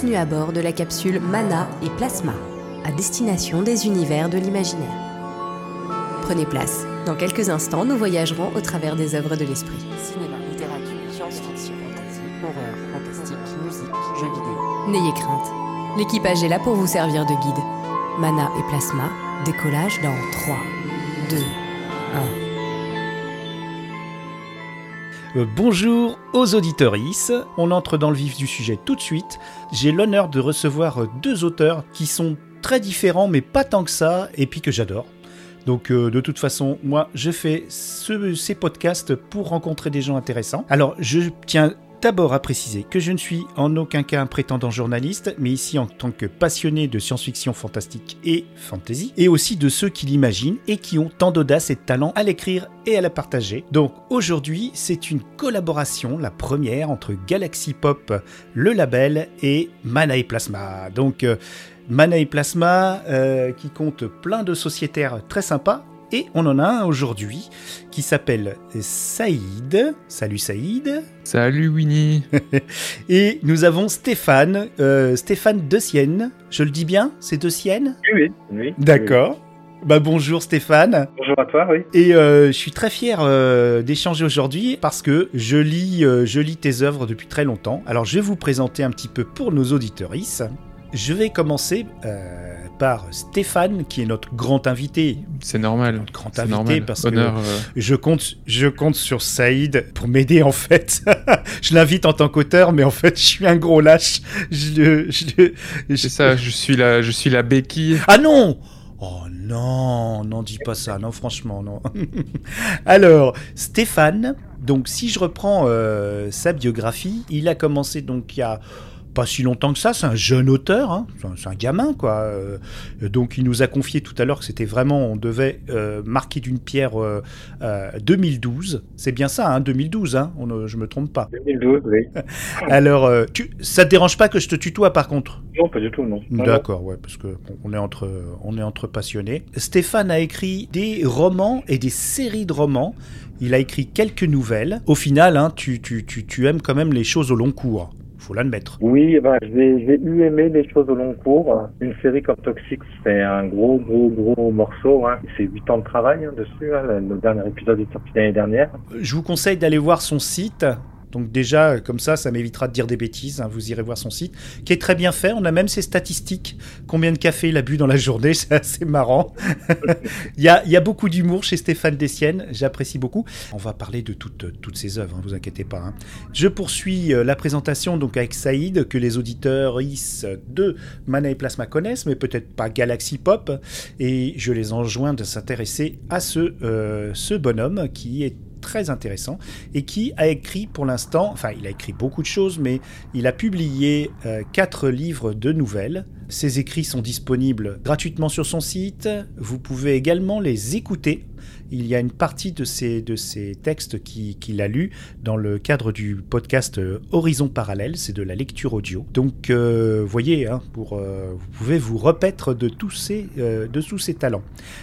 [0.00, 2.32] bienvenue à bord de la capsule Mana et Plasma,
[2.86, 4.94] à destination des univers de l'imaginaire.
[6.22, 6.86] Prenez place.
[7.04, 9.76] Dans quelques instants, nous voyagerons au travers des œuvres de l'esprit.
[10.02, 14.88] Cinéma, littérature, science-fiction, fantasy, horreur, fantastique, musique, jeux vidéo.
[14.88, 15.52] N'ayez crainte.
[15.98, 17.64] L'équipage est là pour vous servir de guide.
[18.18, 19.10] Mana et Plasma,
[19.44, 20.56] décollage dans 3,
[21.28, 21.36] 2,
[22.46, 22.49] 1.
[25.36, 29.38] Euh, bonjour aux auditorices, on entre dans le vif du sujet tout de suite.
[29.72, 34.28] J'ai l'honneur de recevoir deux auteurs qui sont très différents mais pas tant que ça
[34.34, 35.06] et puis que j'adore.
[35.66, 40.16] Donc euh, de toute façon, moi je fais ce- ces podcasts pour rencontrer des gens
[40.16, 40.64] intéressants.
[40.68, 44.70] Alors je tiens d'abord à préciser que je ne suis en aucun cas un prétendant
[44.70, 49.68] journaliste, mais ici en tant que passionné de science-fiction fantastique et fantasy, et aussi de
[49.68, 53.00] ceux qui l'imaginent et qui ont tant d'audace et de talent à l'écrire et à
[53.00, 53.64] la partager.
[53.70, 58.12] Donc aujourd'hui, c'est une collaboration, la première entre Galaxy Pop,
[58.54, 60.90] le label, et Mana et Plasma.
[60.90, 61.36] Donc euh,
[61.88, 65.84] Mana et Plasma, euh, qui compte plein de sociétaires très sympas.
[66.12, 67.50] Et on en a un aujourd'hui
[67.92, 69.94] qui s'appelle Saïd.
[70.08, 71.04] Salut Saïd.
[71.22, 72.24] Salut Winnie.
[73.08, 76.32] Et nous avons Stéphane, euh, Stéphane De Sienne.
[76.50, 78.74] Je le dis bien C'est De Sienne Oui, oui, oui.
[78.78, 79.38] D'accord.
[79.84, 81.06] Bah bonjour Stéphane.
[81.16, 81.78] Bonjour à toi, oui.
[81.94, 86.40] Et euh, je suis très fier euh, d'échanger aujourd'hui parce que je lis, euh, je
[86.40, 87.82] lis tes œuvres depuis très longtemps.
[87.86, 90.42] Alors je vais vous présenter un petit peu pour nos auditorices.
[90.92, 95.18] Je vais commencer euh, par Stéphane, qui est notre grand invité.
[95.40, 95.96] C'est normal.
[95.98, 96.84] Notre grand invité normal.
[96.86, 97.34] parce Honneur.
[97.34, 101.02] que euh, je compte, je compte sur Saïd pour m'aider en fait.
[101.62, 104.22] je l'invite en tant qu'auteur, mais en fait je suis un gros lâche.
[104.50, 105.52] Je, je-
[105.90, 106.34] je- c'est ça.
[106.36, 107.98] Je suis la, je suis la béquille.
[108.08, 108.58] ah non
[108.98, 111.80] Oh non, n'en dis pas ça, non franchement, non.
[112.86, 118.42] Alors, Stéphane, donc si je reprends euh, sa biographie, il a commencé donc il y
[118.42, 118.60] a
[119.14, 122.12] pas si longtemps que ça, c'est un jeune auteur, hein, c'est un- gamin quoi.
[122.20, 122.58] Euh,
[123.02, 126.40] donc il nous a confié tout à l'heure que c'était vraiment, on devait euh, marquer
[126.40, 127.22] d'une pierre euh,
[127.62, 128.82] euh, 2012.
[128.96, 131.28] C'est bien ça, hein, 2012, hein, on, ne- je me trompe pas.
[131.32, 132.06] 2012, oui.
[132.68, 135.42] Alors, tu, ça te dérange pas que je te tutoie par contre?
[135.58, 136.20] Non, pas du tout, non.
[136.30, 138.08] Non, D'accord, ouais, parce que bon, on est entre
[138.42, 139.44] on est entre passionnés.
[139.56, 142.94] Stéphane a écrit des romans et des séries de romans.
[143.40, 144.82] Il a écrit quelques nouvelles.
[144.86, 147.90] Au final, hein, tu, tu, tu, tu aimes quand même les choses au long cours.
[148.20, 148.76] Faut l'admettre.
[148.82, 151.68] Oui, eh ben, j'ai eu aimé les choses au long cours.
[151.80, 155.06] Une série comme Toxic, c'est un gros, gros, gros morceau.
[155.06, 155.18] Hein.
[155.36, 156.74] C'est 8 ans de travail hein, dessus.
[156.74, 156.82] Hein.
[156.86, 158.70] Le, le dernier épisode est sorti l'année dernière.
[159.00, 160.66] Je vous conseille d'aller voir son site.
[161.12, 163.40] Donc déjà, comme ça, ça m'évitera de dire des bêtises.
[163.40, 164.34] hein, vous irez voir son site,
[164.64, 165.32] qui est très bien fait.
[165.32, 166.56] On a même ses statistiques.
[166.86, 169.34] Combien de café il a bu dans la journée, c'est assez marrant.
[170.36, 172.46] il, y a, beaucoup d'humour chez Stéphane Dessienne.
[172.50, 173.24] J'apprécie beaucoup.
[173.52, 175.78] On va parler de toutes, toutes ses œuvres, hein, vous inquiétez pas.
[175.78, 175.94] hein.
[176.32, 180.76] Je poursuis euh, la présentation donc avec Saïd, que les auditeurs IS de
[181.06, 183.50] Mana et Plasma connaissent, mais peut-être pas Galaxy Pop.
[183.98, 189.38] Et je les enjoins de s'intéresser à ce, euh, ce bonhomme qui est très intéressant
[189.74, 192.80] et qui a écrit pour l'instant, enfin il a écrit beaucoup de choses, mais
[193.14, 196.06] il a publié euh, quatre livres de nouvelles.
[196.28, 199.08] Ces écrits sont disponibles gratuitement sur son site.
[199.36, 201.24] Vous pouvez également les écouter.
[201.72, 204.90] Il y a une partie de ces, de ces textes qui- qu'il a lus
[205.22, 209.06] dans le cadre du podcast euh, Horizon Parallèle, c'est de la lecture audio.
[209.12, 213.98] Donc, euh, voyez, hein, pour, euh, vous pouvez vous repaître de tous, ces, de tous
[213.98, 214.42] ces talents.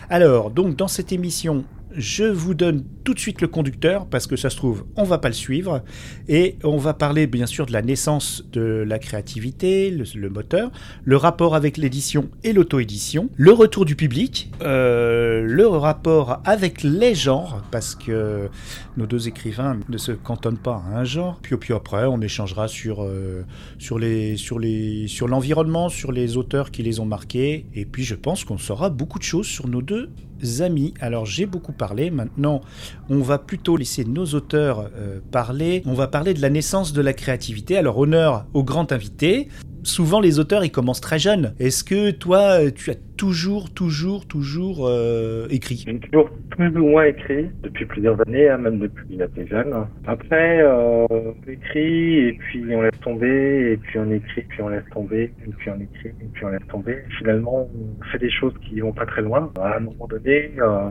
[0.09, 1.63] Alors, donc, dans cette émission,
[1.97, 5.17] je vous donne tout de suite le conducteur parce que ça se trouve, on va
[5.17, 5.83] pas le suivre
[6.29, 10.71] et on va parler bien sûr de la naissance de la créativité, le, moteur,
[11.03, 17.15] le rapport avec l'édition et l'auto-édition, le retour du public, euh, le rapport avec les
[17.15, 18.49] genres parce que
[18.95, 21.39] nos deux écrivains ne se cantonnent pas à un genre.
[21.41, 23.43] Puis, puis après, on échangera sur euh,
[23.79, 28.03] sur les sur les sur l'environnement, sur les auteurs qui les ont marqués et puis
[28.03, 30.09] je pense qu'on saura beaucoup de choses sur nos deux
[30.59, 30.93] amis.
[30.99, 32.61] Alors j'ai beaucoup parlé, maintenant
[33.09, 35.81] on va plutôt laisser nos auteurs euh, parler.
[35.85, 37.77] On va parler de la naissance de la créativité.
[37.77, 39.49] Alors honneur au grand invité.
[39.83, 41.53] Souvent les auteurs ils commencent très jeunes.
[41.59, 45.83] Est-ce que toi euh, tu as toujours, toujours, toujours euh, écrit?
[45.85, 49.73] J'ai toujours plus ou moins écrit depuis plusieurs années, hein, même depuis qu'il était jeune.
[50.05, 54.69] Après, euh, on écrit et puis on laisse tomber, et puis on écrit, puis on
[54.69, 56.97] laisse tomber, et puis on écrit, et puis on laisse tomber.
[57.19, 59.51] Finalement, on fait des choses qui vont pas très loin.
[59.59, 60.89] À un moment donné, euh,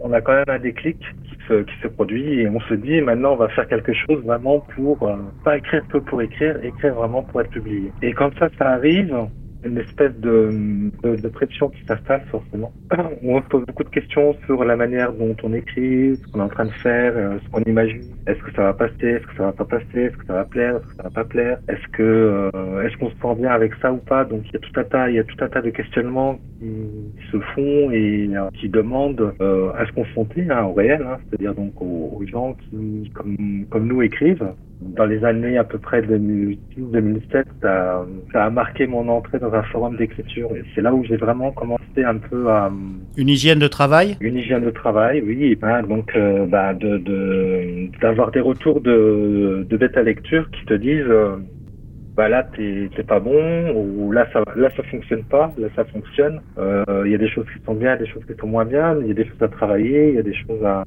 [0.00, 3.00] on a quand même un déclic qui se, qui se produit et on se dit
[3.00, 6.94] maintenant on va faire quelque chose vraiment pour euh, pas écrire que pour écrire, écrire
[6.94, 7.92] vraiment pour être publié.
[8.02, 9.14] Et quand ça, ça arrive,
[9.64, 12.72] une espèce de, de, de pression qui s'installe forcément.
[13.22, 16.42] On se pose beaucoup de questions sur la manière dont on écrit, ce qu'on est
[16.42, 18.02] en train de faire, euh, ce qu'on imagine.
[18.26, 19.06] Est-ce que ça va passer?
[19.06, 20.00] Est-ce que ça va pas passer?
[20.00, 20.76] Est-ce que ça va plaire?
[20.76, 21.58] Est-ce que ça va pas plaire?
[21.68, 22.02] Est-ce que
[22.54, 24.24] euh, est-ce qu'on se sent bien avec ça ou pas?
[24.24, 26.38] Donc il y a tout un tas, il y a tout un tas de questionnements
[26.60, 31.18] qui se font et euh, qui demandent euh, à se confronter hein, au réel, hein,
[31.28, 33.36] c'est-à-dire donc aux, aux gens qui, comme
[33.70, 34.46] comme nous, écrivent
[34.96, 39.62] dans les années à peu près 2006-2007, ça, ça, a marqué mon entrée dans un
[39.64, 40.50] forum d'écriture.
[40.54, 42.70] Et c'est là où j'ai vraiment commencé un peu à...
[43.16, 44.16] Une hygiène de travail?
[44.20, 45.44] Une hygiène de travail, oui.
[45.44, 47.00] Et ben, donc, euh, bah, de,
[48.00, 51.04] d'avoir des retours de, de bêta lecture qui te disent...
[51.08, 51.36] Euh,
[52.16, 56.40] bah là t'es pas bon ou là ça là ça fonctionne pas là ça fonctionne
[56.56, 58.96] il euh, y a des choses qui sont bien des choses qui sont moins bien
[59.00, 60.84] il y a des choses à travailler il y a des choses à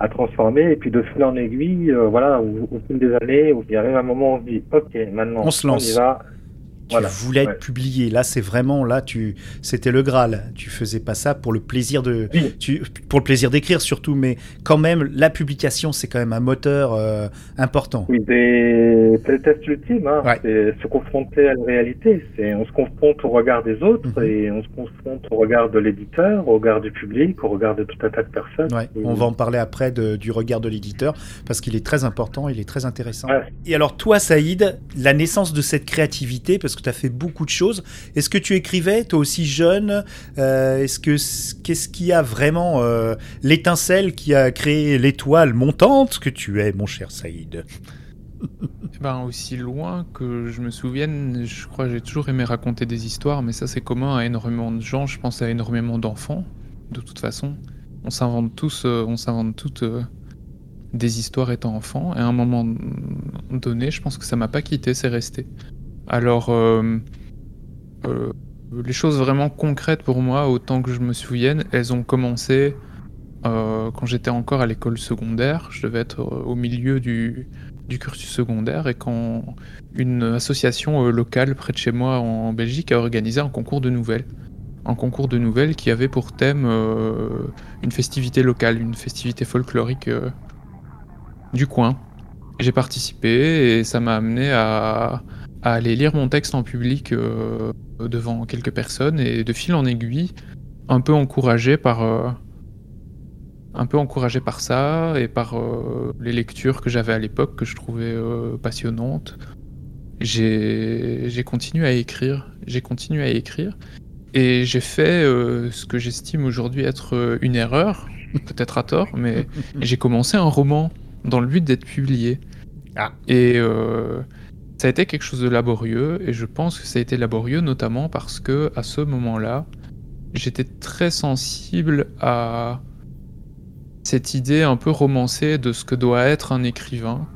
[0.00, 3.54] à transformer et puis de fil en aiguille, euh, voilà, au, au, fil des années,
[3.68, 5.88] il arrive un moment où on se dit, ok, maintenant on se lance.
[5.88, 6.20] On y va.
[6.90, 7.08] Tu voilà.
[7.08, 8.10] voulais être publié.
[8.10, 10.50] Là, c'est vraiment là, tu, c'était le graal.
[10.54, 12.54] Tu faisais pas ça pour le plaisir de, oui.
[12.58, 16.40] tu, pour le plaisir d'écrire surtout, mais quand même, la publication, c'est quand même un
[16.40, 17.28] moteur euh,
[17.58, 18.06] important.
[18.08, 20.06] Oui, c'est le test ultime.
[20.06, 20.22] Hein.
[20.24, 20.38] Ouais.
[20.42, 22.24] C'est se confronter à la réalité.
[22.36, 24.24] C'est on se confronte au regard des autres Mhm.
[24.24, 27.84] et on se confronte au regard de l'éditeur, au regard du public, au regard de
[27.84, 28.72] tout un tas de personnes.
[28.74, 31.14] Ouais, Et- on va en parler après de- du regard de l'éditeur
[31.46, 33.28] parce qu'il est très important, il est très intéressant.
[33.66, 37.44] Et alors toi, Saïd, la naissance de cette créativité, parce que tu as fait beaucoup
[37.44, 37.82] de choses,
[38.14, 40.04] est-ce que tu écrivais, toi aussi jeune
[40.38, 41.16] euh, Est-ce que
[41.62, 46.86] qu'est-ce qui a vraiment euh, l'étincelle qui a créé l'étoile montante que tu es, mon
[46.86, 47.64] cher Saïd?
[48.42, 52.86] Eh Ben, aussi loin que je me souvienne, je crois que j'ai toujours aimé raconter
[52.86, 56.44] des histoires, mais ça c'est commun à énormément de gens, je pense à énormément d'enfants,
[56.90, 57.56] de toute façon.
[58.04, 59.84] On s'invente tous, euh, on s'invente toutes
[60.92, 62.66] des histoires étant enfant, et à un moment
[63.50, 65.46] donné, je pense que ça m'a pas quitté, c'est resté.
[66.12, 66.98] Alors, euh,
[68.04, 68.32] euh,
[68.84, 72.74] les choses vraiment concrètes pour moi, autant que je me souvienne, elles ont commencé
[73.46, 75.68] euh, quand j'étais encore à l'école secondaire.
[75.70, 77.48] Je devais être au milieu du,
[78.00, 79.54] cursus secondaire et quand
[79.94, 84.24] une association locale près de chez moi en Belgique a organisé un concours de nouvelles.
[84.86, 86.66] Un concours de nouvelles qui avait pour thème
[87.84, 90.10] une festivité locale, une festivité folklorique
[91.52, 91.96] du coin.
[92.58, 95.22] J'ai participé et ça m'a amené à,
[95.62, 99.84] à aller lire mon texte en public euh, devant quelques personnes et de fil en
[99.84, 100.30] aiguille,
[100.88, 102.30] un peu encouragé par, euh,
[103.74, 107.64] un peu encouragé par ça et par euh, les lectures que j'avais à l'époque que
[107.64, 108.14] je trouvais
[108.62, 109.38] passionnantes.
[110.20, 113.76] J'ai continué à écrire, j'ai continué à écrire
[114.34, 118.06] et j'ai fait ce que j'estime aujourd'hui être une erreur,
[118.46, 119.46] peut-être à tort, mais
[119.80, 120.90] j'ai commencé un roman
[121.24, 122.38] dans le but d'être publié.
[122.96, 123.12] Ah.
[123.28, 123.58] Et
[124.80, 127.60] ça a été quelque chose de laborieux et je pense que ça a été laborieux
[127.60, 129.66] notamment parce que à ce moment-là,
[130.32, 132.80] j'étais très sensible à
[134.04, 137.28] cette idée un peu romancée de ce que doit être un écrivain,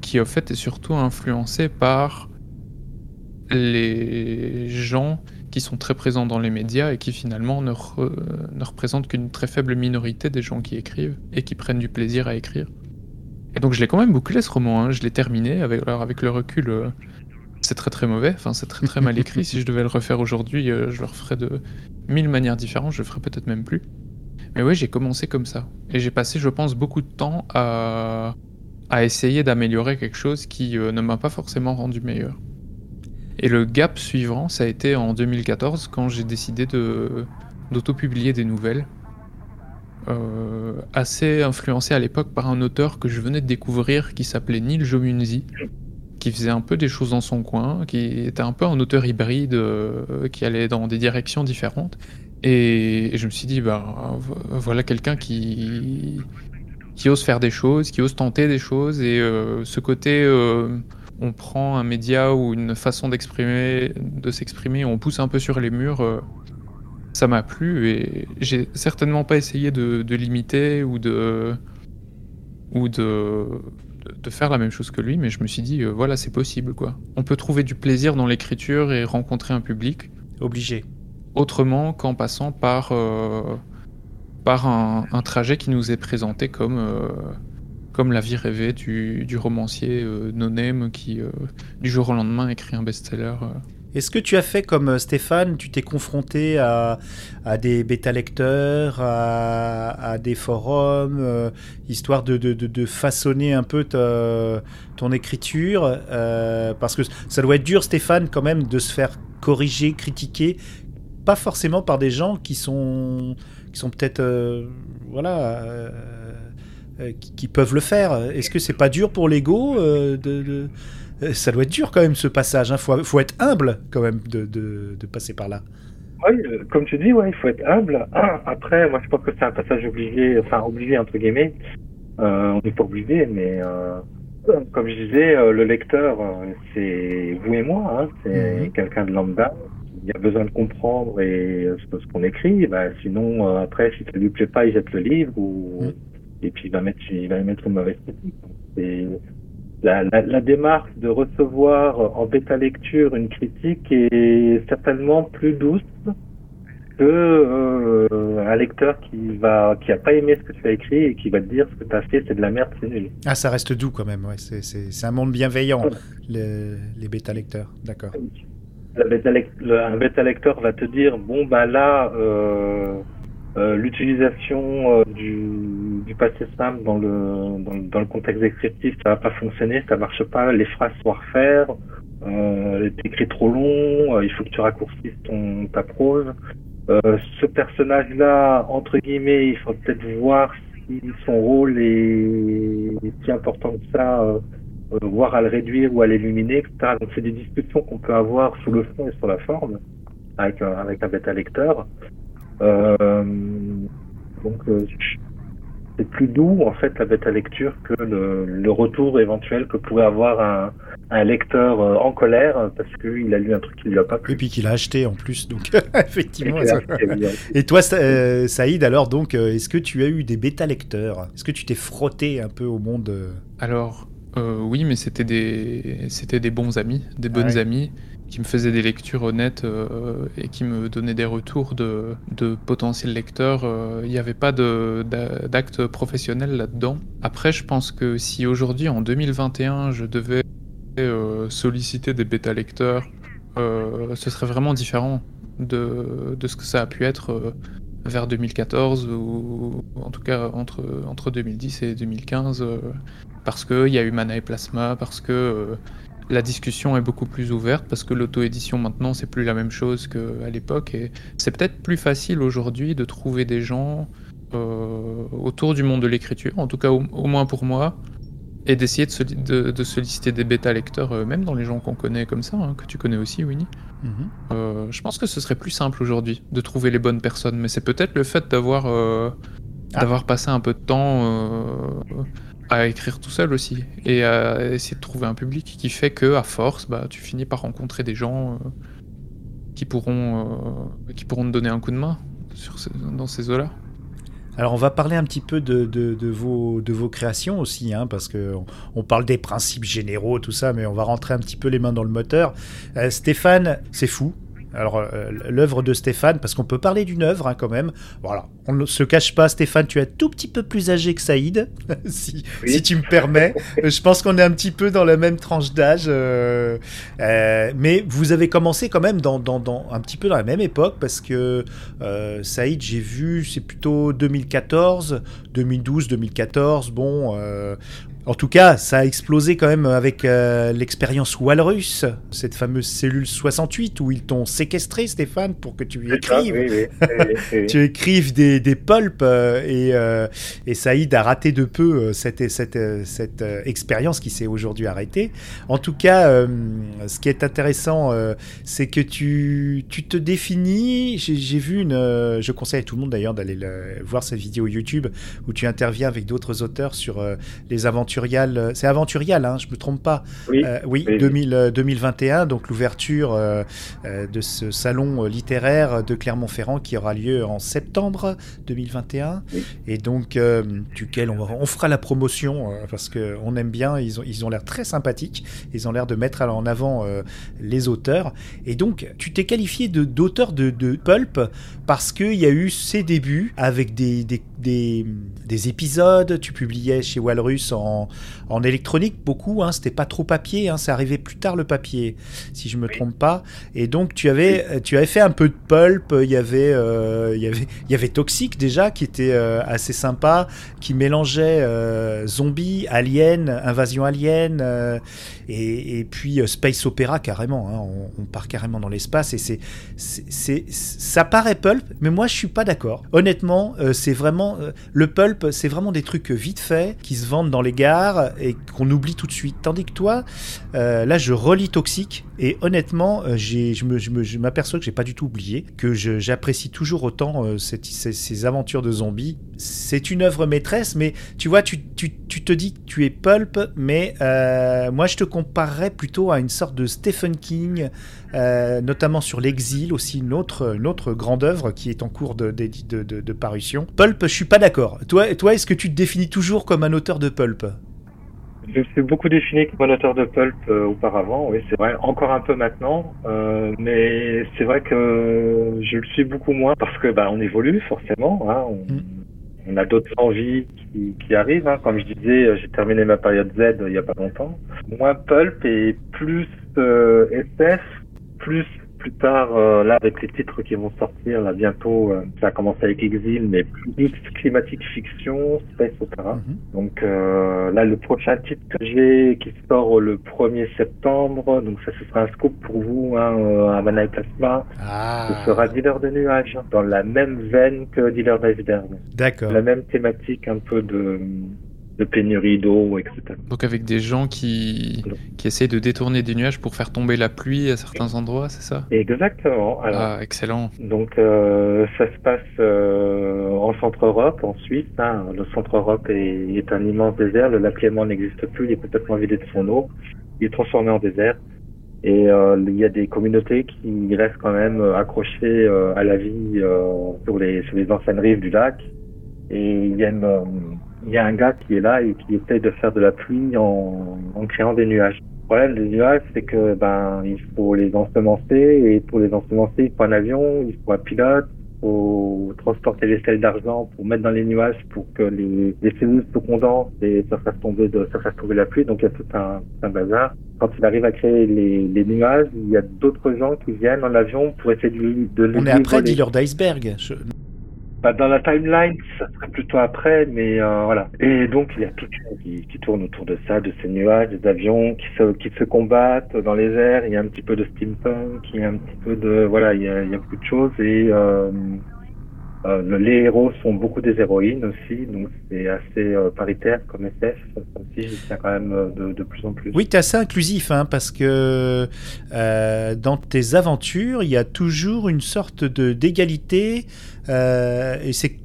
[0.00, 2.28] qui en fait est surtout influencé par
[3.50, 5.22] les gens
[5.52, 9.46] qui sont très présents dans les médias et qui finalement ne, ne représentent qu'une très
[9.46, 12.66] faible minorité des gens qui écrivent et qui prennent du plaisir à écrire.
[13.56, 14.90] Et donc je l'ai quand même bouclé ce roman, hein.
[14.90, 16.88] je l'ai terminé, avec, alors avec le recul, euh,
[17.60, 20.20] c'est très très mauvais, enfin c'est très très mal écrit, si je devais le refaire
[20.20, 21.60] aujourd'hui, euh, je le referais de
[22.08, 23.82] mille manières différentes, je le ferais peut-être même plus.
[24.54, 25.66] Mais ouais, j'ai commencé comme ça.
[25.90, 28.36] Et j'ai passé, je pense, beaucoup de temps à,
[28.88, 32.36] à essayer d'améliorer quelque chose qui euh, ne m'a pas forcément rendu meilleur.
[33.40, 37.26] Et le gap suivant, ça a été en 2014, quand j'ai décidé de
[37.72, 38.86] d'auto-publier des nouvelles.
[40.08, 44.60] Euh, assez influencé à l'époque par un auteur que je venais de découvrir qui s'appelait
[44.60, 45.44] Neil Jomunzi,
[46.18, 49.06] qui faisait un peu des choses dans son coin, qui était un peu un auteur
[49.06, 51.96] hybride, euh, qui allait dans des directions différentes.
[52.42, 56.20] Et, je me suis dit, bah, vo- voilà quelqu'un qui,
[56.96, 60.22] qui ose faire des choses, qui ose tenter des choses, et euh, ce côté,
[61.20, 65.60] on prend un média ou une façon d'exprimer, de s'exprimer, on pousse un peu sur
[65.60, 66.22] les murs,
[67.14, 71.54] ça m'a plu, et j'ai certainement pas essayé de, de l'imiter ou de
[72.72, 73.46] ou de,
[74.22, 76.32] de faire la même chose que lui, mais je me suis dit, euh, voilà, c'est
[76.32, 76.98] possible, quoi.
[77.16, 80.84] On peut trouver du plaisir dans l'écriture et rencontrer un public Obligé.
[81.36, 83.56] autrement qu'en passant par, euh,
[84.44, 87.08] par un, un trajet qui nous est présenté comme, euh,
[87.92, 91.20] comme la vie rêvée du, du romancier euh, no name qui,
[91.80, 93.36] du jour au lendemain, écrit un best-seller.
[93.94, 96.98] Est-ce que tu as fait comme euh, Stéphane, tu t'es confronté à,
[97.60, 101.50] des bêta-lecteurs, à, à des forums, euh,
[101.88, 108.28] histoire de, façonner un peu ton écriture euh, Parce que ça doit être dur, Stéphane,
[108.28, 110.56] quand même, de se faire corriger, critiquer,
[111.24, 113.36] pas forcément par des gens qui sont,
[113.72, 114.22] qui sont peut-être,
[115.08, 115.62] voilà,
[117.36, 118.14] qui, peuvent le faire.
[118.32, 120.68] Est-ce que c'est pas dur pour l'ego de,
[121.32, 122.70] Ça doit être dur quand même ce passage.
[122.70, 125.60] Il faut, faut être humble quand même de, de, de passer par là.
[126.28, 128.06] Oui, euh, comme tu dis, ouais, il faut être humble.
[128.46, 131.54] Après, moi, je pense que c'est un passage obligé, enfin obligé entre guillemets.
[132.20, 134.00] Euh, on n'est pas obligé, mais euh,
[134.72, 138.02] comme je disais, euh, le lecteur, euh, c'est vous et moi.
[138.02, 138.72] Hein, c'est Mhm.
[138.72, 139.54] quelqu'un de lambda.
[140.04, 142.66] Il a besoin de comprendre et euh, ce qu'on écrit.
[142.66, 145.92] Bah, sinon, euh, après, si ça lui plaît pas, il jette le livre ou Mhm.
[146.42, 148.34] et puis il va mettre, il va mettre une mauvaise critique.
[149.84, 155.82] La, la, la démarche de recevoir en bêta lecture une critique est certainement plus douce
[156.96, 158.08] que euh,
[158.46, 161.28] un lecteur qui va qui a pas aimé ce que tu as écrit et qui
[161.28, 163.10] va te dire ce que tu as fait c'est de la merde c'est nul.
[163.26, 164.24] Ah, ça reste doux quand même.
[164.24, 164.38] Ouais.
[164.38, 164.62] C'est-
[165.06, 165.84] un monde bienveillant,
[166.30, 167.08] le- les.
[167.84, 168.12] D'accord.
[169.10, 173.00] Bêta lec- le- un bêta lecteur va te dire bon bah là euh,
[173.56, 179.10] euh, l'utilisation euh, du, du passé simple dans le, dans, dans le contexte descriptif ça
[179.10, 181.66] va pas fonctionner ça marche pas les phrases sont à refaire
[182.26, 186.32] euh, t'écris trop long euh, il faut que tu raccourcisses ton ta prose
[186.90, 190.52] euh, ce personnage là entre guillemets il faut peut-être voir
[190.86, 192.92] si son rôle est
[193.24, 194.40] si important que ça
[194.92, 196.96] euh, voir à le réduire ou à l'éliminer, etc.
[197.00, 199.78] Donc c'est des discussions qu'on peut avoir sur le fond et sur la forme
[200.36, 201.86] avec un, avec un bêta lecteur.
[202.62, 203.24] Euh,
[204.42, 204.86] donc euh,
[205.98, 210.04] c'est plus doux en fait la bêta lecture que le, le retour éventuel que pourrait
[210.04, 210.72] avoir un,
[211.10, 214.16] un lecteur euh, en colère parce qu'il a lu un truc qui lui a pas
[214.16, 214.36] Et plu.
[214.36, 216.60] puis qu'il a acheté en plus, donc effectivement.
[216.60, 216.80] Et ça-
[217.54, 221.44] Et toi, Sa- euh, Saïd, alors donc, est-ce que tu as eu des bêta-lecteurs Est-ce
[221.44, 223.12] que tu t'es frotté un peu au monde
[223.60, 227.58] Alors, euh, oui, mais c'était des, c'était des bons amis, des bonnes ouais.
[227.58, 227.92] amies
[228.28, 232.56] qui me faisaient des lectures honnêtes euh, et qui me donnaient des retours de, de
[232.66, 233.62] potentiels lecteurs.
[233.64, 236.98] Euh, Il n'y avait pas d'acte professionnel là-dedans.
[237.22, 240.42] Après, je pense que si aujourd'hui, en 2021, je devais
[240.98, 243.06] euh, solliciter des bêta-lecteurs,
[243.56, 245.22] euh, ce serait vraiment différent
[245.58, 247.54] de, de ce que ça a pu être euh,
[248.04, 252.78] vers 2014 ou en tout cas entre, entre 2010 et 2015 euh,
[253.44, 255.76] parce qu'il y a eu Mana et Plasma, parce que euh,
[256.30, 260.06] la discussion est beaucoup plus ouverte, parce que l'auto-édition maintenant c'est plus la même chose
[260.06, 264.08] qu'à l'époque et c'est peut-être plus facile aujourd'hui de trouver des gens
[264.54, 267.96] euh, autour du monde de l'écriture, en tout cas au, au moins pour moi,
[268.66, 271.94] et d'essayer de, soli- de- de solliciter des bêta-lecteurs, euh, même dans les gens qu'on
[271.94, 273.66] connaît comme ça, hein, que tu connais aussi, Winnie.
[274.02, 274.10] mhm.
[274.52, 277.68] Euh, je pense que ce serait plus simple aujourd'hui de trouver les bonnes personnes, mais
[277.68, 280.00] c'est peut-être le fait d'avoir Ah.
[280.00, 282.02] d'avoir passé un peu de temps
[282.70, 286.34] à écrire tout seul aussi et à essayer de trouver un public qui fait que
[286.34, 288.68] à force, bah, tu finis par rencontrer des gens euh,
[289.74, 292.18] qui pourront euh, qui pourront te donner un coup de main
[293.16, 293.70] dans ces eaux-là.
[294.56, 298.28] Alors, on va parler un petit peu de, vos, de vos créations aussi, hein, parce
[298.28, 298.54] que
[298.94, 301.80] on, parle des principes généraux, tout ça, mais on va rentrer un petit peu les
[301.80, 302.54] mains dans le moteur.
[302.96, 304.32] Euh, Stéphane, c'est fou.
[304.74, 307.92] Alors, euh, l'œuvre de Stéphane, parce qu'on peut parler d'une œuvre hein, quand même.
[308.22, 311.14] Voilà, on ne se cache pas, Stéphane, tu es un tout petit peu plus âgé
[311.14, 311.68] que Saïd,
[312.06, 312.70] si, Oui.
[312.72, 313.54] si tu me permets.
[313.82, 316.04] Euh, Je pense qu'on est un petit peu dans la même tranche d'âge.
[316.08, 316.78] euh,
[317.20, 320.42] euh, mais vous avez commencé quand même dans, dans- dans- un petit peu dans la
[320.42, 321.64] même époque, parce que
[322.42, 325.22] Saïd, j'ai vu, c'est plutôt 2014,
[325.54, 326.90] 2012, 2014.
[326.90, 327.36] Bon,
[328.26, 333.26] en tout cas, ça a explosé quand même avec euh, l'expérience Walrus, cette fameuse cellule
[333.26, 336.86] 68 où ils t'ont séquestré, Stéphane, pour que tu ça, écrives oui,
[337.52, 340.26] oui, tu écrives des, des pulps euh, et, euh,
[340.66, 345.30] et Saïd a raté de peu euh, cette, cette, cette expérience qui s'est aujourd'hui arrêtée.
[345.68, 346.46] En tout cas,
[347.06, 348.12] ce qui est intéressant,
[348.64, 351.18] c'est que tu, tu te définis.
[351.18, 351.90] J'ai vu une.
[352.40, 355.08] je conseille à tout le monde d'ailleurs d'aller le- voir cette vidéo YouTube
[355.46, 357.24] où tu interviens avec d'autres auteurs sur
[357.70, 357.86] les
[358.18, 358.72] aventuriales.
[358.74, 360.22] C'est aventurial, hein, je me trompe pas.
[360.48, 361.18] Oui, Euh, oui, oui, oui.
[361.18, 363.64] 2000, euh, 2021, donc l'ouverture euh,
[364.04, 369.42] euh, de ce salon euh, littéraire de Clermont-Ferrand qui aura lieu en septembre 2021.
[369.52, 369.64] Oui.
[369.86, 370.62] Et donc, euh,
[370.94, 374.48] duquel on, on fera la promotion euh, parce qu'on aime bien, ils ont ils ont
[374.48, 377.22] l'air très sympathiques, ils ont l'air de mettre en avant euh,
[377.60, 378.32] les auteurs.
[378.66, 381.40] Et donc, tu t'es qualifié de- d'auteur de, de pulp
[381.86, 385.04] parce qu'il y a eu ses débuts avec des, des, des,
[385.44, 388.08] des épisodes, tu publiais chez Walrus en,
[388.48, 389.62] en électronique beaucoup.
[389.62, 390.68] Hein, C'était pas trop papier.
[390.68, 392.16] Hein, c'est arrivé plus tard le papier,
[392.52, 393.42] si je me trompe pas.
[393.74, 396.14] Et donc tu avais, tu avais fait un peu de pulp.
[396.22, 396.70] Il y avait,
[397.34, 400.48] il y avait, il y avait Toxic déjà qui était assez sympa,
[400.80, 401.66] qui mélangeait
[402.26, 405.00] zombies, aliens, invasion alien
[405.48, 407.68] et, puis space opéra carrément.
[407.68, 407.78] Hein,
[408.18, 409.60] on, on, part carrément dans l'espace et c'est,
[409.96, 413.04] c'est, ça paraît pulp, mais moi je suis pas d'accord.
[413.12, 414.58] Honnêtement, c'est vraiment
[414.92, 418.56] le pulp, c'est vraiment des trucs vite faits qui se vendent dans les gares et
[418.76, 419.56] qu'on oublie tout de suite.
[419.62, 420.24] Tandis que toi,
[420.74, 425.26] euh, là, je relis Toxique et honnêtement, euh, je m'aperçois que j'ai pas du tout
[425.26, 429.38] oublié, que j'apprécie toujours autant euh, ces, aventures de zombies.
[429.56, 434.14] C'est une œuvre maîtresse, mais tu vois, tu, te dis que tu es pulp, mais
[434.92, 437.88] moi je te comparerais plutôt à une sorte de Stephen King,
[438.32, 442.50] notamment sur l'exil, aussi une autre, une autre grande œuvre qui est en cours de,
[442.50, 443.86] de, parution.
[443.96, 444.98] Pulp, je suis pas d'accord.
[445.08, 447.64] Toi, toi est-ce que tu te définis toujours comme un auteur de pulp?
[448.72, 451.94] Je me suis beaucoup défini comme un auteur de pulp euh, auparavant, oui, c'est vrai,
[452.00, 456.96] encore un peu maintenant, euh, mais c'est vrai que je le suis beaucoup moins parce
[456.98, 459.02] que bah, on évolue forcément, hein, on, mm.
[459.68, 461.68] on, a d'autres envies qui, qui arrivent.
[461.68, 461.78] Hein.
[461.82, 464.58] Comme je disais, euh, j'ai terminé ma période Z il y a pas longtemps.
[464.98, 467.80] Moins pulp et plus euh, SF,
[468.38, 468.66] plus
[469.04, 472.50] plus tard, euh, là, avec les titres qui vont sortir, là, bientôt, euh, ça a
[472.50, 476.36] commencé avec Exil, mais plus climatique fiction, space opéra.
[476.36, 476.56] Mhm.
[476.72, 481.92] Donc euh, là, le prochain titre que j'ai, qui sort le 1er septembre, donc ça,
[481.98, 484.64] ce sera un scoop pour vous, hein, à Mana Plasma.
[484.80, 485.28] Ah.
[485.28, 488.88] Ce sera Dealer de nuages, dans la même veine que Dealer d'Iceberg.
[489.14, 489.52] D'accord.
[489.52, 491.20] La même thématique, un peu de
[491.98, 493.38] de pénurie d'eau, etc.
[493.48, 495.04] Donc avec des gens qui,
[495.36, 498.62] qui essayent de détourner des nuages pour faire tomber la pluie à certains endroits, c'est
[498.62, 498.86] ça?
[498.90, 499.80] Exactement.
[499.84, 500.70] ah, excellent.
[500.80, 504.86] Donc euh, ça se passe euh, en Centre-Europe, en Suisse.
[504.98, 505.26] Hein.
[505.36, 507.48] Le Centre-Europe est, est, un immense désert.
[507.48, 509.88] Le lac Léman n'existe plus, il est complètement vidé de son eau.
[510.40, 511.36] Il est transformé en désert.
[512.04, 516.18] Et euh, il y a des communautés qui restent quand même accrochées euh, à la
[516.18, 518.78] vie euh, sur, les, sur les anciennes rives du lac.
[519.48, 520.44] Et il y a une
[521.06, 523.12] il y a un gars qui est là et qui essaye de faire de la
[523.12, 525.20] pluie en, en créant des nuages.
[525.42, 529.84] Le problème des nuages, c'est que ben il faut les ensemencer et pour les ensemencer,
[529.84, 534.06] il faut un avion, il faut un pilote, il faut transporter les selles d'argent pour
[534.06, 537.88] mettre dans les nuages pour que les, les cellules se condensent et ça fasse tomber
[537.88, 538.86] de ça fasse tomber la pluie.
[538.86, 540.34] Donc il y a tout un, un bazar.
[540.58, 544.02] Quand il arrive à créer les, les nuages, il y a d'autres gens qui viennent
[544.02, 546.94] en avion pour essayer de, de On est après Dealer d'iceberg.
[546.96, 547.14] Je...
[548.04, 551.08] Bah, dans la timeline, ça serait plutôt après, mais euh, voilà.
[551.20, 552.06] Et donc, il y a tout
[552.42, 555.64] qui, qui tourne autour de ça, de ces nuages, des avions qui se, qui se
[555.64, 557.06] combattent dans les airs.
[557.06, 559.44] Il y a un petit peu de steampunk, il y a un petit peu de...
[559.48, 560.72] Voilà, il y a, il y a beaucoup de choses.
[560.80, 561.50] Et euh,
[562.64, 567.36] euh, les héros sont beaucoup des héroïnes aussi, donc c'est assez euh, paritaire comme SF.
[567.56, 569.70] Aussi, je quand même euh, de, plus en plus.
[569.74, 571.86] Oui, es assez inclusif, hein, parce que
[572.30, 576.86] dans tes aventures, il y a toujours une sorte de d'égalité
[577.28, 578.38] et c'est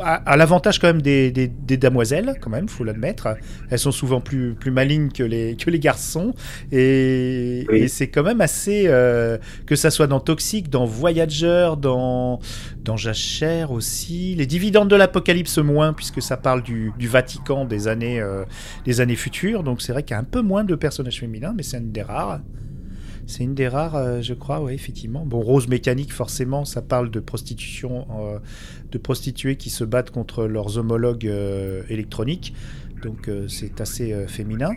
[0.00, 3.36] à, l'avantage quand même des, des, des, damoiselles, quand même, faut l'admettre.
[3.70, 6.34] Elles sont souvent plus, plus malignes que les, que les garçons.
[6.72, 8.84] Et, et c'est quand même assez.
[8.86, 12.40] Euh, que ça soit dans Toxic, dans Voyager, dans,
[12.84, 14.34] dans Jachère aussi.
[14.36, 18.44] Les dividendes de l'Apocalypse, moins, puisque ça parle du, du Vatican des années, euh,
[18.84, 19.62] des années futures.
[19.62, 21.92] Donc c'est vrai qu'il y a un peu moins de personnages féminins, mais c'est une
[21.92, 22.40] des rares.
[23.30, 25.24] C'est une des rares, euh, je crois, oui, effectivement.
[25.24, 28.40] Bon, Rose Mécanique, forcément, ça parle de prostitution, euh,
[28.90, 32.52] de prostituées qui se battent contre leurs homologues euh, électroniques
[33.00, 34.70] donc euh, c'est assez euh, féminin.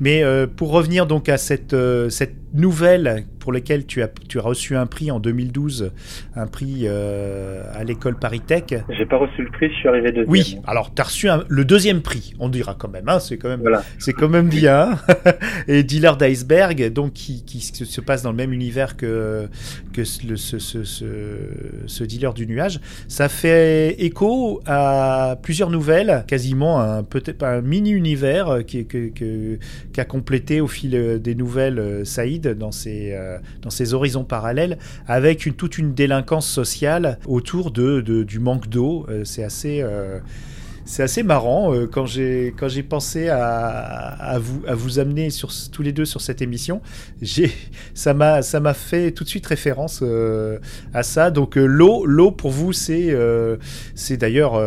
[0.00, 1.76] Mais euh, pour revenir donc à cette,
[2.08, 5.92] cette nouvelle pour laquelle tu as, tu as reçu un prix en 2012,
[6.34, 8.74] un prix à l'école Paritech.
[8.90, 10.30] J'ai pas reçu le prix, je suis arrivé deuxième.
[10.30, 13.48] Oui, alors tu as reçu le deuxième prix, on dira quand même, hein, c'est quand
[13.48, 13.82] même, voilà.
[13.98, 14.98] c'est quand même bien.
[15.68, 19.48] Et Dealer d'Iceberg, donc qui, qui, se passe dans le même univers que,
[19.92, 21.06] que le, ce, ce, ce,
[21.86, 28.48] ce, dealer du nuage, ça fait écho à plusieurs nouvelles, quasiment un peut-être un mini-univers
[28.48, 28.86] euh, qui,
[29.92, 33.16] qu'a complété au fil euh, des nouvelles euh, Saïd dans ses,
[33.62, 39.06] dans ses horizons parallèles, avec une, toute une délinquance sociale autour de, du manque d'eau.
[39.24, 39.84] c'est assez
[40.98, 45.28] assez marrant quand j'ai pensé à, vous à vous amener
[45.70, 46.80] tous les deux sur cette émission.
[47.94, 50.02] Ça m'a fait tout de suite référence
[50.92, 51.30] à ça.
[51.30, 53.14] Donc l'eau pour vous c'est
[54.16, 54.58] d'ailleurs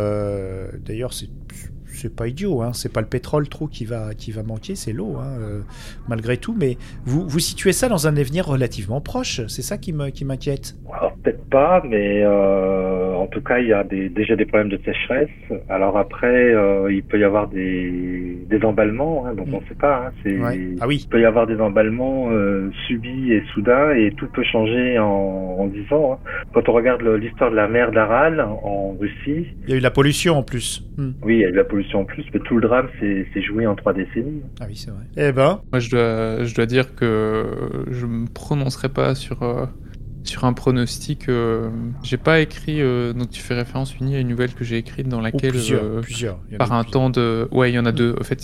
[2.04, 2.72] c'est pas idiot, hein.
[2.74, 5.62] c'est pas le pétrole trop qui va, qui va manquer, c'est l'eau, hein, euh,
[6.10, 6.54] malgré tout.
[6.60, 10.76] Mais vous, vous situez ça dans un avenir relativement proche, c'est ça qui m'inquiète.
[10.94, 14.70] Alors peut-être pas, mais euh, en tout cas, il y a des, déjà des problèmes
[14.70, 15.30] de sécheresse.
[15.70, 19.54] Alors après, euh, il peut y avoir des, des emballements, hein, donc Mm.
[19.56, 20.08] on ne sait pas.
[20.08, 20.60] Hein, Ouais.
[20.82, 22.30] Ah oui, Il peut y avoir des emballements
[22.88, 25.06] subis et soudains, et tout peut changer en,
[25.60, 26.14] en 10 ans.
[26.14, 26.18] hein.
[26.54, 29.92] Quand on regarde l'histoire de la mer d'Aral en Russie, il y a eu la
[29.92, 30.84] pollution en plus.
[30.98, 31.12] Hmm.
[31.24, 33.68] oui, il y a eu la pollution en plus, mais tout le drame s'est joué
[33.68, 34.42] en trois décennies.
[34.60, 35.04] Ah oui, c'est vrai.
[35.18, 37.46] Eh ben, Moi, je dois, je dois dire que
[37.92, 39.66] je me prononcerai pas sur, euh,
[40.24, 41.28] sur un pronostic.
[41.30, 41.70] euh,
[42.02, 45.08] j'ai pas écrit, euh, donc tu fais référence, Uni, à une nouvelle que j'ai écrite
[45.10, 46.40] dans ou laquelle, plusieurs, euh, plusieurs.
[46.48, 46.92] Il y en a par un plusieurs.
[47.04, 47.48] temps de.
[47.52, 48.16] Ouais, il y en a deux.
[48.20, 48.42] En fait,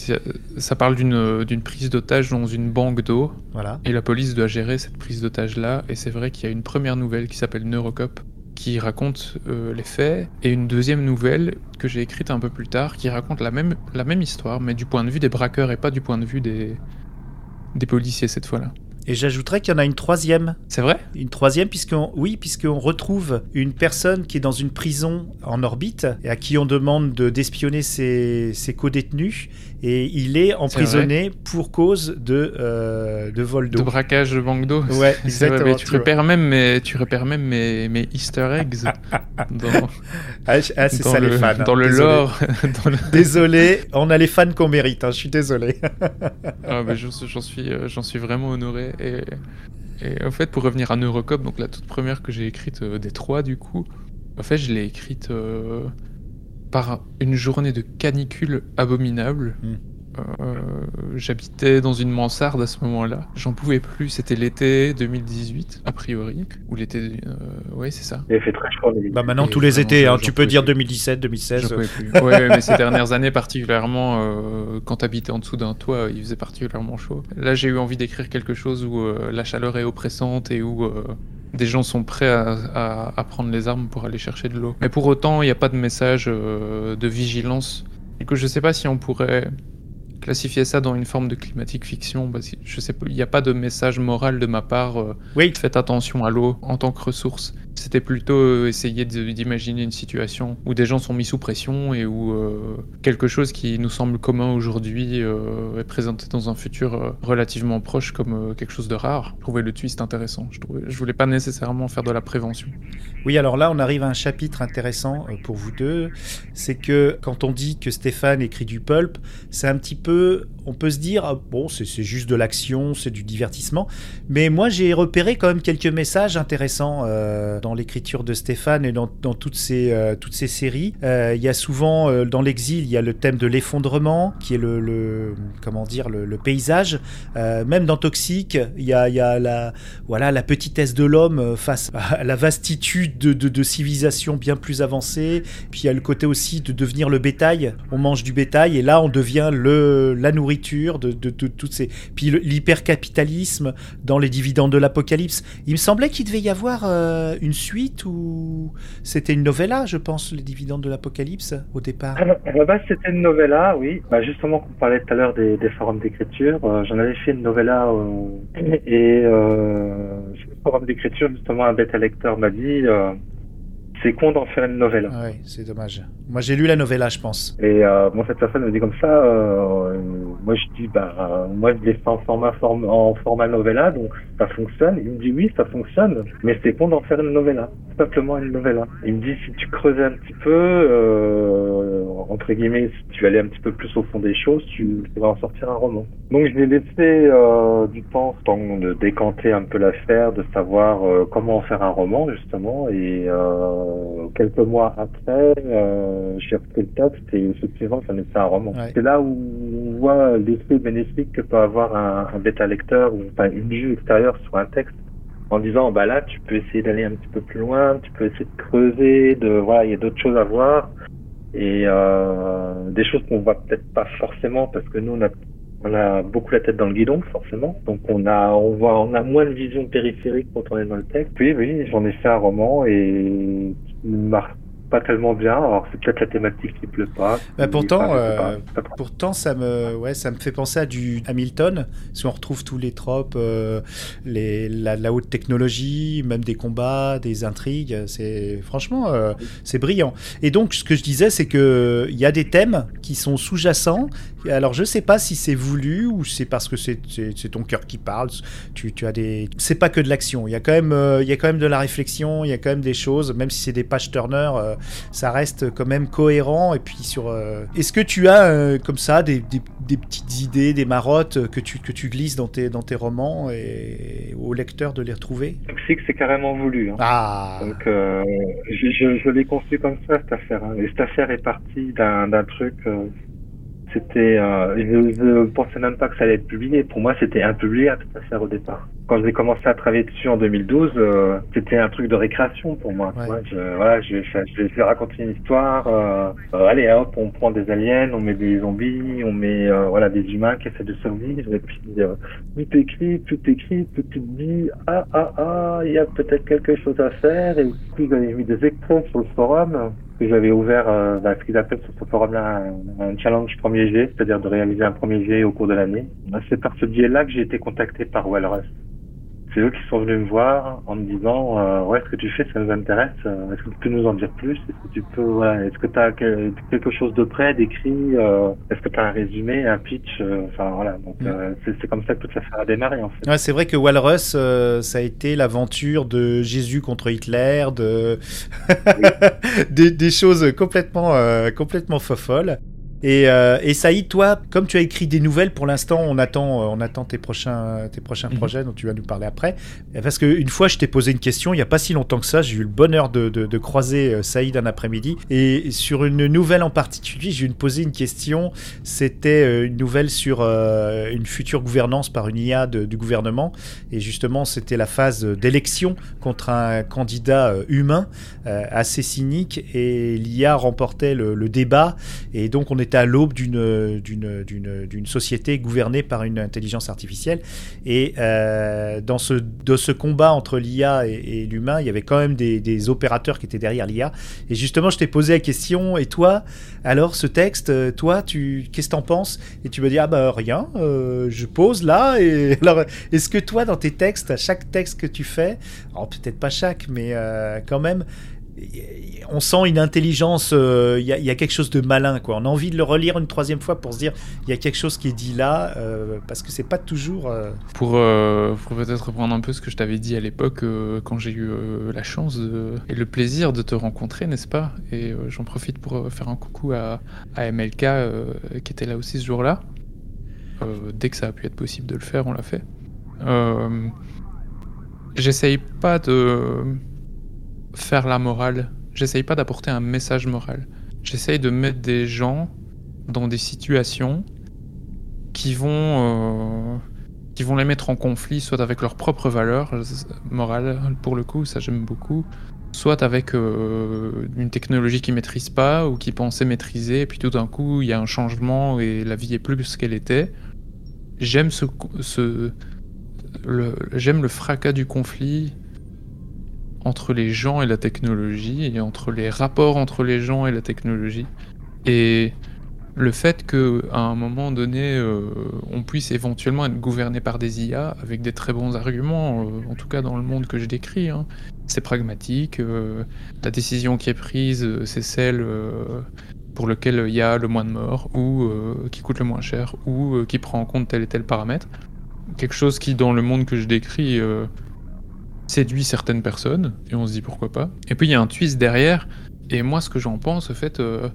[0.57, 3.31] ça- parle d'une d'une prise d'otage dans une banque d'eau.
[3.53, 3.79] Voilà.
[3.85, 5.83] Et la police doit gérer cette prise d'otage-là.
[5.89, 8.19] Et c'est vrai qu'il y a une première nouvelle qui s'appelle Neurocop,
[8.59, 12.67] qui raconte euh, les faits, et une deuxième nouvelle que j'ai écrite un peu plus
[12.67, 15.71] tard, qui raconte la même, la même histoire, mais du point de vue des braqueurs
[15.71, 16.75] et pas du point de vue des,
[17.75, 18.73] des policiers cette fois-là.
[19.07, 20.55] Et j'ajouterais qu'il y en a une troisième.
[20.67, 20.97] C'est vrai?
[21.15, 26.05] Une troisième, puisqu'on oui, puisqu'on retrouve une personne qui est dans une prison en orbite
[26.23, 29.49] et à qui on demande de d'espionner ses, ses co-détenus.
[29.81, 33.85] Et il est emprisonné pour cause de, euh, de vol De d'eau.
[33.85, 34.81] braquage de banque d'eau.
[34.81, 35.99] Ouais, vrai, exactement, tu, tu vois.
[35.99, 38.75] repères même mes, tu repères même mes, mes easter eggs
[39.51, 39.69] dans,
[40.45, 41.53] Ah, ah, c'est ça le, les fans.
[41.57, 41.63] hein.
[41.65, 42.03] dans le Désolé.
[42.09, 42.39] lore.
[42.83, 45.77] dans le- Désolé, on a les fans qu'on mérite, hein, je suis désolé.
[46.67, 48.88] Ah, bah, j'en j'en suis, euh, j'en suis vraiment honoré.
[48.99, 52.99] Et, en fait, pour revenir à Neurocop, donc la toute première que j'ai écrite euh,
[52.99, 53.85] des trois, du coup,
[54.37, 55.87] en fait, je l'ai écrite euh,
[56.71, 59.57] par une journée de canicule abominable.
[59.61, 59.75] Hmm.
[60.39, 60.53] Euh,
[61.15, 63.21] J'habitais dans une mansarde à ce moment-là.
[63.35, 64.09] J'en pouvais plus.
[64.09, 66.45] C'était l'été 2018, a priori.
[66.69, 66.99] Ou l'été.
[67.25, 68.23] Euh, ouais, c'est ça.
[68.29, 68.91] Il fait très chaud.
[68.95, 70.73] les- Bah maintenant Et tous les étés, hein, tu peux dire plus.
[70.73, 71.69] 2017, J'en 2016.
[71.73, 72.21] pouvais plus.
[72.21, 76.35] Ouais, mais ces dernières années particulièrement, euh, quand t'habitais en dessous d'un toit, il faisait
[76.35, 77.23] particulièrement chaud.
[77.35, 80.83] Là, j'ai eu envie d'écrire quelque chose où euh, la chaleur est oppressante et où
[80.85, 81.03] euh,
[81.53, 84.75] des gens sont prêts à, à- à prendre les armes pour aller chercher de l'eau.
[84.81, 87.85] Mais pour autant, il n'y a pas de message euh, de vigilance.
[88.19, 89.49] Du coup, je sais pas si on pourrait
[90.19, 92.31] classifier ça dans une forme de climatique fiction.
[92.31, 94.99] Parce que je sais pas, il n'y a pas de message moral de ma part.
[94.99, 97.53] euh, Oui, Faites attention à l'eau en tant que ressource.
[97.79, 102.05] C'était plutôt euh, essayer d'imaginer une situation où des gens sont mis sous pression et
[102.05, 107.15] où euh, quelque chose qui nous semble commun aujourd'hui euh, est présenté dans un futur
[107.21, 109.35] relativement proche comme quelque chose de rare.
[109.37, 110.49] Je trouvais le twist intéressant.
[110.51, 112.67] Je, trouvais, voulais pas nécessairement faire de la prévention.
[113.25, 116.09] Oui, alors là, on arrive à un chapitre intéressant pour vous deux.
[116.53, 119.17] C'est que quand on dit que Stéphane écrit du pulp,
[119.51, 120.49] c'est un petit peu.
[120.65, 123.87] On peut se dire, ah, bon, c'est juste de l'action, c'est du divertissement.
[124.27, 127.05] Mais moi, j'ai repéré quand même quelques messages intéressants
[127.61, 130.93] dans l'écriture de Stéphane et dans, dans toutes, ces, euh, toutes ces séries.
[131.03, 134.33] Euh, Il y a souvent, euh, dans l'exil, il y a le thème de l'effondrement,
[134.39, 136.99] qui est le, comment dire, le, paysage.
[137.35, 139.73] Même dans Toxique, il y a, il y a la,
[140.07, 144.81] voilà, la petitesse de l'homme face à la vastitude de, de, de civilisations bien plus
[144.81, 145.43] avancées.
[145.69, 147.73] Puis il y a le côté aussi de devenir le bétail.
[147.91, 151.73] On mange du bétail et là on devient le, la nourriture de, de, de toutes
[151.73, 151.89] ces.
[152.15, 155.43] Puis l'hypercapitalisme dans les dividendes de l'apocalypse.
[155.67, 156.85] Il me semblait qu'il devait y avoir
[157.41, 162.15] une suite ou c'était une novella, je pense, les dividendes de l'apocalypse au départ?
[162.25, 164.01] La à la base, c'était une novella, oui.
[164.09, 166.59] Bah, justement, on parlait tout à l'heure des, forums d'écriture.
[166.63, 171.73] euh, J'en avais fait une novella euh, et euh, sur le forum d'écriture, justement, un
[171.73, 173.13] bêta lecteur m'a dit euh,
[174.01, 175.09] c'est con d'en faire une novella.
[175.11, 176.01] Ah ouais, c'est dommage.
[176.27, 177.57] Moi j'ai lu la novella, je pense.
[177.61, 179.07] Et euh, bon, cette personne me dit comme ça.
[179.23, 179.97] euh,
[180.43, 183.91] moi, je dis bah, euh, moi, je l'ai fait en format form- en format novella,
[183.91, 184.97] donc ça fonctionne.
[185.03, 188.51] Il me dit oui, ça fonctionne, mais c'est con d'en faire une novella, simplement une
[188.51, 188.87] novella.
[189.05, 193.39] Il me dit si tu creusais un petit peu, euh, entre guillemets, si tu allais
[193.39, 196.05] un petit peu plus au fond des choses, tu pourrais en sortir un roman.
[196.31, 200.45] Donc, je lui ai laissé euh, du temps, temps de décanter un peu l'affaire, de
[200.53, 203.88] savoir euh, comment en faire un roman justement, et euh,
[204.35, 205.53] quelques mois après.
[205.65, 208.71] Euh, j'ai repris le texte et effectivement, ça m'est fait un roman.
[208.71, 208.91] Ouais.
[208.93, 209.37] C'est là où
[209.87, 213.93] on voit l'effet bénéfique que peut avoir un, un bêta lecteur ou enfin, une vue
[213.93, 214.95] extérieure sur un texte
[215.49, 218.25] en disant bah là tu peux essayer d'aller un petit peu plus loin, tu peux
[218.25, 220.91] essayer de creuser, de voilà il y a d'autres choses à voir
[221.53, 225.29] et euh, des choses qu'on voit peut-être pas forcément parce que nous on a
[225.83, 229.13] on a beaucoup la tête dans le guidon forcément donc on a on voit on
[229.13, 231.33] a moins de vision périphérique quand on est dans le texte.
[231.39, 234.47] Oui oui j'en ai fait un roman et qui m'a
[234.89, 235.53] pas tellement bien.
[235.53, 237.37] Alors c'est peut-être la thématique qui plaît pas.
[237.59, 241.21] Bah, qui- pourtant, euh, pas, pourtant ça me, ouais, ça me fait penser à du
[241.27, 241.85] Hamilton.
[242.13, 243.81] Si on retrouve tous les tropes, euh,
[244.25, 250.15] les, la, la haute technologie, même des combats, des intrigues, c'est franchement, euh, c'est brillant.
[250.41, 253.37] Et donc, ce que je disais, c'est que il y a des thèmes qui sont
[253.37, 254.09] sous-jacents.
[254.47, 257.63] Alors, je sais pas si c'est voulu ou c'est parce que c'est c'est- c'est ton
[257.63, 258.29] cœur qui parle.
[258.73, 260.47] Tu, tu as des, c'est pas que de l'action.
[260.47, 262.45] Il y a quand même, euh, il y a quand même de la réflexion.
[262.45, 264.75] Il y a quand même des choses, même si c'est des pages turner, euh,
[265.11, 266.73] ça reste quand même cohérent.
[266.73, 270.73] Et puis sur, euh, est-ce que tu as comme ça des, des- des petites idées,
[270.73, 274.93] des marottes que tu que tu glisses dans tes dans tes romans et au lecteur
[274.93, 275.57] de les retrouver?
[275.67, 276.91] Toxic, c'est carrément voulu.
[276.91, 276.95] hein.
[276.99, 280.63] Ah, Donc, je, je, je l'ai conçu comme ça, cette affaire.
[280.63, 280.75] hein.
[280.77, 282.75] Et cette affaire est partie d'un d'un truc.
[283.93, 284.37] C'était.
[284.37, 286.83] Euh, je, je pensais même pas que ça allait être publié.
[286.83, 288.87] Pour moi, c'était impubliable, cette affaire, au départ.
[289.07, 292.93] Quand j'ai commencé à travailler dessus en 2012, euh, c'était un truc de récréation pour
[292.93, 293.11] moi.
[293.17, 293.41] Ouais.
[293.49, 295.87] Je, voilà, je, je, je vais raconter une histoire.
[295.87, 299.87] Euh, euh, allez, hop, on prend des aliens, on met des zombies, on met euh,
[299.87, 301.51] voilà des humains qui essaient de survivre.
[301.53, 302.15] Et puis, euh,
[302.55, 306.45] tout écrit, tout écrit, tout tu te dis, ah, ah, ah, il y a peut-être
[306.45, 307.57] quelque chose à faire.
[307.57, 311.45] Et puis, j'avais mis des extraits sur le forum, que j'avais ouvert, euh, bah, ce
[311.45, 312.63] qu'ils appellent sur ce forum-là
[312.99, 316.07] un, challenge premier jet, c'est-à-dire de réaliser un premier jet au cours de l'année.
[316.27, 318.65] Bah, C'est par ce biais-là que j'ai été contacté par Walrus.
[319.53, 322.29] C'est eux qui sont venus me voir en me disant, euh, ouais, ce que tu
[322.29, 323.09] fais, ça nous intéresse.
[323.25, 324.55] Euh, Est-ce que tu peux nous en dire plus?
[324.55, 328.51] Est-ce que tu peux, voilà, est-ce que tu as quelque chose de près, d'écrit euh,
[328.69, 330.97] Est-ce que tu as un résumé, un pitch euh, Enfin, voilà.
[331.03, 333.27] Donc, euh, c'est comme ça que toute l'affaire a démarré, en fait.
[333.27, 334.35] Ouais, c'est vrai que Walrus,
[334.81, 338.19] ça a été l'aventure de Jésus contre Hitler, de
[339.71, 341.13] des, des choses complètement,
[341.55, 342.59] complètement folles.
[343.01, 346.61] Et, euh, et Saïd, toi, comme tu as écrit des nouvelles, pour l'instant, on attend,
[346.61, 348.37] euh, on attend tes prochains, tes prochains Mhm.
[348.37, 349.55] projets dont tu vas nous parler après.
[350.03, 352.25] Parce qu'une fois, je t'ai posé une question, il n'y a pas si longtemps que
[352.25, 355.15] ça, j'ai eu le bonheur de, de, de croiser euh, Saïd un après-midi.
[355.29, 358.51] Et sur une nouvelle en particulier, j'ai eu posé une question.
[358.83, 363.53] C'était une nouvelle sur euh, une future gouvernance par une IA de- du gouvernement.
[363.91, 368.07] Et justement, c'était la phase d'élection contre un candidat humain
[368.45, 369.63] euh, assez cynique.
[369.73, 371.95] Et l'IA remportait le, le débat.
[372.33, 377.39] Et donc, on était à l'aube d'une société gouvernée par une intelligence artificielle.
[377.85, 382.89] Et euh, dans ce, combat entre l'IA et, l'humain, il y avait quand même des,
[382.89, 384.11] opérateurs qui étaient derrière l'IA.
[384.49, 386.43] Et justement, je t'ai posé la question, et toi,
[386.83, 389.39] alors ce texte, toi, tu, qu'est-ce que t'en penses?
[389.65, 392.19] Et tu me dis, ah bah rien, euh, je pose là.
[392.19, 395.57] Et alors, est-ce que toi, dans tes textes, à chaque texte que tu fais,
[395.93, 398.05] peut-être pas chaque, mais euh, quand même,
[399.31, 402.19] on sent une intelligence, euh, il y, a- il y a quelque chose de malin,
[402.19, 402.37] quoi.
[402.37, 404.57] On a envie de le relire une troisième fois pour se dire, il y a
[404.57, 407.29] quelque chose qui est dit là, euh, parce que c'est pas toujours.
[407.29, 410.99] euh, Pour, euh, peut-être reprendre un peu ce que je t'avais dit à l'époque, euh,
[411.03, 412.39] quand j'ai eu euh, la chance
[412.89, 414.71] et le plaisir de te rencontrer, n'est-ce pas?
[414.91, 416.99] Et euh, j'en profite pour euh, faire un coucou à,
[417.35, 419.59] à MLK euh, qui était là aussi ce jour-là.
[420.61, 422.61] Euh, dès que ça a pu être possible de le faire, on l'a fait.
[423.25, 423.87] Euh,
[425.15, 426.63] J'essaye pas de
[427.73, 428.71] faire la morale.
[428.93, 430.67] J'essaye pas d'apporter un message moral.
[431.03, 432.49] J'essaye de mettre des gens
[433.07, 434.23] dans des situations
[435.33, 436.77] qui vont, euh,
[437.35, 439.83] qui vont les mettre en conflit, soit avec leurs propres valeurs euh,
[440.29, 442.25] morales, pour le coup, ça j'aime beaucoup,
[442.71, 447.29] soit avec euh, une technologie qu'ils maîtrisent pas ou qu'ils pensaient maîtriser, et puis tout
[447.29, 450.33] d'un coup il y a un changement et la vie est plus ce qu'elle était.
[451.19, 451.65] J'aime ce,
[453.93, 455.53] j'aime le fracas du conflit
[456.89, 460.61] entre les gens et la technologie et entre les rapports entre les gens et la
[460.61, 461.27] technologie.
[461.85, 462.33] Et
[462.95, 465.29] le fait que à un moment donné euh,
[465.71, 469.75] on puisse éventuellement être gouverné par des IA avec des très bons arguments euh, en
[469.75, 471.25] tout cas dans le monde que je décris hein,
[471.65, 473.05] c'est pragmatique euh,
[473.41, 475.45] la décision qui est prise c'est celle
[476.55, 478.49] pour lequel il y a le moins de morts ou
[478.91, 481.69] qui coûte le moins cher ou qui prend en compte tel et tel paramètre.
[482.35, 484.19] Quelque chose qui dans le monde que je décris
[485.49, 488.27] séduit certaines personnes et on se dit pourquoi pas et puis il y a un
[488.27, 489.07] twist derrière
[489.49, 491.09] et moi ce que j'en pense au fait euh,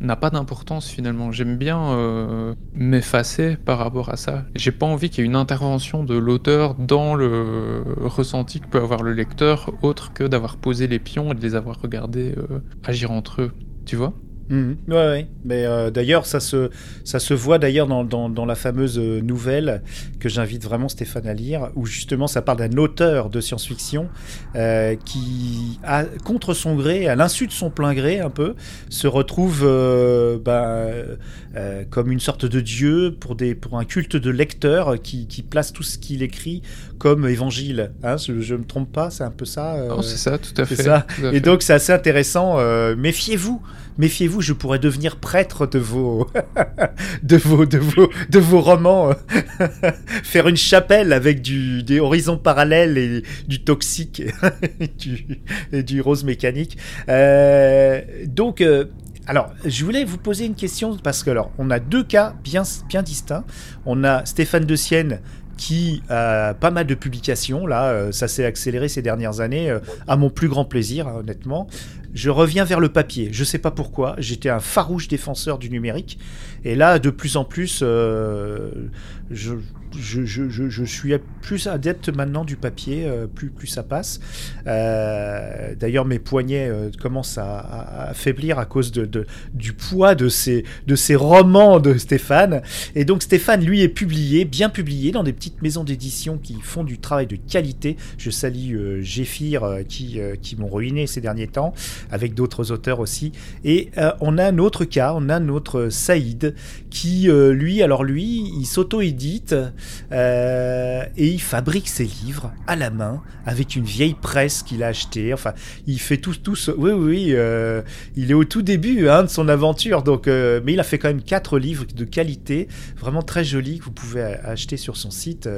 [0.00, 1.30] n'a pas d'importance finalement.
[1.30, 4.44] J'aime bien euh, m'effacer par rapport à ça.
[4.56, 8.80] J'ai pas envie qu'il y ait une intervention de l'auteur dans le ressenti que peut
[8.80, 12.60] avoir le lecteur, autre que d'avoir posé les pions et de les avoir regardés euh,
[12.84, 13.52] agir entre eux.
[13.84, 14.14] Tu vois?
[14.50, 14.76] Mhm.
[14.88, 15.28] Ouais.
[15.44, 16.70] Mais euh, d'ailleurs, ça se,
[17.04, 19.82] ça se voit d'ailleurs dans, dans, la fameuse euh, nouvelle
[20.18, 24.08] que j'invite vraiment Stéphane à lire, où justement ça parle d'un auteur de science-fiction
[24.56, 25.78] euh, qui,
[26.24, 28.56] contre son gré, à l'insu de son plein gré un peu,
[28.88, 29.60] se retrouve
[30.44, 31.16] ben,
[31.90, 35.72] comme une sorte de dieu pour, des, pour un culte de lecteur qui, qui place
[35.72, 36.62] tout ce qu'il écrit
[37.00, 37.92] comme évangile.
[38.04, 39.74] Hein, je, je me trompe pas, c'est un peu ça.
[39.74, 40.76] euh, c'est ça, tout à fait.
[40.76, 41.06] ça.
[41.18, 42.58] tout à Et donc c'est assez intéressant.
[42.58, 43.62] euh, méfiez-vous,
[43.96, 46.28] méfiez-vous, je pourrais devenir prêtre de vos,
[47.22, 49.60] de vos, de vos, de vos romans, euh,
[50.22, 54.22] faire une chapelle avec du, des horizons parallèles et du toxique
[54.80, 55.40] et du,
[55.72, 56.76] et du rose mécanique.
[57.08, 58.62] Euh, donc.
[59.26, 62.62] alors, je voulais vous poser une question parce que alors, on a deux cas bien,
[62.88, 63.44] bien distincts.
[63.86, 65.20] On a Stéphane de Sienne
[65.60, 67.66] qui a pas mal de publications.
[67.66, 71.16] Là, euh, ça s'est accéléré ces dernières années, euh, à mon plus grand plaisir, hein,
[71.18, 71.66] honnêtement.
[72.14, 73.28] Je reviens vers le papier.
[73.30, 74.14] Je sais pas pourquoi.
[74.16, 76.18] J'étais un farouche défenseur du numérique.
[76.64, 78.70] Et là, de plus en plus, euh,
[79.30, 79.52] je,
[79.98, 84.20] je, suis plus adepte maintenant du papier, euh, plus, ça passe.
[84.66, 90.28] Euh, D'ailleurs, mes poignets euh, commencent à, à- à faiblir à cause du poids de
[90.28, 90.64] ces,
[91.14, 92.62] romans de Stéphane.
[92.94, 96.84] Et donc, Stéphane, lui, est publié, bien publié, dans des petites maisons d'édition qui font
[96.84, 97.96] du travail de qualité.
[98.18, 101.74] Je salue Géphir, qui, qui m'ont ruiné ces derniers temps,
[102.10, 103.32] avec d'autres auteurs aussi.
[103.64, 106.54] Et on a un autre cas, on a notre Saïd,
[106.90, 109.54] qui, lui, alors lui, il s'auto-édite
[110.12, 114.88] euh, et il fabrique ses livres à la main avec une vieille presse qu'il a
[114.88, 115.32] achetée.
[115.32, 115.54] Enfin,
[115.86, 117.82] il fait tout, tout Oui, oui, euh,
[118.16, 120.02] il est au tout début hein, de son aventure.
[120.02, 123.78] Donc, euh, mais il a fait quand même quatre livres de qualité, vraiment très jolis,
[123.78, 125.48] que vous pouvez acheter sur son site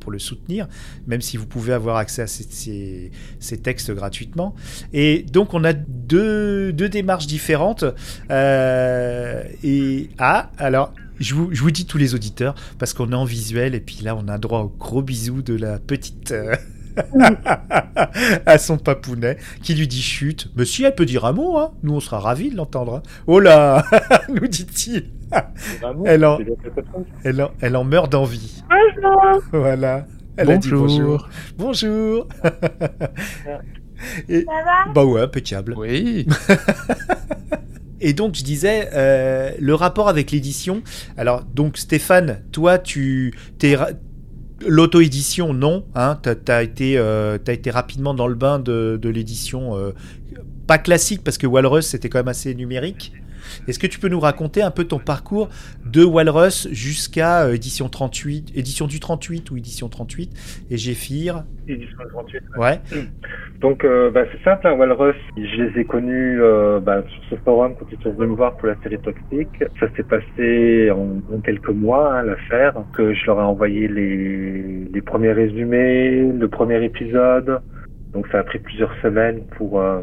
[0.00, 0.68] pour, le soutenir,
[1.06, 3.10] même si vous pouvez avoir accès à ces
[3.62, 4.54] textes gratuitement.
[4.92, 7.84] Et donc, on a deux, deux démarches différentes.
[8.30, 10.92] Et ah, alors.
[11.20, 14.00] Je vous, je vous dis tous les auditeurs parce qu'on est en visuel et puis
[14.02, 16.56] là on a droit au gros bisou de la petite euh,
[18.46, 20.50] à son papounet qui lui dit chute.
[20.56, 22.96] Mais si elle peut dire un mot, hein, nous on sera ravis de l'entendre.
[22.96, 23.02] hein.
[23.26, 23.84] Oh là,
[24.28, 25.10] nous dit-il.
[26.04, 26.38] Elle en-.
[27.24, 28.62] Elle en, elle en meurt d'envie.
[28.68, 29.42] Bonjour.
[29.52, 30.06] Voilà.
[30.36, 31.28] Elle a dit bonjour.
[31.58, 32.26] Bonjour.
[32.28, 32.28] Bonjour.
[34.28, 34.92] Et, Ça va?
[34.92, 35.74] bah ouais, impeccable.
[35.76, 36.26] Oui.
[38.02, 40.82] Et donc je disais euh, le rapport avec l'édition.
[41.16, 43.76] Alors donc Stéphane, toi tu t'es
[44.66, 49.76] l'auto-édition non, hein, t'as as été euh, été rapidement dans le bain de, de l'édition
[49.76, 49.92] euh,
[50.66, 53.12] pas classique parce que Walrus c'était quand même assez numérique.
[53.68, 55.48] Est-ce que tu peux nous raconter un peu ton parcours
[55.84, 61.44] de Walrus jusqu'à euh, édition 38, édition du 38 ou édition 38 et Géphir?
[61.68, 62.42] Édition 38.
[62.56, 62.80] Ouais.
[63.60, 67.42] Donc, euh, bah, c'est simple, hein, Walrus, je les ai connus euh, bah, sur ce
[67.44, 69.64] forum quand ils sont venus me voir pour la série Toxique.
[69.78, 74.88] Ça s'est passé en, en quelques mois, hein, l'affaire, que je leur ai envoyé les,
[74.92, 77.60] les premiers résumés, le premier épisode.
[78.12, 80.02] Donc, ça a pris plusieurs semaines pour, euh,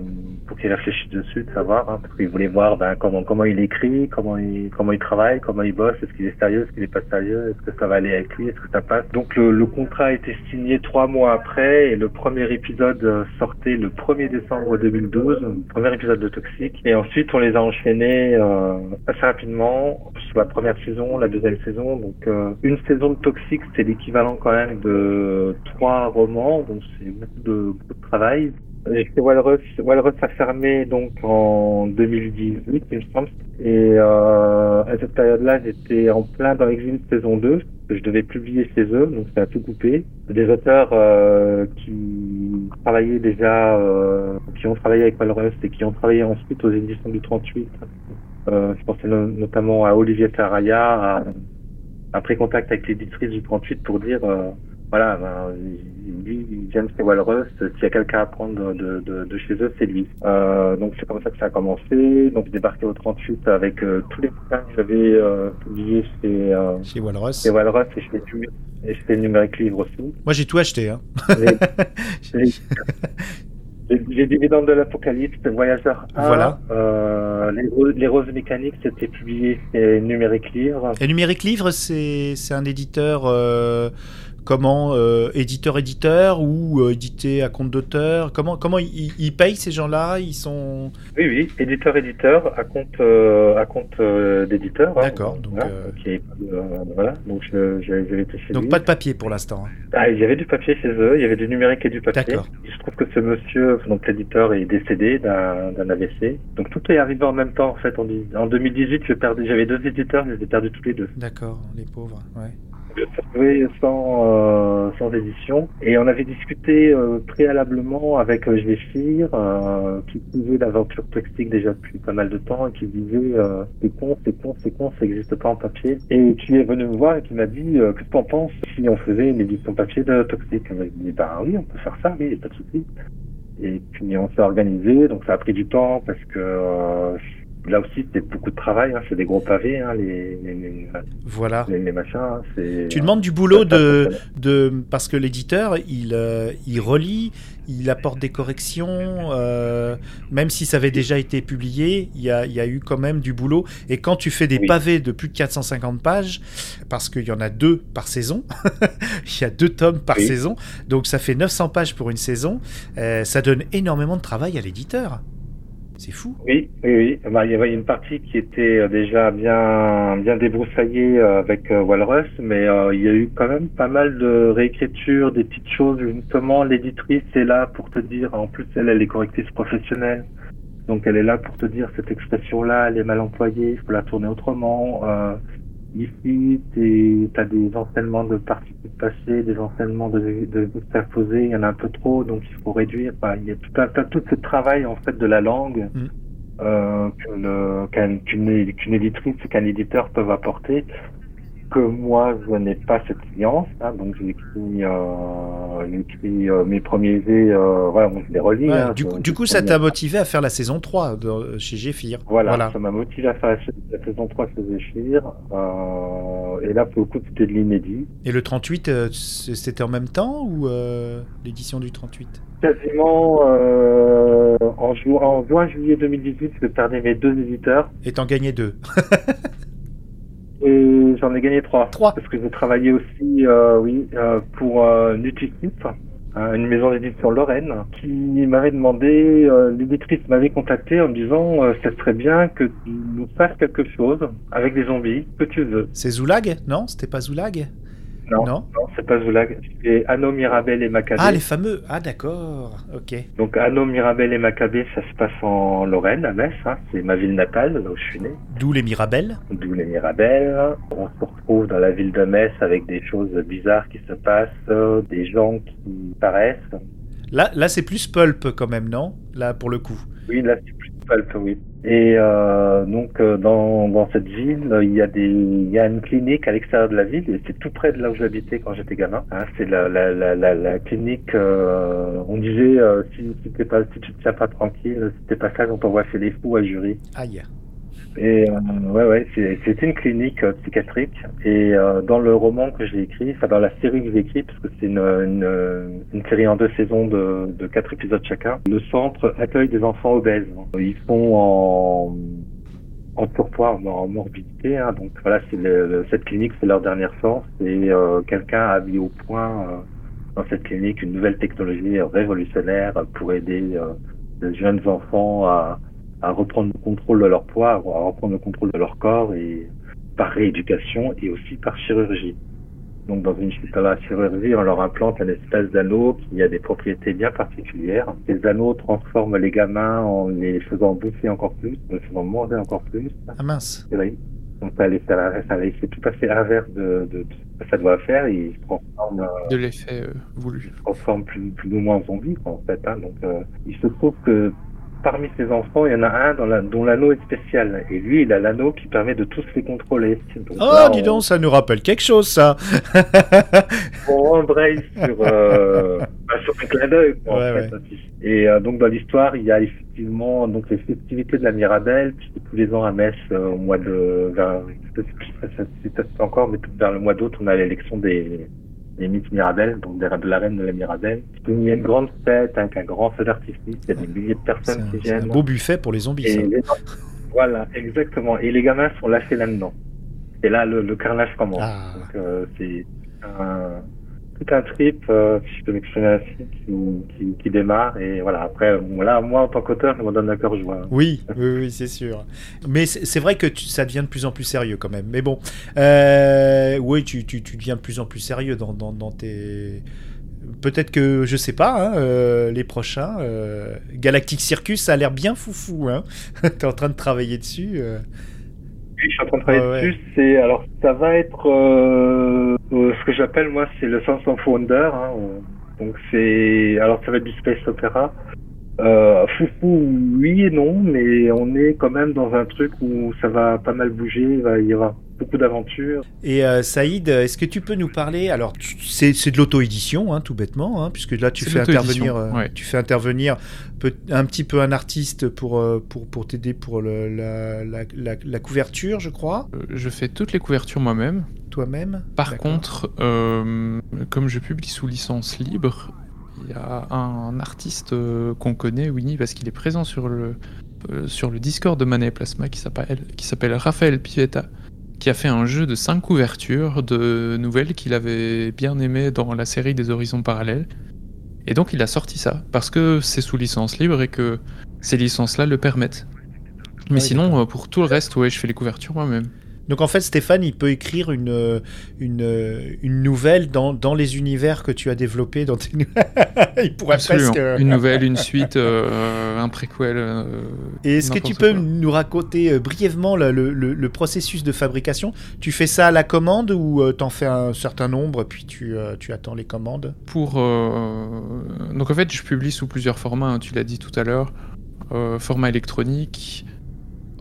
[0.49, 3.59] pour qu'ils réfléchissent dessus, de savoir, hein, parce qu'ils voulaient voir ben, comment, comment il
[3.59, 6.83] écrit, comment il, comment il travaille, comment il bosse, est-ce qu'il est sérieux, est-ce qu'il
[6.83, 9.07] est pas sérieux, est-ce que ça va aller avec lui, est-ce que ça passe.
[9.13, 13.25] Donc, le, le contrat a été signé trois mois après et le premier épisode euh,
[13.37, 16.81] sortait le 1er décembre 2012, le premier épisode de Toxique.
[16.83, 21.57] Et ensuite, on les a enchaînés euh, assez rapidement sur la première saison, la deuxième
[21.63, 21.97] saison.
[21.97, 27.11] Donc, euh, une saison de Toxique, c'est l'équivalent quand même de trois romans, donc c'est
[27.11, 28.51] beaucoup de, beaucoup de travail.
[28.87, 33.29] Fait Walrus, Walrus a fermé donc en 2018, il me semble.
[33.59, 38.01] Et euh, à cette période-là, j'étais en plein dans l'exil de saison 2, que je
[38.03, 40.07] devais publier chez eux, donc ça a tout coupé.
[40.29, 45.91] Des auteurs euh, qui travaillaient déjà, euh, qui ont travaillé avec Walrus et qui ont
[45.91, 47.71] travaillé ensuite aux éditions du 38.
[48.49, 51.23] Euh, je pensais no- notamment à Olivier Saraya, à,
[52.13, 54.51] a pris contact avec l'éditrice du 38 pour dire euh,
[54.91, 55.53] voilà, ben,
[56.25, 59.85] lui, chez Walrus, s'il y a quelqu'un à prendre de, de, de chez eux, c'est
[59.85, 60.07] lui.
[60.25, 62.31] Euh, donc c'est comme ça que ça a commencé.
[62.31, 66.55] Donc j'ai débarqué au 38 avec euh, tous les bouquins que j'avais euh, publiés chez,
[66.83, 67.41] Chez Walrus.
[67.43, 68.21] chez Walrus et chez,
[68.87, 70.13] et chez Numérique Livre aussi.
[70.25, 70.89] Moi j'ai tout acheté.
[70.89, 71.01] Hein.
[73.89, 76.59] Les dividendes de l'Apocalypse, Voyageur 1, Voilà.
[76.69, 80.91] euh, les, Ro- les Roses Mécaniques, c'était publié chez Numérique Livre.
[81.01, 83.23] Et Numérique Livre, c'est c'est un éditeur.
[83.25, 83.89] euh,
[84.49, 88.33] comment euh, éditeur-éditeur ou euh, édité à compte d'auteur?
[88.33, 90.17] Comment, comment ils, ils payent ces gens-là?
[90.19, 90.91] Ils sont.
[91.15, 94.97] Oui, oui, éditeur-éditeur à compte, euh, à compte euh, d'éditeur.
[94.97, 95.01] hein.
[95.03, 98.69] D'accord, donc, Voilà, voilà, donc je- j'ai j'ai été chez Donc lui.
[98.69, 99.65] pas de papier pour l'instant.
[99.67, 99.69] hein.
[99.93, 102.01] Ah, il y avait du papier chez eux, il y avait du numérique et du
[102.01, 102.23] papier.
[102.23, 102.47] D'accord.
[102.73, 106.39] Se trouve que ce monsieur, donc l'éditeur, est décédé d'un AVC.
[106.55, 107.93] Donc tout est arrivé en même temps, en fait.
[107.99, 111.09] En, en 2018, je perdais- j'avais deux éditeurs, je les ai perdus tous les deux.
[111.17, 112.19] D'accord, les pauvres.
[112.35, 112.49] Ouais.
[112.95, 113.03] Je
[113.83, 115.69] euh, sans édition.
[115.81, 121.99] Et on avait discuté euh, préalablement avec Jéphir, euh, qui suivait l'aventure toxique déjà depuis
[121.99, 123.35] pas mal de temps et qui disait
[123.81, 125.97] c'est con, c'est con, c'est con, ça n'existe pas en papier.
[126.09, 128.97] Et qui est venu me voir et qui m'a dit que t'en penses si on
[128.97, 132.35] faisait une édition papier de toxique m'a dit bah oui, on peut faire ça, oui,
[132.35, 132.85] pas de souci.
[133.61, 137.17] Et puis on s'est organisé, donc ça a pris du temps parce que
[137.67, 140.87] là aussi c'était beaucoup de travail, hein, c'est des gros pavés, hein, les, les, les,
[141.25, 141.65] Voilà.
[141.69, 142.15] les- machins.
[142.19, 147.31] hein, c'est- Tu demandes du boulot de, de parce que l'éditeur il euh, il relit,
[147.67, 148.87] il apporte des corrections,
[149.33, 149.95] euh,
[150.31, 152.97] même si ça avait déjà été publié, il y a, il y a eu quand
[152.97, 153.65] même du boulot.
[153.89, 154.65] Et quand tu fais des Oui.
[154.67, 156.41] pavés de plus de 450 pages,
[156.89, 158.43] parce qu'il y en a deux par saison,
[159.25, 160.25] il y a deux tomes par Oui.
[160.25, 160.55] saison,
[160.87, 162.59] donc ça fait 900 pages pour une saison,
[162.97, 165.21] euh, ça donne énormément de travail à l'éditeur.
[165.99, 166.33] C'est fou.
[166.47, 167.19] Oui, oui, oui.
[167.25, 171.81] Il y avait une partie qui était euh, déjà bien, bien débroussaillée euh, avec euh,
[171.81, 175.99] Walrus, mais il y a eu quand même pas mal de réécriture, des petites choses.
[175.99, 180.23] Justement, l'éditrice est là pour te dire, en plus, elle, est correctrice professionnelle.
[180.87, 183.91] Donc, elle est là pour te dire, cette expression-là, elle est mal employée, il faut
[183.91, 185.01] la tourner autrement.
[185.93, 191.55] Ici, tu as des enseignements de participes passés, des enseignements de, de juxtaposés, il y
[191.55, 193.13] en a un peu trop, donc il faut réduire.
[193.21, 196.07] Enfin, il y a tout, un, tout ce travail, en fait, de la langue Mm.
[196.61, 197.09] euh,
[197.87, 200.85] qu'un- qu'une éditrice et qu'un éditeur peuvent apporter
[201.71, 206.79] que moi je n'ai pas cette science hein, donc j'ai écrit, euh, écrit euh, mes
[206.79, 209.77] premiers jets euh, voilà bon, je les relis Ouais, hein, du, coup, du ça t'a
[209.79, 212.19] motivé à faire la saison 3 de- chez Géphir.
[212.27, 213.51] voilà, ça m'a motivé à faire
[213.91, 218.07] la, la saison 3 chez Zéphir euh, et là pour le coup c'était de l'inédit.
[218.25, 220.67] Et le 38, euh, c- c'était en même temps ou
[221.45, 227.89] l'édition du 38 quasiment en, ju- en juin juillet 2018 je perdais mes deux éditeurs.
[228.03, 228.75] Et t'en gagnais deux.
[230.61, 231.87] Et j'en ai gagné trois.
[231.91, 232.13] Trois.
[232.13, 235.15] Parce que j'ai travaillé aussi, euh, oui, euh, pour euh,
[236.35, 241.63] hein, une maison d'édition Lorraine, qui m'avait demandé, euh, l'éditrice m'avait contacté en me disant,
[241.63, 244.19] euh, ça serait bien que tu nous fasses quelque chose
[244.51, 245.87] avec des zombies, que tu veux.
[245.93, 246.57] C'est Zoulag?
[246.67, 247.67] Non C'était pas Zoulag?
[248.31, 249.57] Non, Non non, c'est pas Zoulag.
[249.83, 251.21] C'est Anno, Mirabel et Maccabée.
[251.23, 252.77] Ah, les fameux Ah, d'accord.
[252.93, 253.15] Ok.
[253.37, 257.15] Donc Anno, Mirabel et Maccabée, ça se passe en Lorraine, à Metz, hein, c'est ma
[257.15, 258.29] ville natale, là où je suis né.
[258.59, 259.37] D'où les Mirabelles.
[259.51, 260.75] d'où les Mirabelles.
[260.91, 264.49] On se retrouve dans la ville de Metz avec des choses bizarres qui se passent,
[264.69, 266.57] euh, des gens qui paraissent.
[267.31, 269.13] Là, là c'est plus pulp quand même, non?
[269.35, 269.99] Là, pour le coup.
[270.27, 271.57] Oui, là c'est plus pulp, oui.
[271.85, 275.79] Et euh, donc euh, dans, dans cette ville, euh, il y a des, il y
[275.79, 278.15] a une clinique à l'extérieur de la ville et c'est tout près de là où
[278.15, 279.23] j'habitais quand j'étais gamin.
[279.31, 281.33] Hein, c'est la, la, la, la, la clinique.
[281.35, 285.35] euh, on disait euh, si, si, pas, si tu te tiens pas tranquille, si t'es
[285.37, 286.99] pas sage, on t'envoie chez les fous à jury.
[287.15, 287.41] Aïe.
[288.17, 288.59] Et euh,
[288.91, 291.15] ouais, ouais, c'est une clinique euh, psychiatrique.
[291.43, 294.43] Et euh, dans le roman que j'ai écrit, enfin dans la série que j'ai écrit,
[294.43, 298.59] parce que c'est une, une, une série en deux saisons de, de quatre épisodes chacun,
[298.67, 300.47] le centre accueille des enfants obèses.
[300.77, 302.17] Ils sont en,
[303.15, 303.27] en
[303.87, 304.77] en, morbidité.
[304.77, 307.45] Hein, donc voilà, le- cette clinique, c'est leur dernière chance.
[307.61, 309.77] Et euh, quelqu'un a mis au point euh,
[310.35, 313.61] dans cette clinique une nouvelle technologie révolutionnaire pour aider
[314.41, 315.79] les jeunes enfants à
[316.21, 319.67] à reprendre le contrôle de leur poids, à reprendre le contrôle de leur corps et
[320.17, 322.35] par rééducation et aussi par chirurgie.
[323.07, 326.59] Donc dans une dans la chirurgie, on leur implante un espèce d'anneau qui a des
[326.59, 328.13] propriétés bien particulières.
[328.27, 332.55] Ces anneaux transforment les gamins en les faisant bouffer encore plus, en les faisant manger
[332.55, 333.09] encore plus.
[333.27, 333.87] Ah mince.
[333.91, 334.17] Et oui.
[334.61, 334.85] Donc ça
[335.47, 337.25] ça allait- c'est tout à fait l'inverse de, de, de
[337.59, 338.27] ce que ça doit faire.
[338.27, 340.61] Ils se transforment euh, de l'effet euh, voulu.
[340.61, 342.79] se transforme plus, plus ou moins en zombie, quoi, en fait.
[342.85, 342.97] Hein.
[342.97, 344.51] Donc, euh, il se trouve que
[345.03, 347.85] parmi ces enfants, il y en a un dans la, dont l'anneau est spécial.
[347.89, 350.19] Et lui, il a l'anneau qui permet de tous les contrôler.
[350.35, 352.55] Donc Oh, là, dis on- donc, ça nous rappelle quelque chose, ça.
[354.09, 357.15] on embraye sur, euh, bah, sur un clin d'œil.
[357.25, 357.69] Ouais.
[358.21, 362.13] Et euh, donc dans l'histoire, il y a effectivement donc les festivités de la Mirabelle,
[362.19, 364.61] qui sont tous les ans à Metz euh, au mois de, vers,
[364.95, 365.25] je sais plus
[365.83, 365.89] si
[366.19, 368.47] encore, mais vers le mois d'août, on a l'élection des
[368.99, 371.21] des Miss Mirabelle, donc de la reine de la Mirabelle.
[371.47, 374.07] Il y a une grande fête avec un grand feu d'artifice, il y a des
[374.07, 375.31] milliers de personnes un, qui c'est un viennent.
[375.31, 376.41] beau buffet pour les zombies, ça.
[376.41, 376.61] les-
[377.31, 378.37] voilà, exactement.
[378.39, 379.73] Et les gamins sont lâchés là-dedans.
[380.43, 381.59] Et là, le, le carnage commence.
[381.61, 381.93] Ah.
[381.95, 382.85] Donc, euh, c'est
[383.23, 383.81] un-
[384.39, 387.97] tout un trip, euh, si je peux m'exprimer ainsi, qui, démarre.
[387.97, 390.81] Et voilà, après, voilà, moi, en tant qu'auteur, je me donne un cœur joie.
[390.91, 392.25] Oui, oui, c'est sûr.
[392.67, 395.07] Mais c'est vrai que tu- ça devient de plus en plus sérieux quand même.
[395.09, 395.39] Mais bon,
[395.77, 399.83] euh, oui, tu, tu, tu deviens de plus en plus sérieux dans, tes.
[400.61, 403.17] Peut-être que, je sais pas, hein, euh, les prochains.
[403.93, 405.89] Galactic Circus, ça a l'air bien foufou.
[405.89, 406.03] Hein
[406.41, 407.81] T'es en train de travailler dessus.
[409.01, 409.99] Oui, je suis en train de travailler Ouais, dessus.
[410.15, 414.45] C'est alors ça va être euh, euh, ce que j'appelle moi, c'est le Sense of
[414.45, 414.89] Wonder.
[414.93, 415.11] Hein,
[415.79, 418.13] donc c'est alors ça va être du space opéra.
[418.81, 419.89] Euh, foufou,
[420.19, 423.73] oui et non, mais on est quand même dans un truc où ça va pas
[423.73, 424.21] mal bouger.
[424.21, 426.01] Il va y avoir beaucoup d'aventures.
[426.23, 430.13] Et euh, Saïd, est-ce que tu peux nous parler Alors, tu- c'est c'est de l'auto-édition,
[430.13, 432.51] hein, tout bêtement, hein, puisque là, tu fais intervenir, euh, ouais.
[432.53, 433.37] tu fais intervenir
[434.11, 438.15] un petit peu un artiste pour euh, pour pour t'aider pour le- la, la, la,
[438.23, 441.25] la couverture, je crois, Euh, Je fais toutes les couvertures moi-même.
[441.51, 442.03] toi-même.
[442.15, 442.51] Par D'accord.
[442.53, 445.91] contre, euh, comme je publie sous licence libre,
[446.45, 450.35] il y a un artiste euh, qu'on connaît, Winnie, parce qu'il est présent sur le,
[450.91, 454.45] euh, sur le Discord de Manet Plasma qui s'appelle qui s'appelle Raphaël Pivetta,
[454.99, 459.33] qui a fait un jeu de 5 couvertures de nouvelles qu'il avait bien aimé dans
[459.33, 460.67] la série des Horizons Parallèles.
[461.47, 464.39] Et donc il a sorti ça, parce que c'est sous licence libre et que
[464.81, 466.05] ces licences-là le permettent.
[466.91, 469.29] Mais sinon, euh, pour tout le reste, ouais, je fais les couvertures moi-même.
[469.69, 471.59] Donc en fait, Stéphane, il peut écrire une euh,
[471.99, 475.69] une, euh, une nouvelle dans, dans les univers que tu as développés dans tes.
[476.63, 477.31] il pourrait Absolument.
[477.31, 477.61] presque.
[477.61, 479.95] Une nouvelle, une suite, euh, un préquel.
[479.97, 480.23] euh,
[480.83, 481.61] Et est-ce que tu peux quoi.
[481.61, 485.13] nous raconter euh, brièvement le, le- le- processus de fabrication?
[485.39, 488.75] Tu fais ça à la commande ou euh, t'en fais un certain nombre puis tu,
[488.75, 489.93] euh, tu attends les commandes?
[490.07, 491.05] Pour, euh,
[491.75, 494.33] Donc en fait, je publie sous plusieurs formats, hein, tu l'as dit tout à l'heure.
[494.91, 496.45] Euh, format électronique,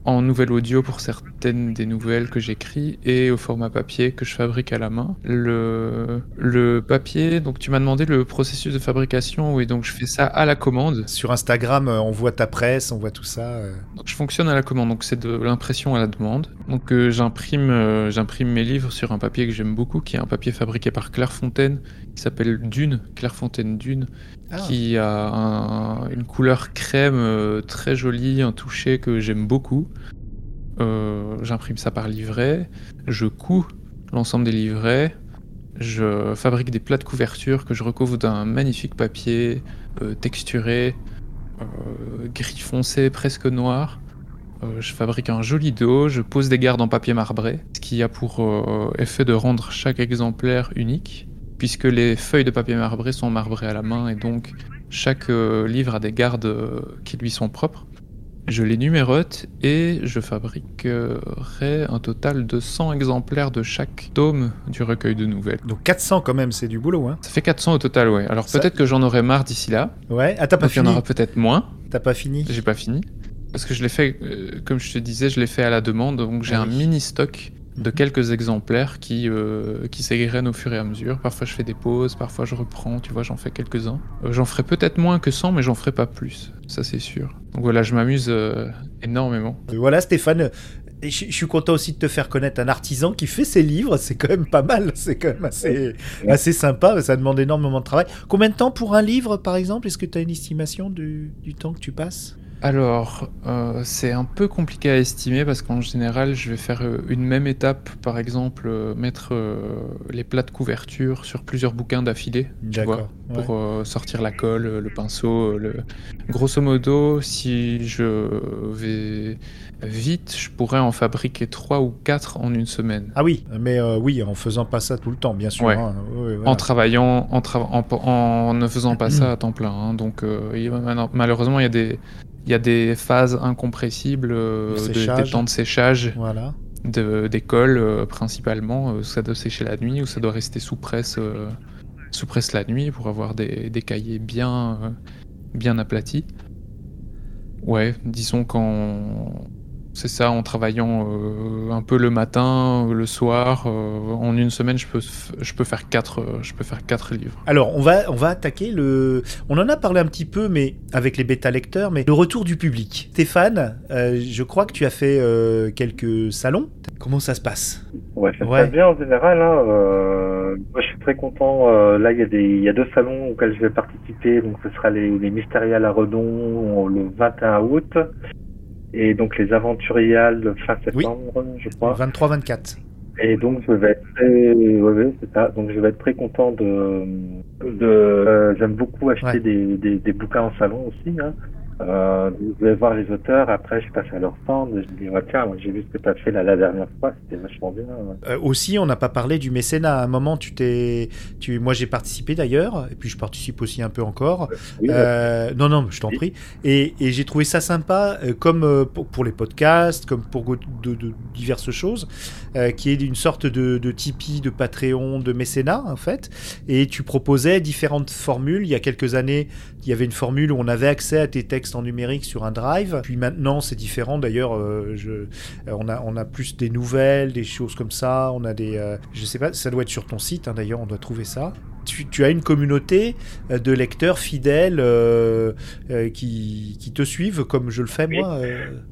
[0.05, 1.01] en nouvelle audio pour
[1.41, 5.17] certaines des nouvelles que j'écris, et au format papier que je fabrique à la main.
[5.23, 10.07] Le, le papier, donc tu m'as demandé le processus de fabrication, oui, donc je fais
[10.07, 11.05] ça à la commande.
[11.09, 13.53] Sur Instagram, euh, on voit ta presse, on voit tout ça.
[13.53, 13.73] euh.
[13.97, 16.49] Donc, je fonctionne à la commande, donc c'est de l'impression à la demande.
[16.69, 20.21] Donc euh, j'imprime, euh, j'imprime mes livres sur un papier que j'aime beaucoup, qui est
[20.21, 21.81] un papier fabriqué par Clairefontaine,
[22.17, 24.07] qui s'appelle Dune, Clairefontaine Dune,
[24.51, 24.57] Ah.
[24.67, 29.89] qui a un- une couleur crème euh, très jolie, un toucher que j'aime beaucoup.
[30.81, 32.69] Euh, j'imprime ça par livret,
[33.07, 33.67] je couds
[34.13, 35.17] l'ensemble des livrets,
[35.77, 39.63] je fabrique des plats de couverture que je recouvre d'un magnifique papier
[40.03, 40.95] euh, texturé,
[41.61, 44.01] euh, gris foncé, presque noir.
[44.81, 48.09] Je fabrique un joli dos, je pose des gardes en papier marbré, ce qui a
[48.09, 48.45] pour
[48.99, 53.73] effet de rendre chaque exemplaire unique, puisque les feuilles de papier marbré sont marbrées à
[53.73, 54.51] la main et donc
[54.91, 57.87] chaque livre a des gardes qui lui sont propres.
[58.49, 64.83] Je les numérote et je fabriquerai un total de 100 exemplaires de chaque tome du
[64.83, 65.61] recueil de nouvelles.
[65.67, 67.09] Donc 400 quand même, c'est du boulot.
[67.09, 67.19] Hein.
[67.21, 68.27] Ça fait 400 au total, ouais.
[68.29, 69.95] Alors Ça- peut-être que j'en aurai marre d'ici là.
[70.11, 70.35] Ouais.
[70.39, 71.67] Ah, t'as pas Donc il y en fini aura peut-être moins.
[71.91, 73.03] T'as pas fini J'ai pas fini.
[73.53, 75.81] Parce que je l'ai fait, euh, comme je te disais, je l'ai fait à la
[75.81, 76.17] demande.
[76.17, 80.73] Donc j'ai Ah un mini stock de quelques exemplaires qui, euh, qui s'égrènent au fur
[80.75, 81.21] et à mesure.
[81.21, 84.01] Parfois je fais des pauses, parfois je reprends, tu vois, j'en fais quelques-uns.
[84.25, 87.35] Euh, j'en ferai peut-être moins que 100, mais j'en ferai pas plus, ça c'est sûr.
[87.55, 88.69] Donc voilà, je m'amuse euh,
[89.03, 89.61] énormément.
[89.73, 90.51] Euh, Voilà, Stéphane.
[91.01, 93.63] Et je je suis content aussi de te faire connaître un artisan qui fait ses
[93.63, 93.97] livres.
[93.99, 94.91] C'est quand même pas mal.
[94.97, 95.93] C'est quand même assez,
[96.29, 97.01] assez sympa.
[97.03, 98.07] Ça demande énormément de travail.
[98.29, 99.87] Combien de temps pour un livre, par exemple?
[99.87, 102.37] Est-ce que tu as une estimation du, du temps que tu passes?
[102.61, 106.99] Alors, euh, c'est un peu compliqué à estimer parce qu'en général, je vais faire euh,
[107.09, 109.57] une même étape, par exemple, euh, mettre euh,
[110.11, 114.79] les plats de couverture sur plusieurs bouquins d'affilée, tu vois, pour euh, sortir la colle,
[114.79, 115.57] le pinceau.
[115.57, 115.75] Le...
[116.31, 118.29] Grosso modo, si je
[118.73, 119.39] vais
[119.83, 123.13] vite, je pourrais en fabriquer trois ou quatre en une semaine.
[123.15, 125.67] Ah oui, mais oui, en faisant pas ça tout le temps, bien sûr.
[125.67, 125.75] Ouais.
[125.77, 125.95] hein.
[126.13, 126.51] Ouais, voilà.
[126.51, 129.71] En travaillant, en, tra- en, en ne faisant pas ça à temps plein.
[129.71, 129.95] hein.
[129.95, 130.25] Donc,
[131.13, 131.99] malheureusement, il y a des,
[132.49, 134.81] il y a des phases incompressibles, euh, de-
[135.25, 136.15] des temps de séchage.
[136.17, 136.55] Voilà.
[136.85, 138.93] de- d'école euh, principalement.
[138.95, 141.49] Euh, ça doit sécher la nuit ou ça doit rester sous presse, euh,
[142.13, 144.95] sous presse la nuit pour avoir des, des cahiers bien,
[145.55, 146.25] bien aplatis.
[147.63, 149.47] Ouais, disons qu'en.
[149.99, 154.79] C'est ça, en travaillant euh, un peu le matin, le soir, euh, en une semaine,
[154.79, 157.37] je peux, je peux faire quatre, euh, je peux faire quatre livres.
[157.49, 159.25] Alors, on va, on va attaquer le.
[159.49, 162.45] On en a parlé un petit peu, mais avec les bêta lecteurs, mais le retour
[162.45, 163.09] du public.
[163.11, 166.69] Stéphane, euh, je crois que tu as fait euh, quelques salons.
[167.01, 167.85] Comment ça se passe?
[168.15, 168.61] Ouais, ça se Ouais.
[168.63, 169.43] passe bien en général.
[169.43, 169.65] Hein.
[169.69, 171.69] Euh, moi, je suis très content.
[171.71, 174.43] Euh, là, il y, a des, il y a deux salons auxquels je vais participer.
[174.43, 175.45] Donc, ce sera les, les
[175.75, 177.93] à Redon le 21 août.
[178.95, 181.95] Et donc, les Aventuriales fin septembre, je crois.
[181.95, 182.79] 23-24.
[183.21, 185.49] Et donc je vais être très, ouais, ouais, c'est ça.
[185.49, 187.05] Donc je vais être très content de,
[187.65, 187.85] de.
[187.85, 189.41] euh, J'aime beaucoup acheter Ouais.
[189.41, 191.17] des, des, des bouquins en salon aussi.
[191.21, 191.35] Hein.
[191.81, 193.49] Euh, je vais voir les auteurs.
[193.49, 194.71] Après, je passe à leur stand.
[194.75, 197.13] Je dis ouais, tiens, j'ai vu ce que tu as fait là, la dernière fois.
[197.23, 197.85] C'était vachement bien.
[197.85, 198.17] ouais.
[198.31, 199.99] Euh, aussi, on n'a pas parlé du mécénat.
[200.01, 201.09] À un moment, tu t'es,
[201.39, 204.49] tu, moi j'ai participé d'ailleurs, et puis je participe aussi un peu encore.
[204.81, 206.17] Oui, Euh, non, non, je t'en Oui.
[206.17, 206.33] prie.
[206.65, 210.45] Et, et j'ai trouvé ça sympa, euh, comme euh, pour, pour les podcasts, comme pour
[210.83, 212.09] de, de diverses choses,
[212.57, 216.29] euh, qui est une sorte de, de Tipeee, de Patreon, de mécénat en fait.
[216.67, 218.63] Et tu proposais différentes formules.
[218.63, 219.49] Il y a quelques années,
[219.89, 222.45] il y avait une formule où on avait accès à tes textes en numérique sur
[222.45, 223.01] un drive.
[223.03, 224.19] Puis maintenant, c'est différent.
[224.19, 225.27] D'ailleurs, euh, je, euh,
[225.69, 228.31] on a, on a plus des nouvelles, des choses comme ça.
[228.35, 230.47] On a des, euh, je sais pas, ça doit être sur ton site.
[230.47, 231.55] hein, D'ailleurs, on doit trouver ça.
[231.87, 233.17] Tu, tu as une communauté
[233.49, 235.53] de lecteurs fidèles euh,
[235.91, 238.19] euh, qui, qui te suivent comme je le fais Oui.
[238.19, 238.41] moi.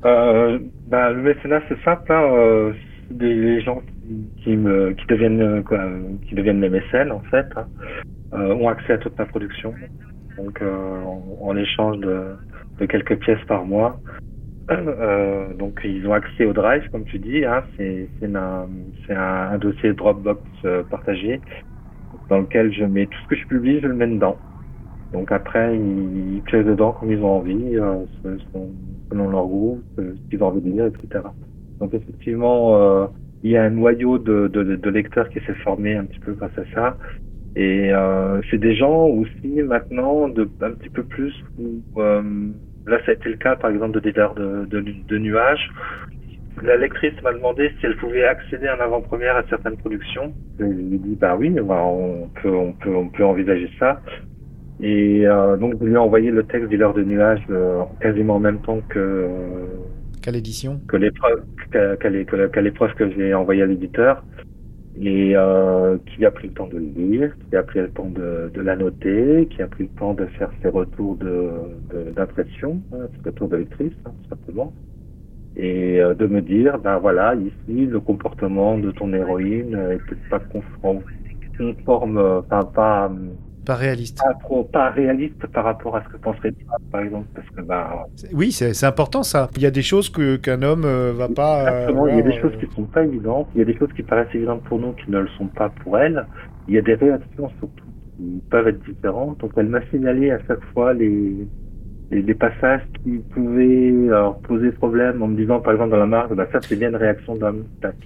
[0.06, 0.58] euh.
[0.88, 2.10] Bah, le mécénat, c'est simple.
[2.10, 2.72] Hein,
[3.10, 5.78] des les gens qui, qui me, qui deviennent, quoi,
[6.26, 7.66] qui deviennent mes mécènes en fait, hein,
[8.32, 9.74] ont accès à toute ma production.
[10.38, 12.34] Donc, euh, en, en échange de,
[12.78, 14.00] de quelques pièces par mois.
[14.68, 17.44] Euh, donc, ils ont accès au drive, comme tu dis.
[17.44, 18.68] Hein, c'est un,
[19.10, 21.40] un, dossier Dropbox euh, partagé
[22.28, 24.40] dans lequel je mets tout ce que je publie, je le mets dedans.
[25.12, 28.74] Donc après, ils, piochent dedans comme ils ont envie, euh, selon-
[29.30, 31.24] leur goût, euh, ce qu'ils ont envie de lire, etc.
[31.80, 33.06] Donc effectivement, euh,
[33.42, 36.32] il y a un noyau de, de, de lecteurs qui s'est formé un petit peu
[36.34, 36.98] grâce à ça.
[37.56, 42.22] Et euh, c'est des gens aussi maintenant de un petit peu plus où euh,
[42.86, 45.70] là ça a été le cas par exemple de dealers de, de, de nuages.
[46.62, 50.34] La lectrice m'a demandé si elle pouvait accéder en avant-première à certaines productions.
[50.58, 54.02] Je lui ai dit bah oui, bah, on peut on peut on peut envisager ça.
[54.82, 58.40] Et euh, donc je lui ai envoyé le texte dealer de nuages euh, quasiment en
[58.40, 59.26] même temps que
[60.22, 60.80] Quelle édition?
[60.88, 61.94] que l'épreuve que
[62.48, 64.22] qu'à l'épreuve que j'ai envoyée à l'éditeur
[64.96, 68.08] et euh, qui a pris le temps de le lire, qui a pris le temps
[68.10, 72.12] de, de la noter, qui a pris le temps de faire ses retours de de-
[72.12, 74.74] d'impression, hein, ses retours de lectrice, hein, simplement,
[75.56, 80.26] et euh, de me dire ben voilà ici le comportement de ton héroïne est peut-être
[80.28, 81.02] pas conforme,
[81.58, 83.10] conforme, euh, enfin pas
[83.66, 84.18] Pas réaliste.
[84.18, 86.54] pas trop pas réaliste par rapport à ce que penserait
[86.92, 87.62] par exemple parce que
[88.14, 89.50] C'est- Oui, c'est important ça.
[89.56, 91.58] Il y a des choses qu'un homme euh, va pas.
[91.58, 93.64] euh, Exactement, il y a des choses euh, qui sont pas évidentes, il y a
[93.64, 96.24] des choses qui paraissent évidentes pour nous qui ne le sont pas pour elle.
[96.68, 99.38] Il y a des réactions surtout qui peuvent être différentes.
[99.40, 101.48] Donc elle m'a signalé à chaque fois les,
[102.10, 106.06] les, les passages qui pouvaient euh, poser problème en me disant par exemple dans la
[106.06, 107.64] marque, bah, ça c'est bien une réaction d'homme.
[107.80, 107.96] Tac.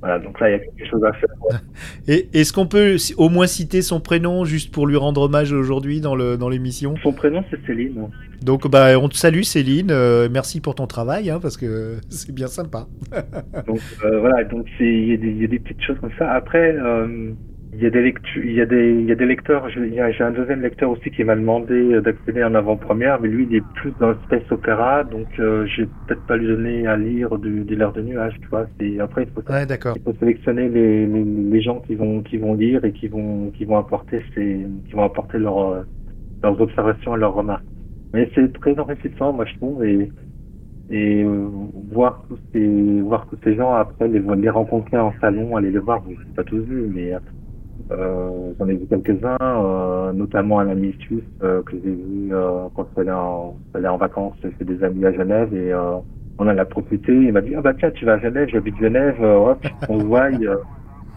[0.00, 1.28] Voilà, donc là il y a quelque chose à faire.
[2.08, 6.00] Et est-ce qu'on peut au moins citer son prénom juste pour lui rendre hommage aujourd'hui
[6.00, 6.94] dans le dans l'émission?
[7.02, 8.08] Son prénom c'est Céline.
[8.40, 12.32] Donc bah on te salue Céline, euh, merci pour ton travail hein, parce que c'est
[12.32, 12.86] bien sympa.
[13.66, 15.98] Donc euh, voilà, donc c'est il y, a des- il y a des petites choses
[16.00, 16.30] comme ça.
[16.30, 17.32] Après, euh,
[17.74, 19.68] il y a des lectures, il y a des il y a des lecteurs.
[19.68, 23.56] J'ai un deuxième lecteur aussi qui m'a demandé euh, d'accéder en avant-première, mais lui il
[23.56, 27.38] est plus dans le space opéra, donc euh, j'ai peut-être pas lui donné à lire
[27.38, 28.66] du des l'air de nuages, tu vois.
[29.00, 29.94] Après il faut Ouais d'accord.
[29.96, 33.50] il faut sélectionner les, les, les gens qui vont qui vont lire et qui vont
[33.50, 35.82] qui vont apporter ces qui vont apporter leurs euh,
[36.42, 37.64] leurs observations et leurs remarques.
[38.14, 40.10] Mais c'est très enrichissant, moi je trouve, et
[40.90, 41.48] et euh,
[41.92, 45.78] voir tous ces voir tous ces gens après les les rencontrer en salon, aller les
[45.78, 47.12] voir, je les ai pas tous vus, mais
[47.90, 52.88] j'en ai vu quelques-uns, euh, notamment un ami suisse euh, que j'ai vu euh, quand
[52.96, 55.96] je suis en, allé en vacances chez des amis à Genève et euh,
[56.38, 57.12] on en a profité.
[57.12, 60.00] Il m'a dit ah bah tiens tu vas à Genève, j'habite Genève, euh, hop, on
[60.00, 60.30] se voit.
[60.30, 60.56] euh,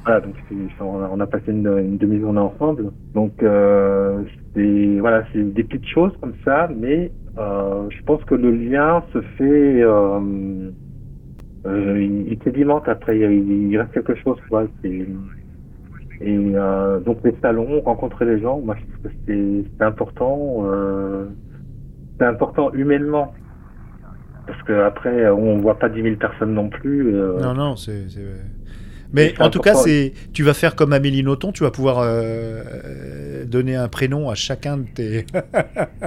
[0.06, 0.36] voilà donc
[0.80, 2.92] on a, passé une, demi-journée ensemble.
[3.14, 4.24] Donc euh,
[4.56, 9.04] c'est voilà c'est des petites choses comme ça, mais euh, je pense que le lien
[9.14, 9.82] se fait.
[9.84, 10.72] Euh,
[11.68, 14.66] euh, il, il sédimente après, il, il reste quelque chose quoi.
[14.82, 15.06] C'est
[16.22, 20.64] et euh, donc les salons, rencontrer les gens, moi je trouve que c'est important.
[20.66, 21.26] Euh,
[22.20, 23.34] important humainement.
[24.48, 27.16] Parce que après, on voit pas 10 000 personnes non plus.
[27.16, 28.06] euh, Non non c'est.
[29.14, 32.64] Mais en tout cas c'est tu vas faire comme Amélie Nothomb, tu vas pouvoir euh,
[32.86, 35.26] euh, donner un prénom à chacun de tes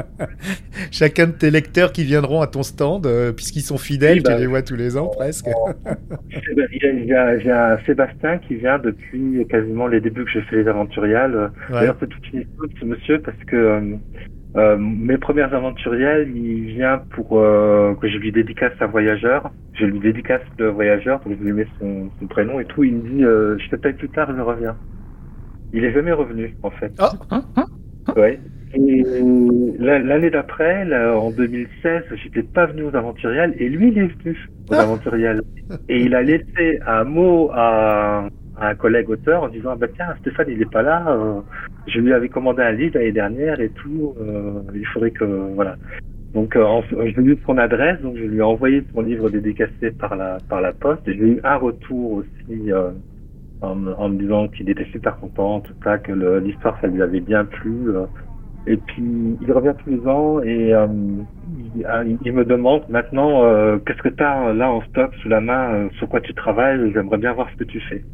[0.91, 4.35] chacun de tes lecteurs qui viendront à ton stand euh, puisqu'ils sont fidèles, Oui, bah,
[4.35, 5.47] tu les vois tous les ans presque.
[5.49, 5.53] A-
[6.75, 11.53] il y a Sébastien qui vient depuis quasiment les débuts que j'ai fait les aventuriales.
[11.69, 11.75] Ouais.
[11.81, 13.97] D'ailleurs, c'est toute une histoire de ce monsieur parce que
[14.57, 19.51] euh, euh, mes premières aventuriales, il vient pour euh, que je lui dédicace un voyageur.
[19.75, 22.85] Je lui dédicace le voyageur, donc je lui mets son, son prénom et tout.
[22.85, 24.79] Il me dit, euh, je paye plus tard, je reviens.
[25.73, 26.95] Il est jamais revenu, en fait.
[27.01, 27.11] Hein
[28.17, 28.41] Ouais.
[28.75, 29.05] Et
[29.79, 34.39] la- l'année d'après, en 2016, j'étais pas venu aux aventuriales et lui, il est venu
[34.69, 35.43] aux aventuriales.
[35.89, 39.89] Et il a laissé un mot à, à un collègue auteur en disant ah bah
[39.95, 41.43] tiens Stéphane il est pas là, euh,
[41.87, 45.79] je lui avais commandé un livre l'année dernière et tout, euh, il faudrait que voilà.
[46.35, 49.93] Donc euh, je lui ai son adresse, donc je lui ai envoyé son livre dédicacé
[49.93, 51.03] par la par la poste.
[51.07, 52.93] J'ai eu un retour aussi euh,
[53.61, 57.21] en, en me disant qu'il était super content, tout ça, que l'histoire ça lui avait
[57.21, 57.91] bien plu.
[57.91, 58.07] euh.
[58.67, 60.75] et puis il revient tous les ans et
[61.47, 63.43] il, ah, il- il me demande maintenant
[63.87, 66.93] qu'est-ce que tu as là en stock sous la main, sur quoi tu travailles.
[66.93, 68.05] J'aimerais bien voir ce que tu fais.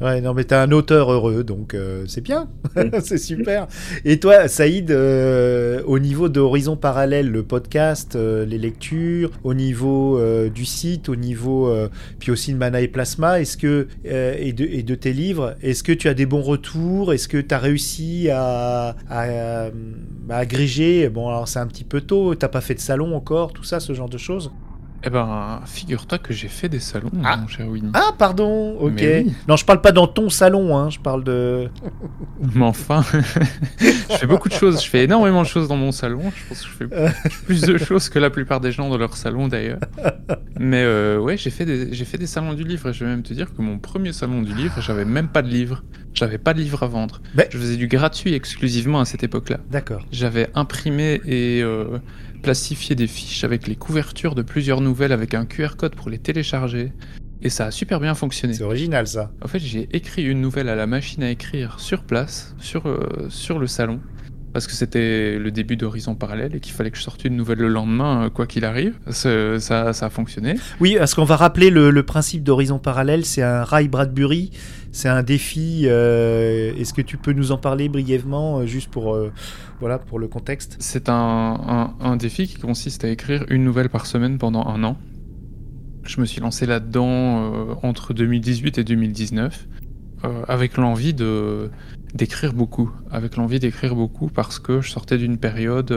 [0.00, 2.48] Ouais, non, mais t'es un auteur heureux, donc euh, c'est bien,
[3.02, 3.66] c'est super.
[4.06, 9.52] Et toi, Saïd, euh, au niveau de Horizon Parallèle, le podcast, euh, les lectures, au
[9.52, 11.70] niveau du site, au niveau,
[12.18, 15.82] puis aussi de Mana et Plasma, est-ce que, et, de, et de tes livres, est-ce
[15.82, 17.12] que tu as des bons retours?
[17.12, 21.10] Est-ce que tu as réussi à, à, à agréger?
[21.10, 23.80] Bon, alors c'est un petit peu tôt, t'as pas fait de salon encore, tout ça,
[23.80, 24.50] ce genre de choses?
[25.02, 27.38] Eh ben, figure-toi que j'ai fait des salons, Ah.
[27.38, 27.90] mon cher Winnie.
[27.94, 28.92] Ah, pardon, ok.
[29.00, 29.32] Oui.
[29.48, 31.68] Non, je parle pas dans ton salon, hein, je parle de.
[32.54, 33.02] Mais enfin,
[33.80, 34.82] je fais beaucoup de choses.
[34.84, 36.30] Je fais énormément de choses dans mon salon.
[36.36, 39.16] Je pense que je fais plus de choses que la plupart des gens dans leur
[39.16, 39.78] salon d'ailleurs.
[40.58, 43.10] Mais euh, ouais, j'ai fait, des, j'ai fait des salons du livre et je vais
[43.10, 45.82] même te dire que mon premier salon du livre, j'avais même pas de livre.
[46.12, 47.22] J'avais pas de livre à vendre.
[47.36, 49.58] Mais- Je faisais du gratuit exclusivement à cette époque-là.
[49.70, 50.04] D'accord.
[50.12, 51.98] J'avais imprimé et euh,
[52.40, 56.18] plastifié des fiches avec les couvertures de plusieurs nouvelles avec un QR code pour les
[56.18, 56.92] télécharger.
[57.42, 58.54] Et ça a super bien fonctionné.
[58.54, 59.30] C'est original, ça.
[59.42, 63.26] En fait, j'ai écrit une nouvelle à la machine à écrire sur place, sur, euh,
[63.30, 64.00] sur le salon,
[64.52, 67.58] parce que c'était le début d'Horizon Parallèle et qu'il fallait que je sorte une nouvelle
[67.58, 68.98] le lendemain, euh, quoi qu'il arrive.
[69.08, 70.56] Ça, ça, ça a fonctionné.
[70.80, 74.50] Oui, parce qu'on va rappeler le, le principe d'Horizon Parallèle, c'est un Ray Bradbury,
[74.92, 75.82] c'est un défi.
[75.86, 79.32] euh, Est-ce que tu peux nous en parler brièvement, euh, juste pour, euh,
[79.80, 80.76] voilà, pour le contexte?
[80.80, 84.96] C'est un, un- défi qui consiste à écrire une nouvelle par semaine pendant un an.
[86.02, 89.68] Je me suis lancé là-dedans entre 2018 et 2019,
[90.24, 91.70] euh, avec l'envie de
[92.14, 95.92] d'écrire beaucoup, avec l'envie d'écrire beaucoup parce que je sortais d'une période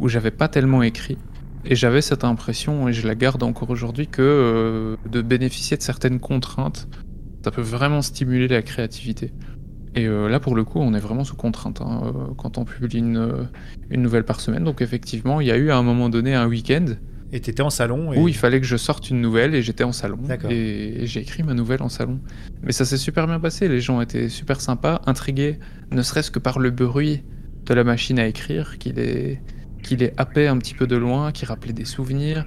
[0.00, 1.18] où j'avais pas tellement écrit.
[1.64, 6.18] Et j'avais cette impression, et je la garde encore aujourd'hui, que de bénéficier de certaines
[6.18, 6.88] contraintes,
[7.44, 9.32] ça peut vraiment stimuler la créativité.
[9.96, 12.64] Et euh, là, pour le coup, on est vraiment sous contrainte hein, euh, quand on
[12.64, 13.42] publie une, euh,
[13.90, 14.62] une nouvelle par semaine.
[14.62, 16.86] Donc effectivement, il y a eu à un moment donné un week-end
[17.32, 18.18] Et t'étais en salon et...
[18.18, 20.18] où il fallait que je sorte une nouvelle et j'étais en salon.
[20.22, 20.50] D'accord.
[20.50, 22.20] Et, et j'ai écrit ma nouvelle en salon.
[22.62, 23.68] Mais ça s'est super bien passé.
[23.68, 25.58] Les gens étaient super sympas, intrigués,
[25.92, 27.22] ne serait-ce que par le bruit
[27.66, 29.40] de la machine à écrire, qui les,
[29.82, 32.46] qui les happait un petit peu de loin, qui rappelait des souvenirs.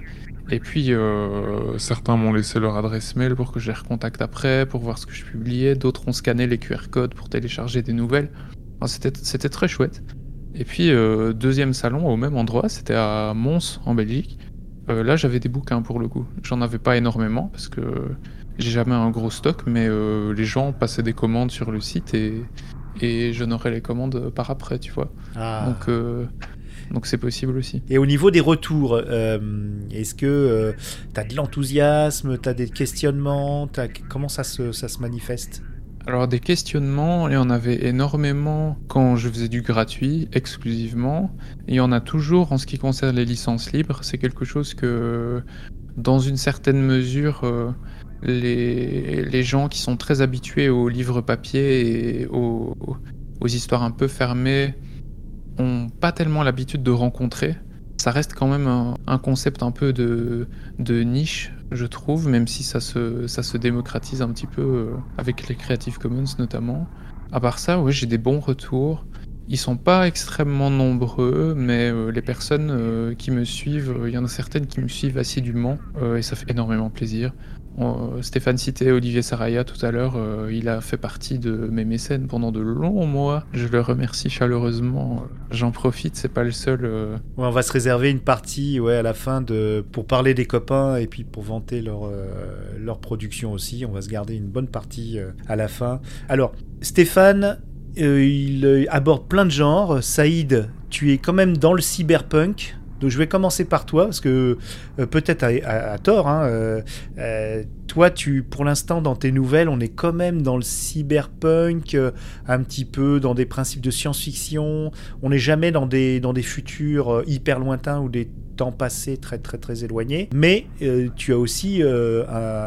[0.50, 4.66] Et puis, euh, certains m'ont laissé leur adresse mail pour que je les recontacte après,
[4.66, 5.74] pour voir ce que je publiais.
[5.74, 8.30] D'autres ont scanné les QR codes pour télécharger des nouvelles.
[8.80, 10.02] Enfin, c'était, très chouette.
[10.54, 14.38] Et puis, euh, deuxième salon au même endroit, c'était à Mons, en Belgique.
[14.90, 16.26] Euh, là, j'avais des bouquins pour le coup.
[16.42, 17.80] J'en avais pas énormément parce que
[18.58, 22.44] j'ai jamais un gros stock, mais les gens passaient des commandes sur le site et,
[23.00, 25.10] et j'honorais les commandes par après, tu vois.
[25.34, 25.66] Ah.
[25.66, 25.88] Donc,
[26.90, 27.82] donc c'est possible aussi.
[27.88, 29.38] Et au niveau des retours, euh,
[29.90, 30.74] est-ce que
[31.12, 33.68] tu as de l'enthousiasme, tu as des questionnements
[34.08, 35.62] Comment ça se, ça se manifeste?
[36.06, 41.34] Alors des questionnements, il y en avait énormément quand je faisais du gratuit exclusivement.
[41.66, 44.00] Il y en a toujours en ce qui concerne les licences libres.
[44.02, 45.42] C'est quelque chose que,
[45.96, 47.70] dans une certaine mesure, euh,
[48.22, 52.76] les, les gens qui sont très habitués aux livres papier et aux,
[53.40, 54.74] aux histoires un peu fermées
[56.00, 57.56] pas tellement l'habitude de rencontrer.
[57.96, 58.66] Ça reste quand même
[59.06, 60.48] un, concept un peu de,
[60.78, 64.96] de niche, je trouve, même si ça se, ça se démocratise un petit peu euh,
[65.16, 66.86] avec les Creative Commons notamment.
[67.32, 69.06] À part ça, ouais, j'ai des bons retours.
[69.48, 74.18] Ils sont pas extrêmement nombreux, mais euh, les personnes euh, qui me suivent, il y
[74.18, 75.78] en a certaines qui me suivent assidûment,
[76.16, 77.32] et ça fait énormément plaisir.
[78.22, 82.26] Stéphane citait Olivier Saraya tout à l'heure, euh, il a fait partie de mes mécènes
[82.26, 83.44] pendant de longs mois.
[83.52, 85.24] Je le remercie chaleureusement.
[85.50, 86.80] J'en profite, c'est pas le seul.
[86.84, 90.46] euh, On va se réserver une partie ouais, à la fin de, pour parler des
[90.46, 92.26] copains et puis pour vanter leur, euh,
[92.78, 93.84] leur production aussi.
[93.88, 95.18] On va se garder une bonne partie
[95.48, 96.00] à la fin.
[96.28, 97.58] Alors, Stéphane,
[97.96, 100.02] il aborde plein de genres.
[100.02, 102.76] Saïd, tu es quand même dans le cyberpunk.
[103.00, 104.58] Donc je vais commencer par toi, parce que
[104.98, 106.82] euh, peut-être à, tort, hein, euh,
[107.18, 111.96] euh, toi, tu, pour l'instant, dans tes nouvelles, on est quand même dans le cyberpunk,
[112.46, 114.90] un petit peu dans des principes de science-fiction.
[115.22, 119.38] On n'est jamais dans des, dans des futurs hyper lointains ou des temps passé très
[119.38, 120.28] très très éloigné.
[120.34, 122.24] Mais euh, tu as aussi euh,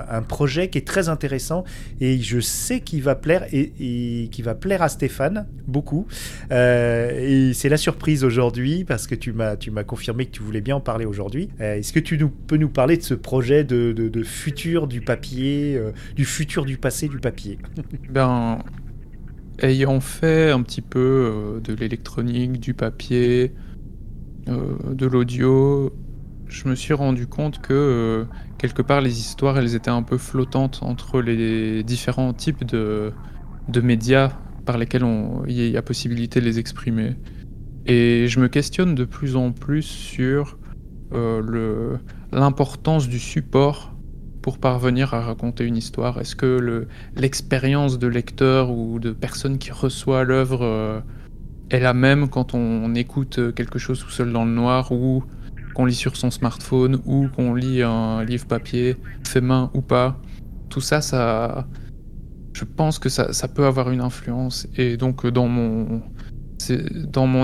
[0.10, 1.64] un, projet qui est très intéressant
[2.02, 6.08] et je sais qu'il va plaire et, et qui va plaire à Stéphane beaucoup.
[6.52, 10.44] Euh, et c'est la surprise aujourd'hui parce que tu m'as tu m'as confirmé que tu
[10.44, 11.50] voulais bien en parler aujourd'hui.
[11.60, 15.80] Est-ce que tu nous, peux nous parler de ce projet de, de, futur du papier,
[16.16, 17.58] du futur du passé du papier?
[18.10, 18.60] Ben,
[19.62, 23.52] ayant fait un petit peu de l'électronique, du papier,
[24.48, 25.92] de l'audio,
[26.50, 28.26] je me suis rendu compte que euh,
[28.58, 33.12] quelque part les histoires elles étaient un peu flottantes entre les différents types de,
[33.68, 34.32] de médias
[34.66, 35.06] par lesquels
[35.48, 37.16] il y a possibilité de les exprimer.
[37.86, 40.58] Et je me questionne de plus en plus sur
[41.14, 41.98] euh,
[42.34, 43.94] l'importance du support
[44.42, 46.20] pour parvenir à raconter une histoire.
[46.20, 51.00] Est-ce que le, l'expérience de lecteur ou de personne qui reçoit l'œuvre euh,
[51.70, 55.24] est la même quand on, écoute quelque chose tout seul dans le noir ou
[55.74, 58.96] qu'on lit sur son smartphone ou qu'on lit un livre papier
[59.26, 60.20] fait main ou pas.
[60.70, 61.68] Tout ça, ça,
[62.58, 64.68] je pense que ça, peut avoir une influence.
[64.78, 66.02] Et donc euh, dans mon,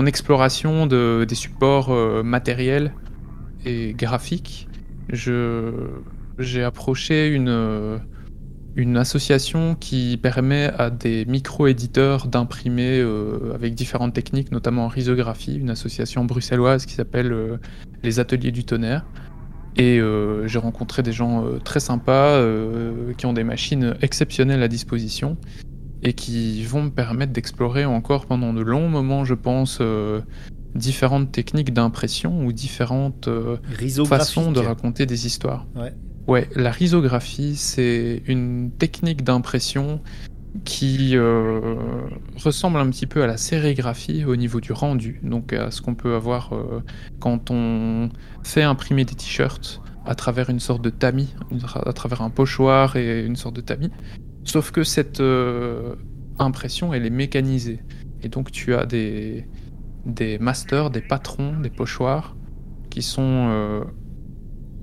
[0.06, 2.92] exploration de, des supports euh, matériels
[3.64, 4.68] et graphiques,
[5.10, 7.98] j'ai approché une, euh,
[8.76, 15.56] une association qui permet à des micro-éditeurs d'imprimer euh, avec différentes techniques, notamment en risographie,
[15.56, 17.58] une association bruxelloise qui s'appelle euh,
[18.02, 19.04] les Ateliers du Tonnerre.
[19.76, 22.40] Et euh, j'ai rencontré des gens très sympas
[23.16, 25.36] qui ont des machines exceptionnelles à disposition
[26.02, 29.80] et qui vont me permettre d'explorer encore pendant de longs moments, je pense,
[30.76, 33.28] différentes techniques d'impression ou différentes
[34.06, 35.66] façons de raconter des histoires.
[35.74, 35.92] Ouais.
[36.26, 40.00] Ouais, la risographie, c'est une technique d'impression
[40.64, 41.76] qui euh,
[42.42, 45.94] ressemble un petit peu à la sérigraphie au niveau du rendu, donc à ce qu'on
[45.94, 46.82] peut avoir euh,
[47.18, 48.08] quand on
[48.42, 51.34] fait imprimer des t-shirts à travers une sorte de tamis,
[51.74, 53.90] à travers un pochoir et une sorte de tamis.
[54.44, 55.94] Sauf que cette euh,
[56.38, 57.80] impression, elle est mécanisée.
[58.22, 59.46] Et donc tu as des,
[60.06, 62.34] des masters, des patrons, des pochoirs
[62.88, 63.84] qui sont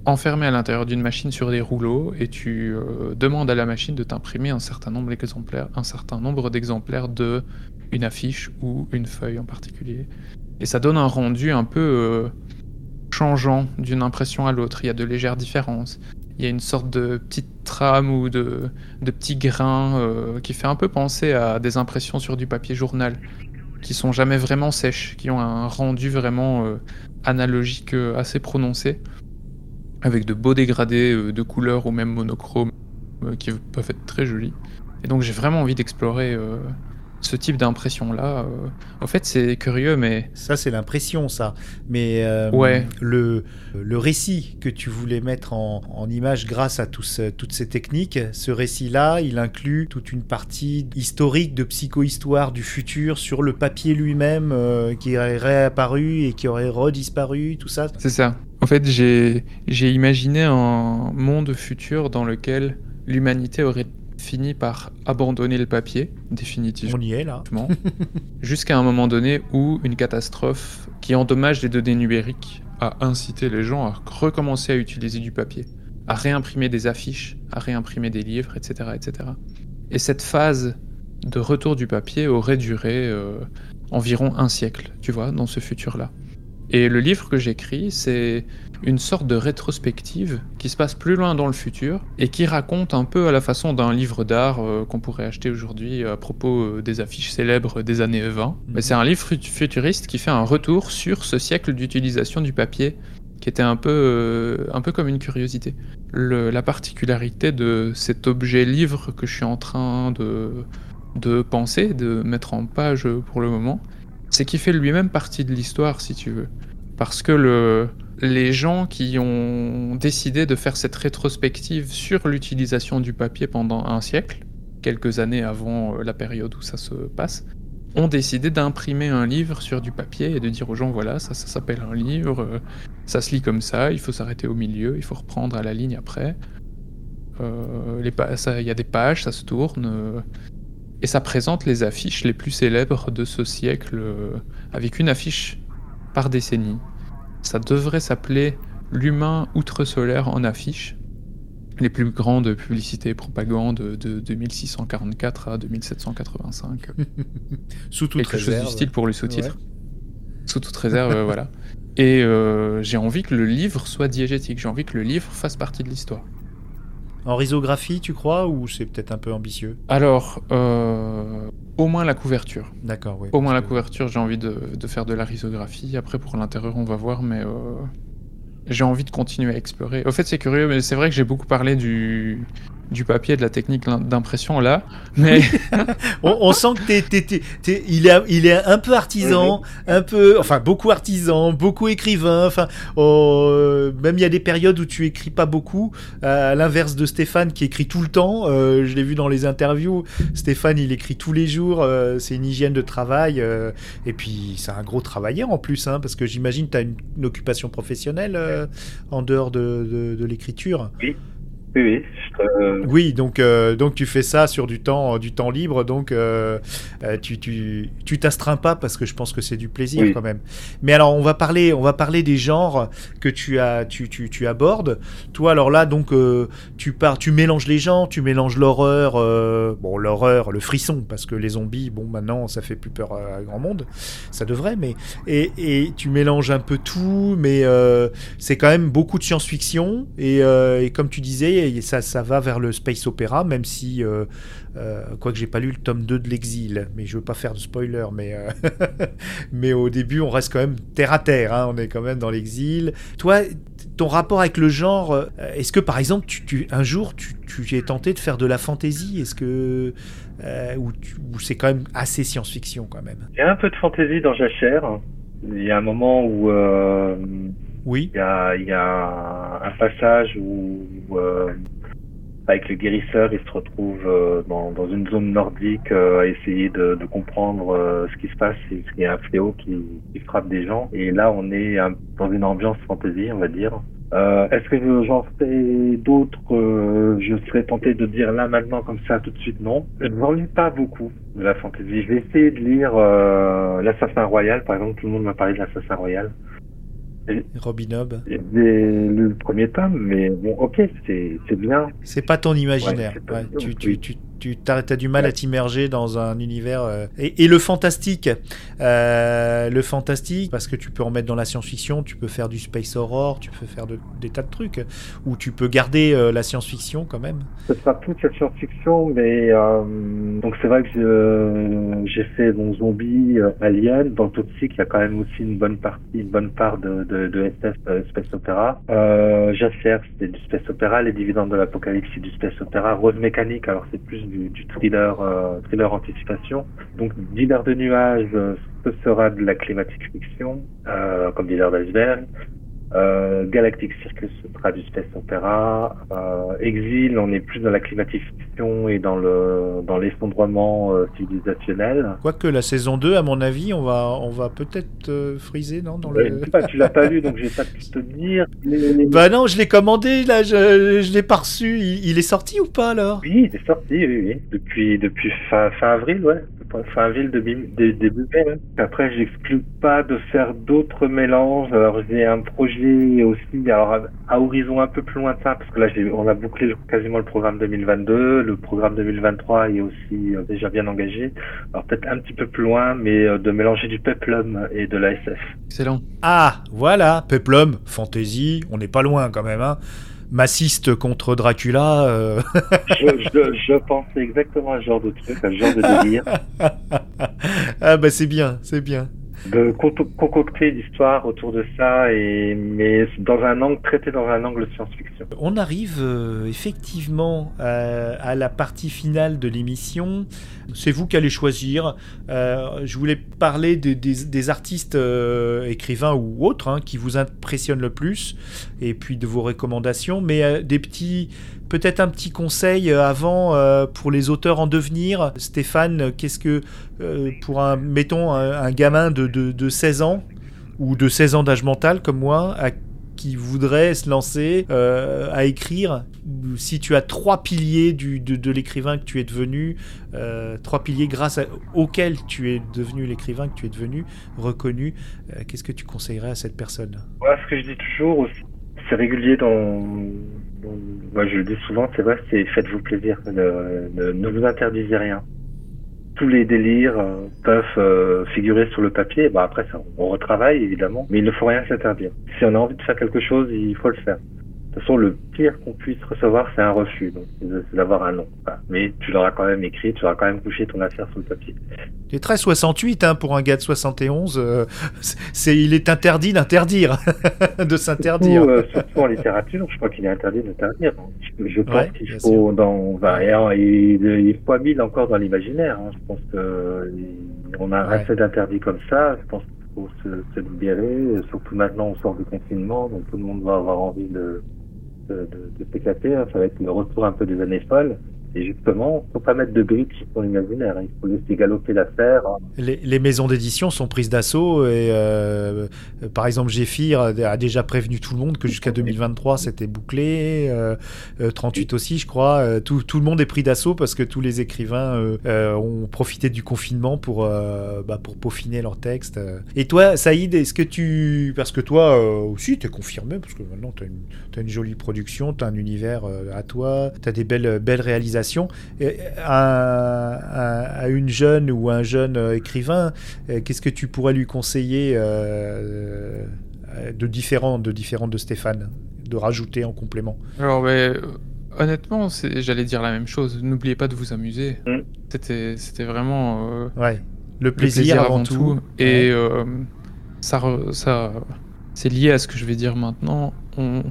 [0.05, 3.95] enfermés à l'intérieur d'une machine sur des rouleaux et tu euh, demandes à la machine
[3.95, 7.43] de t'imprimer un certain nombre d'exemplaires, un certain nombre d'exemplaires de
[7.91, 10.07] une affiche ou une feuille en particulier.
[10.59, 12.29] Et ça donne un rendu un peu euh,
[13.11, 14.83] changeant d'une impression à l'autre.
[14.83, 15.99] Il y a de légères différences.
[16.39, 18.69] Il y a une sorte de petite trame ou de,
[19.01, 22.73] de petits grains euh, qui fait un peu penser à des impressions sur du papier
[22.73, 23.19] journal,
[23.81, 26.65] qui sont jamais vraiment sèches, qui ont un rendu vraiment
[27.23, 29.01] analogique assez prononcé,
[30.01, 32.71] avec de beaux dégradés euh, de couleurs ou même monochromes
[33.23, 34.53] euh, qui peuvent être très jolis.
[35.03, 36.57] Et donc j'ai vraiment envie d'explorer euh,
[37.21, 38.45] ce type d'impression-là.
[38.47, 38.67] euh.
[38.99, 41.53] En fait, c'est curieux, mais Ça, c'est l'impression, ça.
[41.87, 42.87] Mais euh, Ouais.
[42.99, 43.43] le,
[43.75, 48.17] le récit que tu voulais mettre en, en image grâce à ce- toutes ces techniques,
[48.31, 53.93] ce récit-là, il inclut toute une partie historique de psychohistoire du futur sur le papier
[53.93, 54.51] lui-même
[54.99, 57.87] qui aurait réapparu et qui aurait redisparu, tout ça.
[57.99, 58.35] C'est ça.
[58.61, 63.87] En fait, j'ai imaginé un monde futur dans lequel l'humanité aurait
[64.17, 67.43] fini par abandonner le papier, définitivement, On y est, là.
[68.41, 73.63] jusqu'à un moment donné où une catastrophe qui endommage les données numériques a incité les
[73.63, 75.65] gens à recommencer à utiliser du papier,
[76.07, 78.91] à réimprimer des affiches, à réimprimer des livres, etc.
[78.93, 79.29] etc.
[79.89, 80.75] Et cette phase
[81.25, 83.39] de retour du papier aurait duré euh,
[83.91, 86.11] environ un siècle, tu vois, dans ce futur-là.
[86.73, 88.45] Et le livre que j'écris, c'est
[88.83, 92.93] une sorte de rétrospective qui se passe plus loin dans le futur et qui raconte
[92.93, 96.61] un peu à la façon d'un livre d'art euh, qu'on pourrait acheter aujourd'hui à propos
[96.77, 98.55] euh, des affiches célèbres des années 20.
[98.69, 102.53] Mais c'est un livre fut- futuriste qui fait un retour sur ce siècle d'utilisation du
[102.53, 102.95] papier
[103.41, 105.75] qui était un peu, euh, un peu comme une curiosité.
[106.11, 110.63] Le- la particularité de cet objet livre que je suis en train de,
[111.15, 113.81] de penser, de mettre en page pour le moment,
[114.31, 116.47] c'est qu'il fait lui-même partie de l'histoire, si tu veux.
[116.97, 117.89] Parce que le,
[118.21, 124.01] les gens qui ont décidé de faire cette rétrospective sur l'utilisation du papier pendant un
[124.01, 124.39] siècle,
[124.81, 127.45] quelques années avant euh, la période où ça se passe,
[127.95, 131.33] ont décidé d'imprimer un livre sur du papier et de dire aux gens voilà, ça,
[131.33, 132.59] ça s'appelle un livre, euh,
[133.05, 135.73] ça se lit comme ça, il faut s'arrêter au milieu, il faut reprendre à la
[135.73, 136.37] ligne après.
[137.41, 140.23] Euh, Il y a des pages, ça se tourne.
[141.01, 144.37] Et ça présente les affiches les plus célèbres de ce siècle, euh,
[144.71, 145.59] avec une affiche
[146.13, 146.77] par décennie.
[147.41, 148.57] Ça devrait s'appeler
[148.91, 150.97] L'humain outre-solaire en affiche.
[151.79, 156.87] Les plus grandes publicités et propagandes de 2644 à 2785.
[157.89, 158.65] Sous toute Quelque chose réserve.
[158.67, 159.57] du style pour le sous-titre.
[159.57, 160.45] Ouais.
[160.45, 161.49] Sous toute réserve, euh, voilà.
[161.97, 165.55] Et euh, j'ai envie que le livre soit diégétique, j'ai envie que le livre fasse
[165.55, 166.23] partie de l'histoire.
[167.25, 172.13] En risographie, tu crois, ou c'est peut-être un peu ambitieux Alors, euh, au moins la
[172.15, 172.71] couverture.
[172.83, 173.29] D'accord, oui.
[173.31, 175.95] Au moins la que- couverture, j'ai envie de, de faire de la risographie.
[175.97, 177.75] Après, pour l'intérieur, on va voir, mais euh,
[178.67, 180.03] j'ai envie de continuer à explorer.
[180.05, 182.43] Au fait, c'est curieux, mais c'est vrai que j'ai beaucoup parlé du,
[182.91, 184.83] du papier, de la technique d'impression là,
[185.15, 185.41] mais
[186.23, 189.61] On, on sent que t'es, t'es- t'es- t'es- il, est, il est un peu artisan,
[189.87, 192.45] un peu, enfin beaucoup artisan, beaucoup écrivain.
[192.45, 192.67] Enfin,
[192.97, 196.95] oh, euh, même il y a des périodes où tu écris pas beaucoup, à l'inverse
[196.95, 198.43] de Stéphane qui écrit tout le temps.
[198.47, 200.03] euh, je l'ai vu dans les interviews.
[200.33, 201.81] Stéphane, il écrit tous les jours.
[201.81, 203.39] euh, c'est une hygiène de travail.
[203.41, 203.71] euh,
[204.05, 206.81] et puis c'est un gros travailleur en plus, hein, parce que j'imagine que tu as
[206.81, 208.67] une, une occupation professionnelle euh,
[209.11, 210.91] en dehors de, de- de l'écriture.
[211.01, 211.15] Oui,
[211.75, 212.03] oui.
[212.39, 216.11] euh, Oui, donc, euh, donc tu fais ça sur du temps, du temps libre, donc
[216.11, 216.59] euh,
[217.03, 220.13] euh, tu tu tu t'astreins pas parce que je pense que c'est du plaisir Oui.
[220.13, 220.39] quand même.
[220.81, 224.29] Mais alors on va parler, on va parler des genres que tu as, tu, tu,
[224.29, 224.99] tu abordes.
[225.33, 226.47] Toi alors là donc euh,
[226.77, 231.25] tu pars, tu mélanges les genres, tu mélanges l'horreur, euh, bon l'horreur, le frisson parce
[231.25, 233.85] que les zombies, bon maintenant ça fait plus peur à grand monde,
[234.31, 234.95] ça devrait, mais
[235.27, 238.09] et, et tu mélanges un peu tout, mais euh,
[238.39, 242.21] c'est quand même beaucoup de science-fiction et, euh, et comme tu disais, et ça, ça
[242.21, 244.25] va vers le space opéra, même si, euh,
[244.77, 247.53] euh, quoique j'ai pas lu le tome 2 de l'exil, mais je veux pas faire
[247.53, 248.49] de spoiler, mais, euh,
[249.51, 252.19] mais au début on reste quand même terre à terre, hein, on est quand même
[252.19, 252.93] dans l'exil.
[253.17, 253.41] Toi,
[253.97, 257.77] ton rapport avec le genre, euh, est-ce que par exemple, tu, un jour tu, tu
[257.77, 259.93] es tenté de faire de la fantasy Est-ce que.
[260.43, 260.91] euh, ou
[261.33, 263.27] ou c'est quand même assez science-fiction quand même?
[263.33, 264.99] Il y a un peu de fantaisie dans Jachère.
[265.43, 266.49] Il y a un moment où
[267.85, 271.53] Oui il, y a, il y a un passage où, euh,
[272.47, 276.69] avec le guérisseur, il se retrouve euh, dans, dans une zone nordique euh, à essayer
[276.69, 278.57] de, de comprendre euh, ce qui se passe.
[278.71, 280.89] Il y a un fléau qui, qui frappe des gens.
[280.91, 283.81] Et là, on est un- dans une ambiance fantasy, on va dire.
[284.13, 288.81] Euh, Est-ce que je- j'en fais d'autres euh, Je serais tenté de dire là maintenant
[288.81, 289.87] comme ça tout de suite non.
[290.01, 292.01] Je n'en lis pas beaucoup de la fantasy.
[292.03, 292.93] Je vais essayer de lire
[293.81, 294.99] l'Assassin Royal, par exemple.
[294.99, 296.31] Tout le monde m'a parlé de l'Assassin Royal.
[297.61, 297.87] Robin
[298.25, 301.87] lu le premier tome, mais bon, ok, c'est bien.
[302.03, 303.11] C'est pas ton imaginaire.
[303.11, 306.17] Ouais, c'est pas Ouais, sûr, tu, tu, tu, tu t'as du mal à t'immerger dans
[306.17, 306.81] un univers.
[306.81, 308.29] euh, Et, et le fantastique,
[308.79, 312.49] euh, le fantastique, parce que tu peux en mettre dans la science-fiction, tu peux faire
[312.49, 314.81] du space horror, tu peux faire de- des tas de trucs,
[315.25, 317.41] ou tu peux garder euh, la science-fiction quand même.
[317.67, 319.51] Ce sera plus la science-fiction, mais
[320.41, 324.13] donc c'est vrai que j'ai fait mon zombie Alien.
[324.13, 327.03] Dans Toxic, il y a quand même aussi une bonne partie, une bonne part de,
[327.03, 328.81] de, de SF, euh, space opéra.
[328.89, 331.01] Euh, Jacers, c'est du space opéra.
[331.01, 332.93] Les Dividendes de l'Apocalypse, c'est du space opéra.
[332.93, 336.67] Rose Mécanique, alors c'est plus du, du thriller, euh, thriller anticipation.
[336.95, 338.55] Donc Dealer de nuages, euh,
[338.85, 342.25] ce sera de la climatique fiction, euh, comme Dealer d'iceberg.
[342.93, 344.31] Euh, Galactic Circus
[344.69, 345.95] du space opéra.
[346.11, 351.07] Euh, Exil, on est plus dans la climatique fiction et dans le dans l'effondrement euh,
[351.17, 352.17] civilisationnel.
[352.21, 355.97] Quoique la saison 2, à mon avis, on va, on va peut-être euh, friser, non
[355.97, 356.39] dans Je le...
[356.39, 358.45] sais pas, tu l'as pas lu, donc je vais pas te dire.
[359.11, 361.79] Bah non, je l'ai commandé, là, je, je l'ai pas reçu.
[361.79, 363.21] Il, il est sorti ou pas alors?
[363.23, 364.41] Oui, il est sorti, oui, oui.
[364.51, 366.43] Depuis, depuis fin, fin avril, ouais.
[366.93, 368.57] Fin avril, début, dé- début mai, ouais.
[368.77, 371.71] Après, j'exclus pas de faire d'autres mélanges.
[371.73, 375.79] Alors, j'ai un projet aussi, alors, à, à horizon un peu plus lointain, parce que
[375.79, 378.41] là, j'ai, on a bouclé quasiment le programme 2022.
[378.41, 381.31] Le programme 2023 est aussi euh, déjà bien engagé.
[381.73, 384.97] Alors, peut-être un petit peu plus loin, mais euh, de mélanger du peplum et de
[384.97, 385.39] la SF.
[385.67, 386.01] excellent.
[386.21, 389.77] Ah, voilà, Peplum, fantasy, on n'est pas loin quand même, hein.
[390.31, 392.05] Massiste contre Dracula.
[392.05, 392.41] euh,
[392.89, 396.23] je, je, je pensais exactement à ce genre de truc, à ce genre de délire.
[397.81, 399.09] ah bah c'est bien, c'est bien.
[399.47, 404.43] De con- concocter l'histoire autour de ça et mais dans un angle traité dans un
[404.45, 405.25] angle science-fiction.
[405.39, 410.25] On arrive euh, effectivement euh, à la partie finale de l'émission.
[410.73, 411.95] C'est vous qui allez choisir.
[412.29, 417.17] Euh, je voulais parler des, des- des artistes euh, écrivains ou autres hein, qui vous
[417.17, 418.37] impressionnent le plus,
[418.79, 421.29] et puis de vos recommandations, mais euh, des petits,
[421.71, 425.31] peut-être un petit conseil euh, avant euh, pour les auteurs en devenir.
[425.37, 426.59] Stéphane, qu'est-ce que
[426.99, 430.21] euh, pour un, mettons, un, gamin de, de, de 16 ans
[430.79, 432.57] ou de 16 ans d'âge mental comme moi,
[433.15, 436.05] qui voudrait se lancer à écrire,
[436.55, 439.77] si tu as trois piliers du, de, l'écrivain que tu es devenu,
[440.63, 441.43] trois piliers grâce à,
[441.75, 444.05] auxquels tu es devenu l'écrivain que tu es devenu,
[444.37, 444.95] reconnu,
[445.47, 446.97] qu'est-ce que tu conseillerais à cette personne?
[447.19, 448.41] Voilà ce que je dis toujours aussi.
[448.89, 449.85] C'est régulier dans-
[450.63, 455.23] moi je le dis souvent, c'est vrai, c'est faites-vous plaisir, ne, ne, vous interdisez rien.
[456.15, 459.29] tous les délires euh, peuvent euh, figurer sur le papier.
[459.29, 462.11] Bah après ça, on retravaille évidemment, mais il ne faut rien s'interdire.
[462.37, 464.17] Si on a envie de faire quelque chose, il faut le faire.
[464.71, 468.13] De toute façon, le pire qu'on puisse recevoir, c'est un refus, donc c'est d'avoir un
[468.13, 468.25] nom.
[468.45, 468.61] Voilà.
[468.69, 471.25] Mais tu l'auras quand même écrit, tu auras quand même couché ton affaire sur le
[471.25, 471.53] papier.
[472.09, 474.37] Il est très 68 hein, pour un gars de 71.
[474.37, 474.65] euh,
[475.01, 476.97] c'est, il est interdit d'interdire,
[477.59, 478.43] de s'interdire.
[478.43, 480.93] Surtout, euh, surtout en littérature, je crois qu'il est interdit d'interdire.
[481.37, 483.19] Je, je pense Ouais, qu'il faut dans, bah,
[483.53, 485.79] et, il, fois mille encore dans l'imaginaire.
[485.81, 485.91] hein.
[485.93, 486.91] Je pense que euh,
[487.59, 487.95] on a Ouais.
[487.95, 489.17] assez d'interdits comme ça.
[489.21, 490.97] Je pense qu'il faut se, se libérer.
[491.29, 494.41] Surtout maintenant, on sort du confinement, donc tout le monde va avoir envie de
[495.11, 496.15] de, de, s'éclater.
[496.15, 496.27] hein.
[496.31, 497.97] Ça va être le retour un peu des années folles.
[498.35, 500.77] Et justement, faut pas mettre de briques sur son imaginaire.
[500.77, 500.83] hein.
[500.83, 502.21] Il faut laisser galoper l'affaire.
[502.25, 502.37] hein.
[502.57, 505.67] Les, maisons d'édition sont prises d'assaut et euh,
[506.03, 510.47] euh, par exemple Géphir a déjà prévenu tout le monde que jusqu'à 2023 c'était bouclé,
[510.49, 510.75] euh,
[511.19, 514.21] euh, 38 aussi je crois, Euh, tout, le monde est pris d'assaut parce que tous
[514.21, 519.19] les écrivains euh, euh, ont profité du confinement pour, euh, bah, pour peaufiner leurs textes.
[519.55, 521.33] Et toi Saïd, est-ce que tu...
[521.35, 525.33] Parce que toi euh, aussi t'es confirmé parce que maintenant une, t'as une jolie production,
[525.33, 528.20] t'as un univers euh, à toi, t'as des belles, belles réalisations.
[529.17, 532.91] À, à- à une jeune ou un jeune euh, écrivain,
[533.29, 536.25] euh, qu'est-ce que tu pourrais lui conseiller euh,
[536.97, 538.69] de différent de différent de Stéphane,
[539.07, 540.17] de rajouter en complément?
[540.39, 540.93] Alors, mais,
[541.59, 542.07] honnêtement,
[542.37, 543.41] j'allais dire la même chose.
[543.43, 544.57] N'oubliez pas de vous amuser.
[544.65, 544.79] Mm.
[545.09, 547.01] C'était, c'était vraiment euh, Ouais.
[547.39, 548.59] Le le plaisir, avant, tout.
[548.77, 549.43] Et euh,
[550.21, 550.41] ça,
[550.71, 551.11] ça,
[551.73, 553.33] c'est lié à ce que je vais dire maintenant.
[553.57, 553.83] On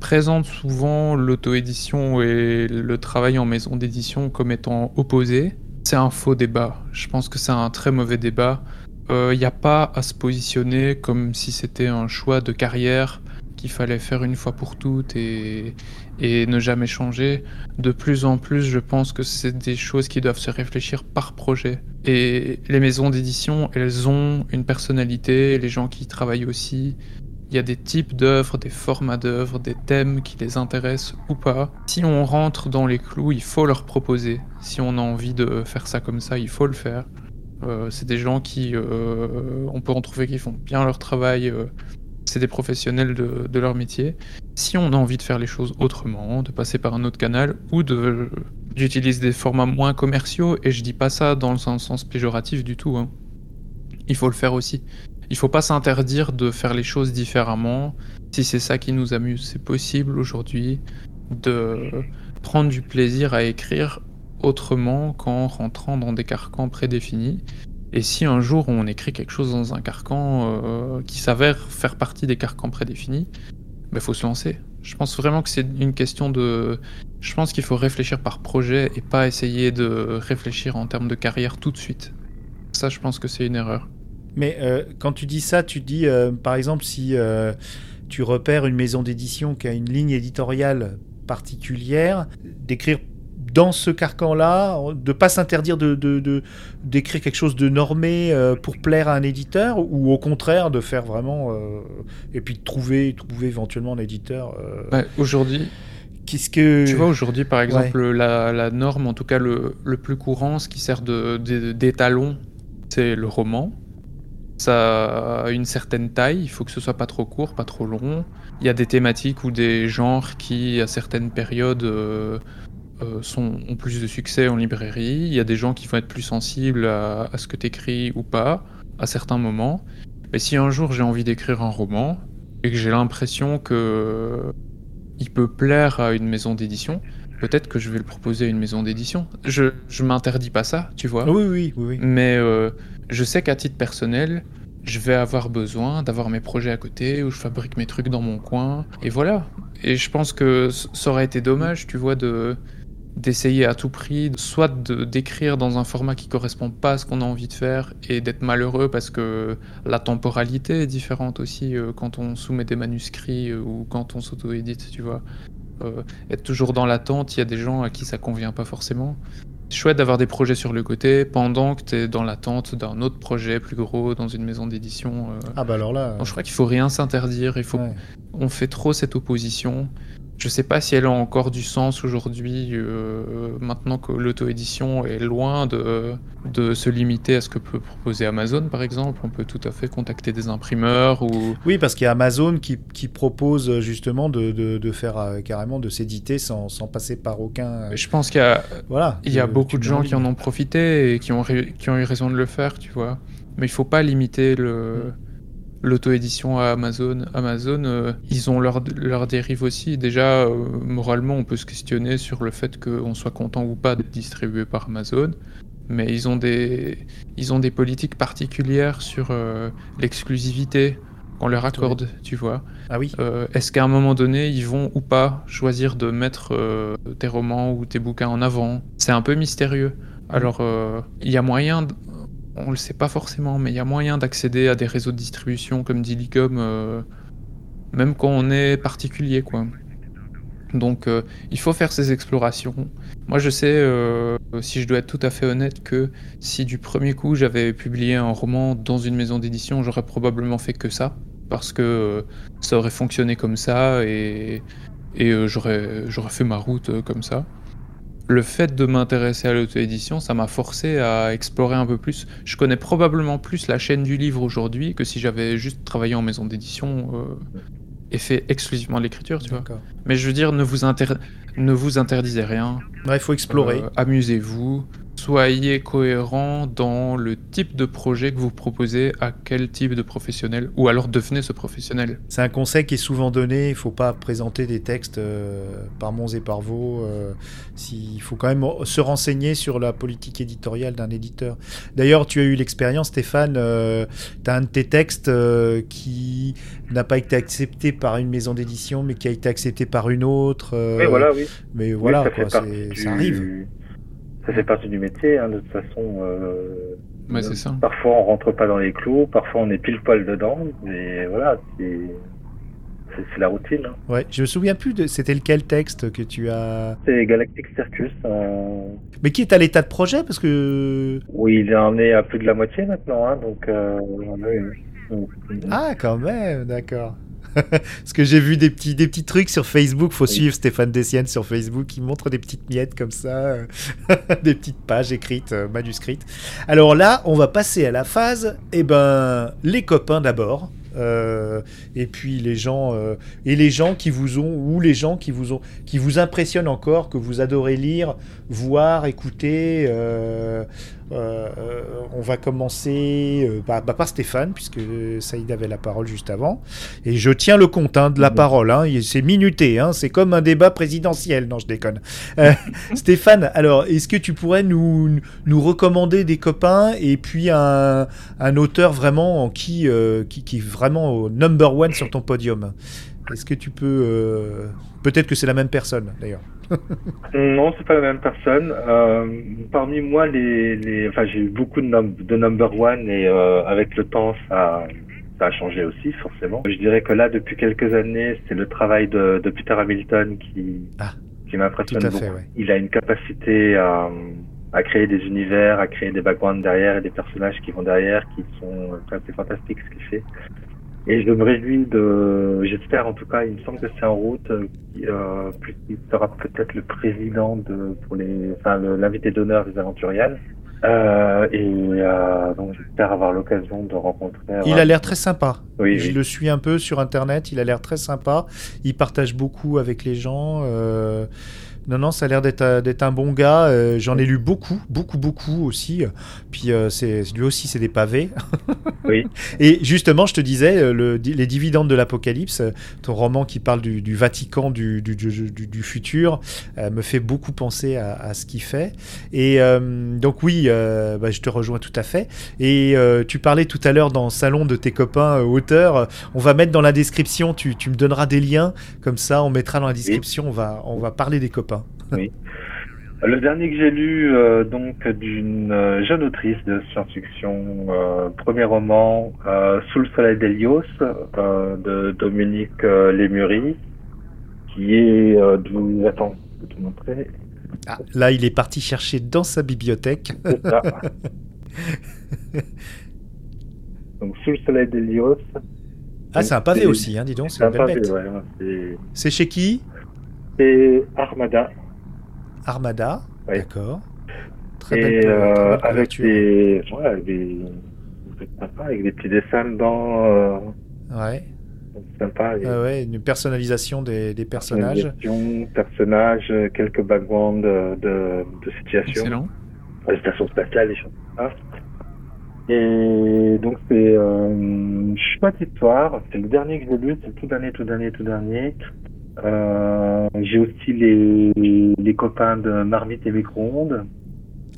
[0.00, 5.54] présente souvent l'auto-édition et le travail en maison d'édition comme étant opposés.
[5.84, 6.82] C'est un faux débat.
[6.92, 8.62] Je pense que c'est un très mauvais débat.
[9.08, 13.22] Il n'y a pas à se positionner comme si c'était un choix de carrière
[13.56, 15.74] qu'il fallait faire une fois pour toutes et,
[16.20, 17.44] et ne jamais changer.
[17.78, 21.34] De plus en plus, je pense que c'est des choses qui doivent se réfléchir par
[21.34, 21.82] projet.
[22.04, 26.96] Et les maisons d'édition, elles ont une personnalité, les gens qui y travaillent aussi.
[27.50, 31.34] Il y a des types d'œuvres, des formats d'œuvres, des thèmes qui les intéressent ou
[31.36, 31.72] pas.
[31.86, 34.40] Si on rentre dans les clous, il faut leur proposer.
[34.60, 37.04] Si on a envie de faire ça comme ça, il faut le faire.
[37.62, 41.48] Euh, c'est des gens qui, euh, on peut en trouver qui font bien leur travail.
[41.48, 41.66] euh,
[42.28, 44.16] c'est des professionnels de, leur métier.
[44.56, 47.56] Si on a envie de faire les choses autrement, de passer par un autre canal
[47.72, 48.30] ou de
[48.74, 52.62] d'utiliser des formats moins commerciaux, et je dis pas ça dans le sens, sens péjoratif
[52.62, 52.96] du tout.
[52.98, 53.08] hein.
[54.08, 54.82] Il faut le faire aussi.
[55.30, 57.96] Il faut pas s'interdire de faire les choses différemment.
[58.32, 60.80] Si c'est ça qui nous amuse, c'est possible aujourd'hui
[61.30, 61.90] de
[62.42, 64.00] prendre du plaisir à écrire
[64.42, 67.40] autrement qu'en rentrant dans des carcans prédéfinis.
[67.92, 71.96] Et si un jour on écrit quelque chose dans un carcan euh, qui s'avère faire
[71.96, 73.26] partie des carcans prédéfinis,
[73.92, 74.58] il faut se lancer.
[74.82, 76.78] Je pense vraiment que c'est une question de...
[77.20, 81.14] Je pense qu'il faut réfléchir par projet et pas essayer de réfléchir en termes de
[81.14, 82.12] carrière tout de suite.
[82.72, 83.88] Ça, je pense que c'est une erreur.
[84.36, 87.52] Mais euh, quand tu dis ça, tu dis, euh, par exemple, si euh,
[88.08, 92.98] tu repères une maison d'édition qui a une ligne éditoriale particulière, d'écrire
[93.54, 96.42] dans ce carcan-là, de pas s'interdire de, de- de-
[96.84, 98.32] d'écrire quelque chose de normé
[98.62, 101.52] pour plaire à un éditeur, ou au contraire de faire vraiment
[102.34, 104.54] et puis de trouver, trouver éventuellement un éditeur.
[105.16, 105.62] aujourd'hui,
[106.26, 109.96] Qu'est-ce que tu vois, aujourd'hui, par exemple, la, la norme, en tout cas le, le
[109.96, 112.36] plus courant, ce qui sert de, de- d'étalon,
[112.88, 113.72] c'est le roman.
[114.58, 117.86] Ça a une certaine taille, il faut que ce soit pas trop court, pas trop
[117.86, 118.24] long.
[118.60, 122.38] Il y a des thématiques ou des genres qui, à certaines périodes, euh,
[123.02, 125.26] euh, sont, ont plus de succès en librairie.
[125.26, 127.66] Il y a des gens qui vont être plus sensibles à, à ce que tu
[127.66, 128.64] écris ou pas,
[128.98, 129.84] à certains moments.
[130.32, 132.18] Mais si un jour j'ai envie d'écrire un roman
[132.62, 134.52] et que j'ai l'impression que
[135.18, 137.00] il peut plaire à une maison d'édition,
[137.40, 139.26] peut-être que je vais le proposer à une maison d'édition.
[139.44, 141.30] Je, je m'interdis pas ça, tu vois.
[141.30, 141.98] Oui, oui, oui, oui.
[142.00, 142.70] Mais euh,
[143.10, 144.44] je sais qu'à titre personnel,
[144.82, 148.22] je vais avoir besoin d'avoir mes projets à côté, où je fabrique mes trucs dans
[148.22, 149.46] mon coin, et voilà.
[149.82, 152.56] Et je pense que ça aurait été dommage, tu vois, de
[153.16, 157.22] d'essayer à tout prix, soit d'écrire dans un format qui correspond pas à ce qu'on
[157.22, 161.92] a envie de faire, et d'être malheureux parce que la temporalité est différente aussi euh,
[161.94, 165.22] quand on soumet des manuscrits euh, ou quand on s'auto-édite, tu vois.
[165.82, 168.64] Euh, être toujours dans l'attente, il y a des gens à qui ça convient pas
[168.64, 169.16] forcément.
[169.68, 173.00] C'est chouette d'avoir des projets sur le côté pendant que tu es dans l'attente d'un
[173.02, 175.30] autre projet plus gros dans une maison d'édition.
[175.30, 175.40] euh.
[175.56, 176.14] Ah bah alors là.
[176.18, 177.56] Non, je crois qu'il faut rien s'interdire.
[177.56, 177.78] Il faut...
[177.78, 177.94] ouais.
[178.32, 179.88] On fait trop cette opposition.
[180.38, 185.18] Je sais pas si elle a encore du sens aujourd'hui, euh, maintenant que l'auto-édition est
[185.18, 186.12] loin de,
[186.52, 189.18] de se limiter à ce que peut proposer Amazon, par exemple.
[189.24, 191.56] On peut tout à fait contacter des imprimeurs ou...
[191.64, 195.40] Oui, parce qu'il y a Amazon qui, qui propose justement de, de, de faire euh,
[195.40, 197.94] carrément de s'éditer sans, sans passer par aucun.
[197.96, 199.20] Je pense qu'il y a, Voilà.
[199.24, 201.72] il y a Euh, beaucoup de gens qui en ont profité et qui ont, ré-
[201.78, 203.18] qui ont eu raison de le faire, tu vois.
[203.56, 205.14] Mais il faut pas limiter le...
[205.82, 207.26] L'auto-édition à Amazon.
[207.34, 209.98] Amazon, euh, ils ont leur, leur dérive aussi.
[209.98, 213.94] Déjà, euh, moralement, on peut se questionner sur le fait qu'on soit content ou pas
[213.96, 215.32] d'être distribué par Amazon.
[215.88, 217.06] Mais ils ont des,
[217.36, 219.70] ils ont des politiques particulières sur euh,
[220.00, 220.98] l'exclusivité
[221.38, 222.64] qu'on leur accorde, tu vois.
[222.88, 223.12] Ah oui.
[223.52, 226.56] Est-ce qu'à un moment donné, ils vont ou pas choisir de mettre
[227.18, 228.80] tes romans ou tes bouquins en avant?
[228.96, 229.92] C'est un peu mystérieux.
[230.28, 231.86] Alors, euh, il y a moyen,
[232.56, 235.16] on le sait pas forcément, mais il y a moyen d'accéder à des réseaux de
[235.16, 237.02] distribution comme Dilicom, euh,
[237.92, 239.66] même quand on est particulier, quoi.
[240.74, 242.88] Donc, euh, il faut faire ces explorations.
[243.28, 246.78] Moi, je sais, euh, si je dois être tout à fait honnête, que si du
[246.78, 251.16] premier coup j'avais publié un roman dans une maison d'édition, j'aurais probablement fait que ça,
[251.48, 252.22] parce que euh,
[252.60, 254.62] ça aurait fonctionné comme ça et,
[255.18, 257.46] j'aurais fait ma route comme ça.
[258.28, 262.26] Le fait de m'intéresser à l'auto-édition, ça m'a forcé à explorer un peu plus.
[262.44, 266.22] Je connais probablement plus la chaîne du livre aujourd'hui que si j'avais juste travaillé en
[266.22, 267.58] maison d'édition euh,
[268.10, 269.60] et fait exclusivement de l'écriture, tu vois.
[270.06, 271.14] Mais je veux dire, ne vous, inter-
[271.56, 272.80] ne vous interdisez rien.
[273.06, 273.78] Ouais, il faut explorer.
[273.78, 274.84] Euh, Amusez-vous.
[275.18, 280.70] Soyez cohérent dans le type de projet que vous proposez à quel type de professionnel,
[280.76, 282.20] ou alors devenez ce professionnel.
[282.28, 283.70] C'est un conseil qui est souvent donné.
[283.70, 287.02] Il faut pas présenter des textes euh, par monts et par vaux.
[287.04, 287.32] euh,
[287.74, 291.56] si- il faut quand même se renseigner sur la politique éditoriale d'un éditeur.
[291.96, 293.54] D'ailleurs, tu as eu l'expérience, Stéphane.
[293.54, 296.54] tu as un de tes textes euh, qui
[296.90, 300.22] n'a pas été accepté par une maison d'édition, mais qui a été accepté par une
[300.24, 300.70] autre.
[300.74, 301.46] euh, Oui, voilà, oui.
[301.74, 302.88] Mais Oui, voilà, ça, quoi, c'est-
[303.30, 303.66] du-
[304.46, 306.18] ça fait partie du métier, hein, de toute façon.
[306.22, 306.94] euh,
[307.28, 307.74] Ouais, c'est ça.
[307.80, 311.58] Parfois on rentre pas dans les clous, parfois on est pile poil dedans, et voilà,
[311.76, 311.98] c'est
[313.16, 313.80] c'est- c'est la routine.
[313.86, 313.94] hein.
[314.08, 315.06] Ouais, je me souviens plus de.
[315.06, 316.96] C'était lequel texte que tu as?
[317.06, 318.12] C'est Galactic Circus.
[318.26, 318.82] euh,
[319.24, 320.22] Mais qui est à l'état de projet?
[320.22, 321.18] Parce que.
[321.32, 323.66] Oui, il en est à plus de la moitié maintenant, hein, donc.
[323.68, 323.98] Euh,
[325.70, 327.16] Ah, quand même, d'accord.
[327.70, 330.12] Parce que j'ai vu des petits, des petits trucs sur Facebook.
[330.12, 330.32] Faut Oui.
[330.34, 331.96] suivre Stéphane Dessienne sur Facebook.
[331.96, 333.66] Il montre des petites miettes comme ça, euh,
[334.42, 336.22] des petites pages écrites, euh, manuscrites.
[336.68, 338.56] Alors là, on va passer à la phase.
[338.72, 340.70] Eh ben, les copains d'abord.
[340.96, 341.60] euh,
[341.94, 345.30] et puis les gens euh, et les gens qui vous ont ou les gens qui
[345.30, 348.14] vous ont qui vous impressionnent encore que vous adorez lire
[348.48, 350.64] voir écouter euh,
[351.10, 354.80] on va commencer euh, bah, bah, par Stéphane puisque
[355.20, 356.62] Saïd avait la parole juste avant.
[357.04, 358.36] Et je tiens le compte hein, de la Mhm.
[358.36, 361.46] parole hein, c'est minuté hein, c'est comme un débat présidentiel.
[361.48, 362.00] Non je déconne.
[362.38, 362.52] Euh,
[362.94, 368.08] Stéphane alors est-ce que tu pourrais nous, nous recommander des copains et puis un,
[368.40, 372.20] un auteur vraiment en qui, euh, qui, qui est vraiment au number one sur ton
[372.20, 372.72] podium?
[373.32, 373.84] Est-ce que tu peux.
[374.04, 374.66] euh,
[375.02, 376.40] Peut-être que c'est la même personne d'ailleurs.
[377.34, 378.72] Non, c'est pas la même personne.
[378.74, 379.26] Euh,
[379.70, 383.64] parmi moi, les, les, enfin, j'ai eu beaucoup de, num- de number one et euh,
[383.66, 384.86] avec le temps, ça,
[385.38, 386.62] ça a changé aussi, forcément.
[386.66, 390.80] Je dirais que là, depuis quelques années, c'est le travail de, de Peter Hamilton qui,
[390.98, 391.12] Ah,
[391.48, 392.18] qui m'impressionne beaucoup.
[392.18, 392.46] fait, ouais.
[392.56, 394.08] Il a une capacité à,
[394.72, 398.26] à créer des univers, à créer des backgrounds derrière et des personnages qui vont derrière,
[398.34, 400.22] qui sont, enfin, c'est fantastique ce qu'il fait.
[401.08, 404.16] Et je me réjouis de, j'espère en tout cas, il me semble que c'est en
[404.16, 404.66] route, euh,
[405.04, 405.50] euh,
[405.88, 410.38] il sera peut-être le président de, pour les, enfin, l'invité d'honneur des aventuriales.
[410.84, 414.40] Euh, et euh, donc j'espère avoir l'occasion de rencontrer.
[414.66, 415.56] Il a l'air très sympa.
[415.78, 416.12] Oui, Je oui.
[416.14, 417.50] le suis un peu sur internet.
[417.50, 418.46] Il a l'air très sympa.
[418.84, 420.62] Il partage beaucoup avec les gens.
[420.64, 421.26] euh,
[421.88, 423.66] Non, non, ça a l'air d'être un- bon gars.
[423.66, 426.04] euh, J'en ai lu beaucoup, beaucoup, beaucoup aussi.
[426.50, 428.30] Puis euh, c'est lui aussi, c'est des pavés.
[429.04, 429.24] Oui.
[429.60, 432.70] Et justement, je te disais, euh, le, les dividendes de l'Apocalypse, euh,
[433.02, 435.00] ton roman qui parle du, du Vatican du,
[435.82, 436.40] futur,
[436.78, 438.92] euh, me fait beaucoup penser à, à ce qu'il fait.
[439.32, 442.26] Et euh, donc oui, euh, bah, je te rejoins tout à fait.
[442.58, 446.08] Et euh, tu parlais tout à l'heure dans le salon de tes copains euh, auteurs.
[446.34, 449.50] On va mettre dans la description, tu, tu me donneras des liens, comme ça on
[449.50, 451.75] mettra dans la description, on, va, on va parler des copains.
[453.22, 458.64] Le dernier que j'ai lu, euh, donc d'une euh, jeune autrice de science-fiction, euh, premier
[458.64, 463.76] roman, euh, Sous le soleil d'Hélios, euh, de Dominique Lémury,
[464.74, 465.38] qui est.
[466.06, 467.30] Attends, je peux te montrer.
[467.86, 470.32] Ah, là, il est parti chercher dans sa bibliothèque.
[470.64, 470.82] Ça.
[474.20, 475.38] donc Sous le soleil d'Hélios.
[476.34, 479.80] Ah, c'est un pavé aussi, hein, dis donc, c'est un pavé, ouais, C'est chez qui?
[480.58, 481.70] C'est Armada.
[482.66, 483.58] Armada, Ouais.
[483.58, 484.00] d'accord.
[484.80, 487.58] Très Et belle, très euh, belle avec des, ouais, avec des,
[488.38, 490.24] c'est sympa, avec des petits dessins dedans.
[490.26, 490.58] Euh,
[491.10, 491.44] Ouais.
[492.18, 492.58] sympa.
[492.58, 495.02] et ouais, une personnalisation des, des personnages.
[495.04, 499.22] personnalisation, personnages, euh, quelques backgrounds de, de, de situations.
[499.22, 499.48] Excellent.
[500.08, 501.54] les stations spatiales, les choses comme ça.
[502.68, 506.20] Et donc c'est euh, une chouette histoire.
[506.32, 508.74] C'est le dernier que j'ai lu, c'est le tout dernier, tout dernier, tout dernier.
[509.44, 511.52] Euh, j'ai aussi les,
[512.06, 514.06] les copains de Marmite et Micro-ondes.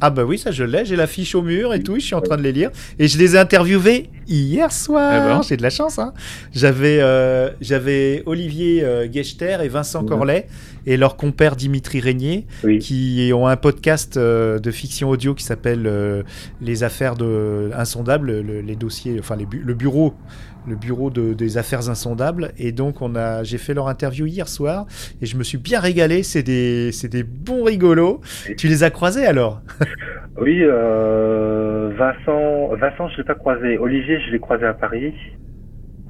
[0.00, 2.14] Ah bah oui, ça je l'ai, j'ai la fiche au mur et tout, je suis
[2.14, 2.70] en train de les lire.
[3.00, 5.12] Et je les ai interviewés hier soir.
[5.12, 5.42] Eh ben.
[5.42, 6.12] J'ai de la chance, hein.
[6.52, 10.08] J'avais euh, j'avais Olivier euh, Gechter et Vincent Mhm.
[10.08, 10.46] Corlet
[10.86, 12.78] et leur compère Dimitri Régnier Oui.
[12.78, 16.22] qui ont un podcast euh, de fiction audio qui s'appelle euh,
[16.62, 20.14] Les affaires de insondables, le- les dossiers, enfin les bu- le bureau,
[20.68, 22.52] le bureau de- des affaires insondables.
[22.58, 24.86] Et donc on a, j'ai fait leur interview hier soir
[25.20, 26.22] et je me suis bien régalé.
[26.22, 28.20] C'est des, c'est des bons rigolos.
[28.56, 29.60] Tu les as croisés alors?
[30.40, 33.76] Oui, euh, Vincent, Vincent, je l'ai pas croisé.
[33.76, 35.12] Olivier, je l'ai croisé à Paris,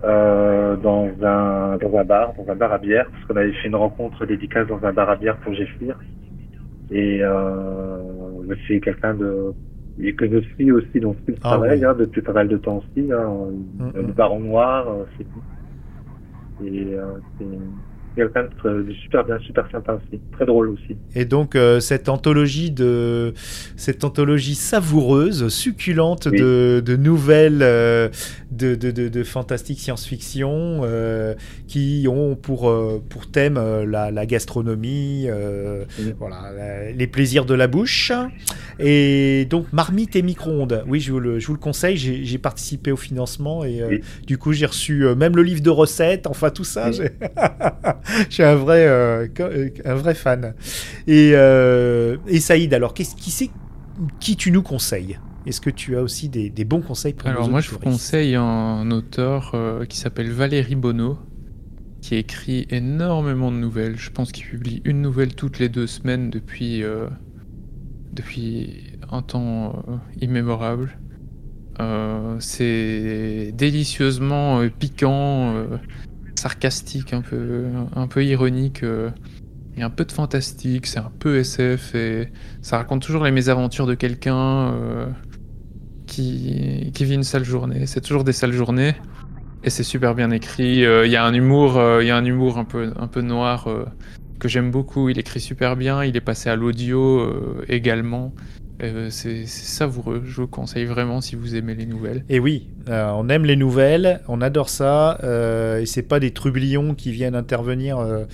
[0.05, 3.68] euh, dans un dans un bar, dans un bar à bière, parce qu'on avait fait
[3.68, 5.98] une rencontre dédicace dans un bar à bière pour Géfir.
[6.90, 8.02] Et euh,
[8.66, 9.55] c'est quelqu'un de
[10.01, 11.85] et que je suis aussi dans ce Ah travail oui.
[11.85, 13.12] hein, depuis pas mal de temps aussi.
[13.12, 14.12] Hein, Mm, le mm.
[14.12, 15.43] baron noir, euh, c'est tout.
[16.61, 17.47] Et euh, c'est
[18.19, 20.97] quelqu'un de, super bien, super sympa aussi, très drôle aussi.
[21.15, 23.32] Et donc euh, cette anthologie de
[23.77, 26.39] cette anthologie savoureuse, succulente Oui.
[26.39, 28.09] de, de nouvelles euh,
[28.51, 31.35] de, de, de, de fantastique science-fiction euh,
[31.66, 32.73] qui ont pour
[33.09, 33.55] pour thème
[33.86, 35.27] la, la gastronomie,
[35.99, 36.12] Oui.
[36.19, 38.12] voilà, la- les plaisirs de la bouche.
[38.81, 40.85] Et donc marmite et micro-ondes.
[40.86, 41.97] Oui, je vous le, je vous le conseille.
[41.97, 44.01] J'ai participé au financement et Oui.
[44.27, 46.27] du coup j'ai reçu même le livre de recettes.
[46.27, 46.90] Enfin tout ça.
[48.28, 50.55] Je suis un vrai, euh, euh, un vrai fan.
[51.06, 53.51] Et, euh, et Saïd, alors, qui c'est
[54.20, 55.18] qui tu nous conseilles?
[55.47, 58.35] Est-ce que tu as aussi des, des bons conseils pour Alors moi je vous conseille
[58.35, 61.18] un auteur euh, qui s'appelle Valérie Bonneau,
[62.01, 63.97] qui écrit énormément de nouvelles.
[63.97, 66.85] Je pense qu'il publie une nouvelle toutes les deux semaines depuis,
[68.12, 69.82] depuis un temps
[70.20, 70.98] immémorable.
[72.40, 75.55] C'est délicieusement piquant,
[76.39, 78.82] sarcastique, un peu, un peu ironique.
[78.82, 82.32] il y a un peu de fantastique, c'est un peu SF et
[82.62, 85.06] ça raconte toujours les mésaventures de quelqu'un euh,
[86.06, 87.86] qui, qui vit une sale journée.
[87.86, 88.94] C'est toujours des sales journées
[89.62, 90.85] et c'est super bien écrit.
[90.85, 93.06] Euh, Il y a un humour, euh, il y a un humour un peu, un
[93.06, 93.69] peu noir
[94.40, 95.10] que j'aime beaucoup.
[95.10, 96.05] Il écrit super bien.
[96.05, 98.35] Il est passé à l'audio également.
[99.10, 100.23] C'est savoureux.
[100.24, 102.24] Je vous conseille vraiment si vous aimez les nouvelles.
[102.28, 106.31] Et oui, euh, on aime les nouvelles, on adore ça, euh, et c'est pas des
[106.31, 108.24] trublions qui viennent intervenir, euh,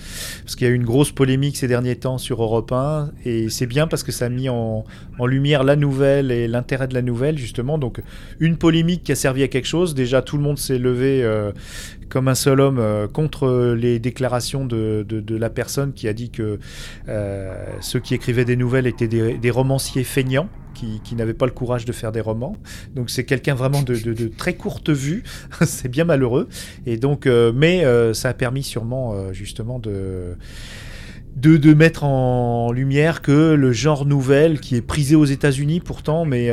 [0.43, 3.49] parce qu'il y a eu une grosse polémique ces derniers temps sur Europe 1, et
[3.49, 4.85] c'est bien parce que ça a mis en,
[5.25, 7.77] lumière la nouvelle et l'intérêt de la nouvelle, justement.
[7.77, 8.01] Donc,
[8.39, 11.51] une polémique qui a servi à quelque chose, déjà tout le monde s'est levé euh,
[12.09, 16.59] comme un seul homme contre les déclarations de, la personne qui a dit que
[17.81, 20.47] ceux qui écrivaient des nouvelles étaient des romanciers feignants.
[20.75, 22.57] Qui, n'avaient pas le courage de faire des romans.
[22.95, 25.23] Donc c'est quelqu'un vraiment de, très courte vue.
[25.65, 26.49] c'est bien malheureux.
[26.85, 30.37] Et donc, euh, mais euh, ça a permis sûrement euh, justement de,
[31.37, 36.51] de mettre en lumière que le genre nouvelle qui est prisé aux États-Unis pourtant, mais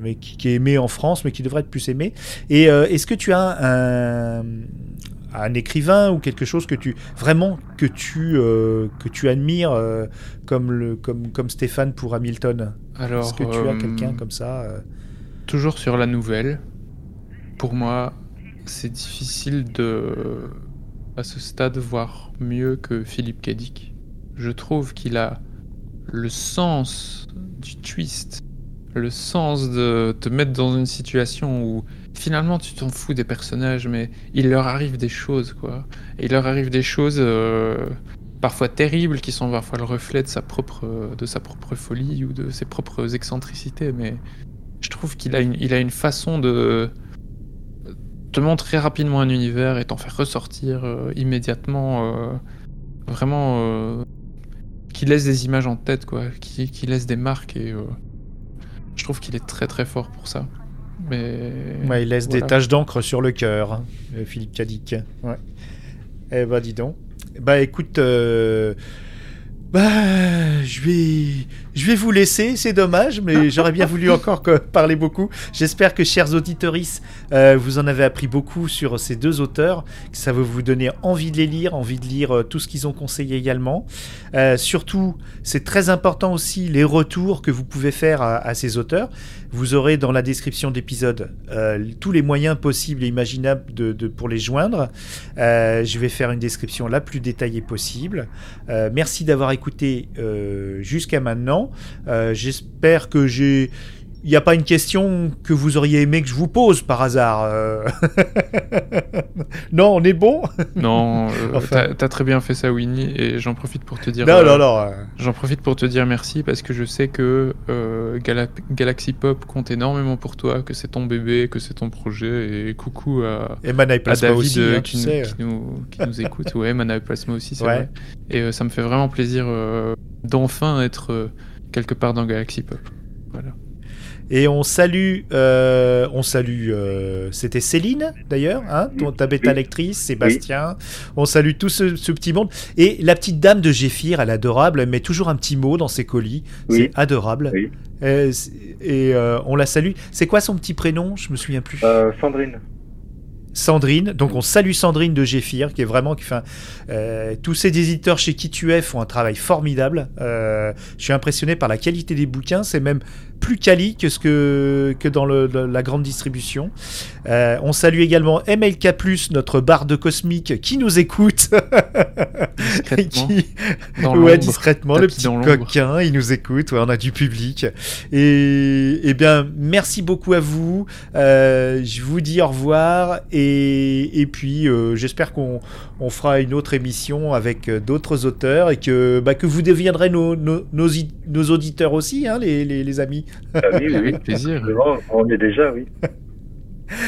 [0.00, 2.12] mais qui, qui est aimé en France, mais qui devrait être plus aimé.
[2.50, 4.44] Et est-ce que tu as un
[5.34, 9.78] un écrivain ou quelque chose que tu vraiment que tu que tu admires
[10.46, 12.74] comme le comme comme Stéphane pour Hamilton?
[12.98, 14.80] Alors, est-ce que tu as euh, quelqu'un comme ça euh
[15.46, 16.60] Toujours sur la nouvelle.
[17.58, 18.12] Pour moi,
[18.64, 20.50] c'est difficile de,
[21.16, 23.94] à ce stade, voir mieux que Philippe Cadic.
[24.36, 25.40] Je trouve qu'il a
[26.06, 27.26] le sens
[27.60, 28.42] du twist,
[28.94, 33.88] le sens de te mettre dans une situation où finalement tu t'en fous des personnages,
[33.88, 35.86] mais il leur arrive des choses, quoi.
[36.18, 37.88] Et il leur arrive des choses euh,
[38.42, 42.32] parfois terribles qui sont parfois le reflet de sa propre, de sa propre folie ou
[42.34, 44.16] de ses propres excentricités, mais
[44.80, 46.90] je trouve qu'il a une, il a une façon de
[48.32, 52.14] te montrer rapidement un univers et t'en faire ressortir euh, immédiatement.
[52.14, 52.32] euh,
[53.06, 54.04] vraiment, euh,
[54.92, 57.82] qui laisse des images en tête, quoi, qui, qui laisse des marques et euh,
[58.96, 60.46] je trouve qu'il est très très fort pour ça.
[61.10, 61.52] Mais
[61.88, 63.82] Ouais, il laisse des taches d'encre sur le cœur,
[64.24, 64.94] Philippe Cadic.
[65.22, 65.36] Ouais.
[66.30, 66.96] Eh ben, dis donc.
[67.40, 68.74] Bah, écoute, euh,
[69.72, 74.58] Bah, je vais, je vais vous laisser, c'est dommage, mais j'aurais bien voulu encore que-
[74.58, 75.30] parler beaucoup.
[75.52, 76.74] J'espère que, chers auditeurs,
[77.56, 81.30] vous en avez appris beaucoup sur ces deux auteurs, que ça va vous donner envie
[81.30, 83.86] de les lire, envie de lire euh, tout ce qu'ils ont conseillé également.
[84.34, 88.78] Euh, surtout, c'est très important aussi les retours que vous pouvez faire à, à ces
[88.78, 89.08] auteurs.
[89.50, 94.08] Vous aurez dans la description d'épisode euh, tous les moyens possibles et imaginables de, de-
[94.08, 94.88] pour les joindre.
[95.36, 98.28] Je vais faire une description la plus détaillée possible.
[98.68, 100.08] Merci d'avoir écouté
[100.80, 101.61] jusqu'à maintenant.
[102.08, 103.70] Euh, J'espère que j'ai.
[104.24, 107.02] Il n'y a pas une question que vous auriez aimé que je vous pose par
[107.02, 107.42] hasard.
[107.42, 107.82] euh.
[109.72, 110.42] non, on est bon
[110.76, 111.88] Non, euh, Enfin.
[111.96, 114.24] t'as- très bien fait ça, Winnie, et j'en profite pour te dire.
[114.26, 114.90] Non, non, non.
[115.18, 117.54] J'en profite pour te dire merci parce que je sais que
[118.22, 122.68] Gala- Galaxy Pop compte énormément pour toi, que c'est ton bébé, que c'est ton projet.
[122.70, 125.22] Et coucou à, Et à David aussi, hein, qui, tu nous- sais.
[125.36, 126.54] qui nous, qui nous écoute.
[126.54, 127.74] Ouais, Mana Plasma aussi, c'est Ouais.
[127.74, 127.88] vrai.
[128.30, 129.46] Et ça me fait vraiment plaisir
[130.24, 131.30] d'enfin être
[131.72, 132.78] quelque part dans Galaxy Pop.
[133.32, 133.50] Voilà.
[134.30, 139.98] Et on salue, euh, on salue, euh, c'était Céline d'ailleurs, hein, ton, ta bêta lectrice,
[139.98, 140.76] Sébastien.
[141.16, 142.48] On salue tout ce, ce petit monde.
[142.78, 145.76] Et la petite dame de Géphir, elle est adorable, elle met toujours un petit mot
[145.76, 146.44] dans ses colis.
[146.68, 146.76] Oui.
[146.78, 147.50] C'est adorable.
[147.52, 147.70] Oui.
[148.02, 148.32] Euh,
[148.80, 149.92] et euh, on la salue.
[150.10, 151.14] C'est quoi son petit prénom?
[151.16, 151.78] Je me souviens plus.
[151.84, 152.58] Euh, Sandrine.
[153.54, 154.12] Sandrine.
[154.12, 156.42] Donc on salue Sandrine de Géphir, qui est vraiment qui fait un-
[156.90, 160.08] euh, tous ces éditeurs chez qui tu es font un travail formidable.
[160.20, 162.62] Euh, je suis impressionné par la qualité des bouquins.
[162.62, 163.00] C'est même
[163.40, 166.70] plus quali que ce que que dans le- le- la grande distribution.
[167.28, 171.50] Euh, on salue également MLK+, notre barde cosmique, qui nous écoute.
[172.56, 173.26] Discrètement.
[173.26, 173.46] qui,
[174.02, 174.36] Dans ouais, l'ombre.
[174.38, 177.66] discrètement, le petit coquin, il nous écoute, ouais, on a du public.
[178.12, 180.86] Et, eh bien, merci beaucoup à vous.
[181.14, 183.20] Je vous dis au revoir.
[183.32, 185.60] Et, et puis, euh, j'espère qu'on
[186.00, 190.10] on fera une autre émission avec euh, d'autres auteurs et que, bah, que vous deviendrez
[190.10, 193.24] nos, nos, nos, i- nos auditeurs aussi, hein, les, les, les amis.
[193.54, 193.96] Ah oui, oui, oui.
[194.08, 194.62] Avec plaisir.
[195.10, 195.86] On est déjà, oui.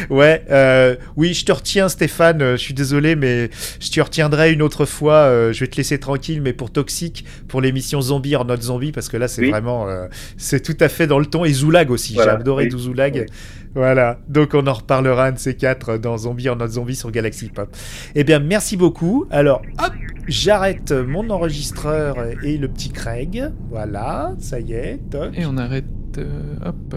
[0.08, 2.40] Ouais, euh, oui, je te retiens, Stéphane.
[2.40, 3.50] euh, Je suis désolé, mais
[3.80, 5.14] je te retiendrai une autre fois.
[5.24, 8.92] euh, je vais te laisser tranquille, mais pour Toxic, pour l'émission Zombie or Not Zombie,
[8.92, 9.50] parce que là, c'est Oui.
[9.50, 10.06] vraiment, euh,
[10.38, 11.44] c'est tout à fait dans le ton.
[11.44, 12.70] Et Zoulag aussi, Voilà, j'ai adoré oui.
[12.70, 13.26] du Zoulag.
[13.28, 13.34] Oui.
[13.74, 17.10] Voilà, donc on en reparlera un de ces quatre dans Zombie or Not Zombie sur
[17.10, 17.68] Galaxy Pop.
[18.14, 19.26] Eh bien, merci beaucoup.
[19.30, 19.92] Alors, hop,
[20.28, 23.50] j'arrête mon enregistreur et le petit Craig.
[23.70, 25.00] Voilà, ça y est.
[25.34, 25.84] Et on arrête.
[26.18, 26.94] euh, hop.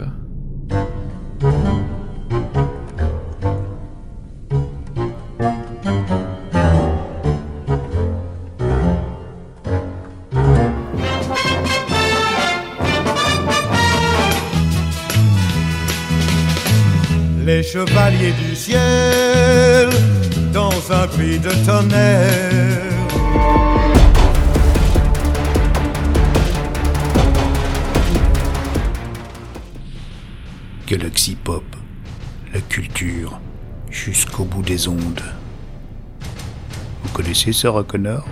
[17.47, 19.87] Les chevaliers du ciel
[20.51, 22.81] dans un puits de tonnerre.
[30.87, 31.63] Galaxy Pop,
[32.53, 33.39] la culture
[33.89, 35.23] jusqu'au bout des ondes.
[37.01, 38.27] Vous connaissez Sarah Connor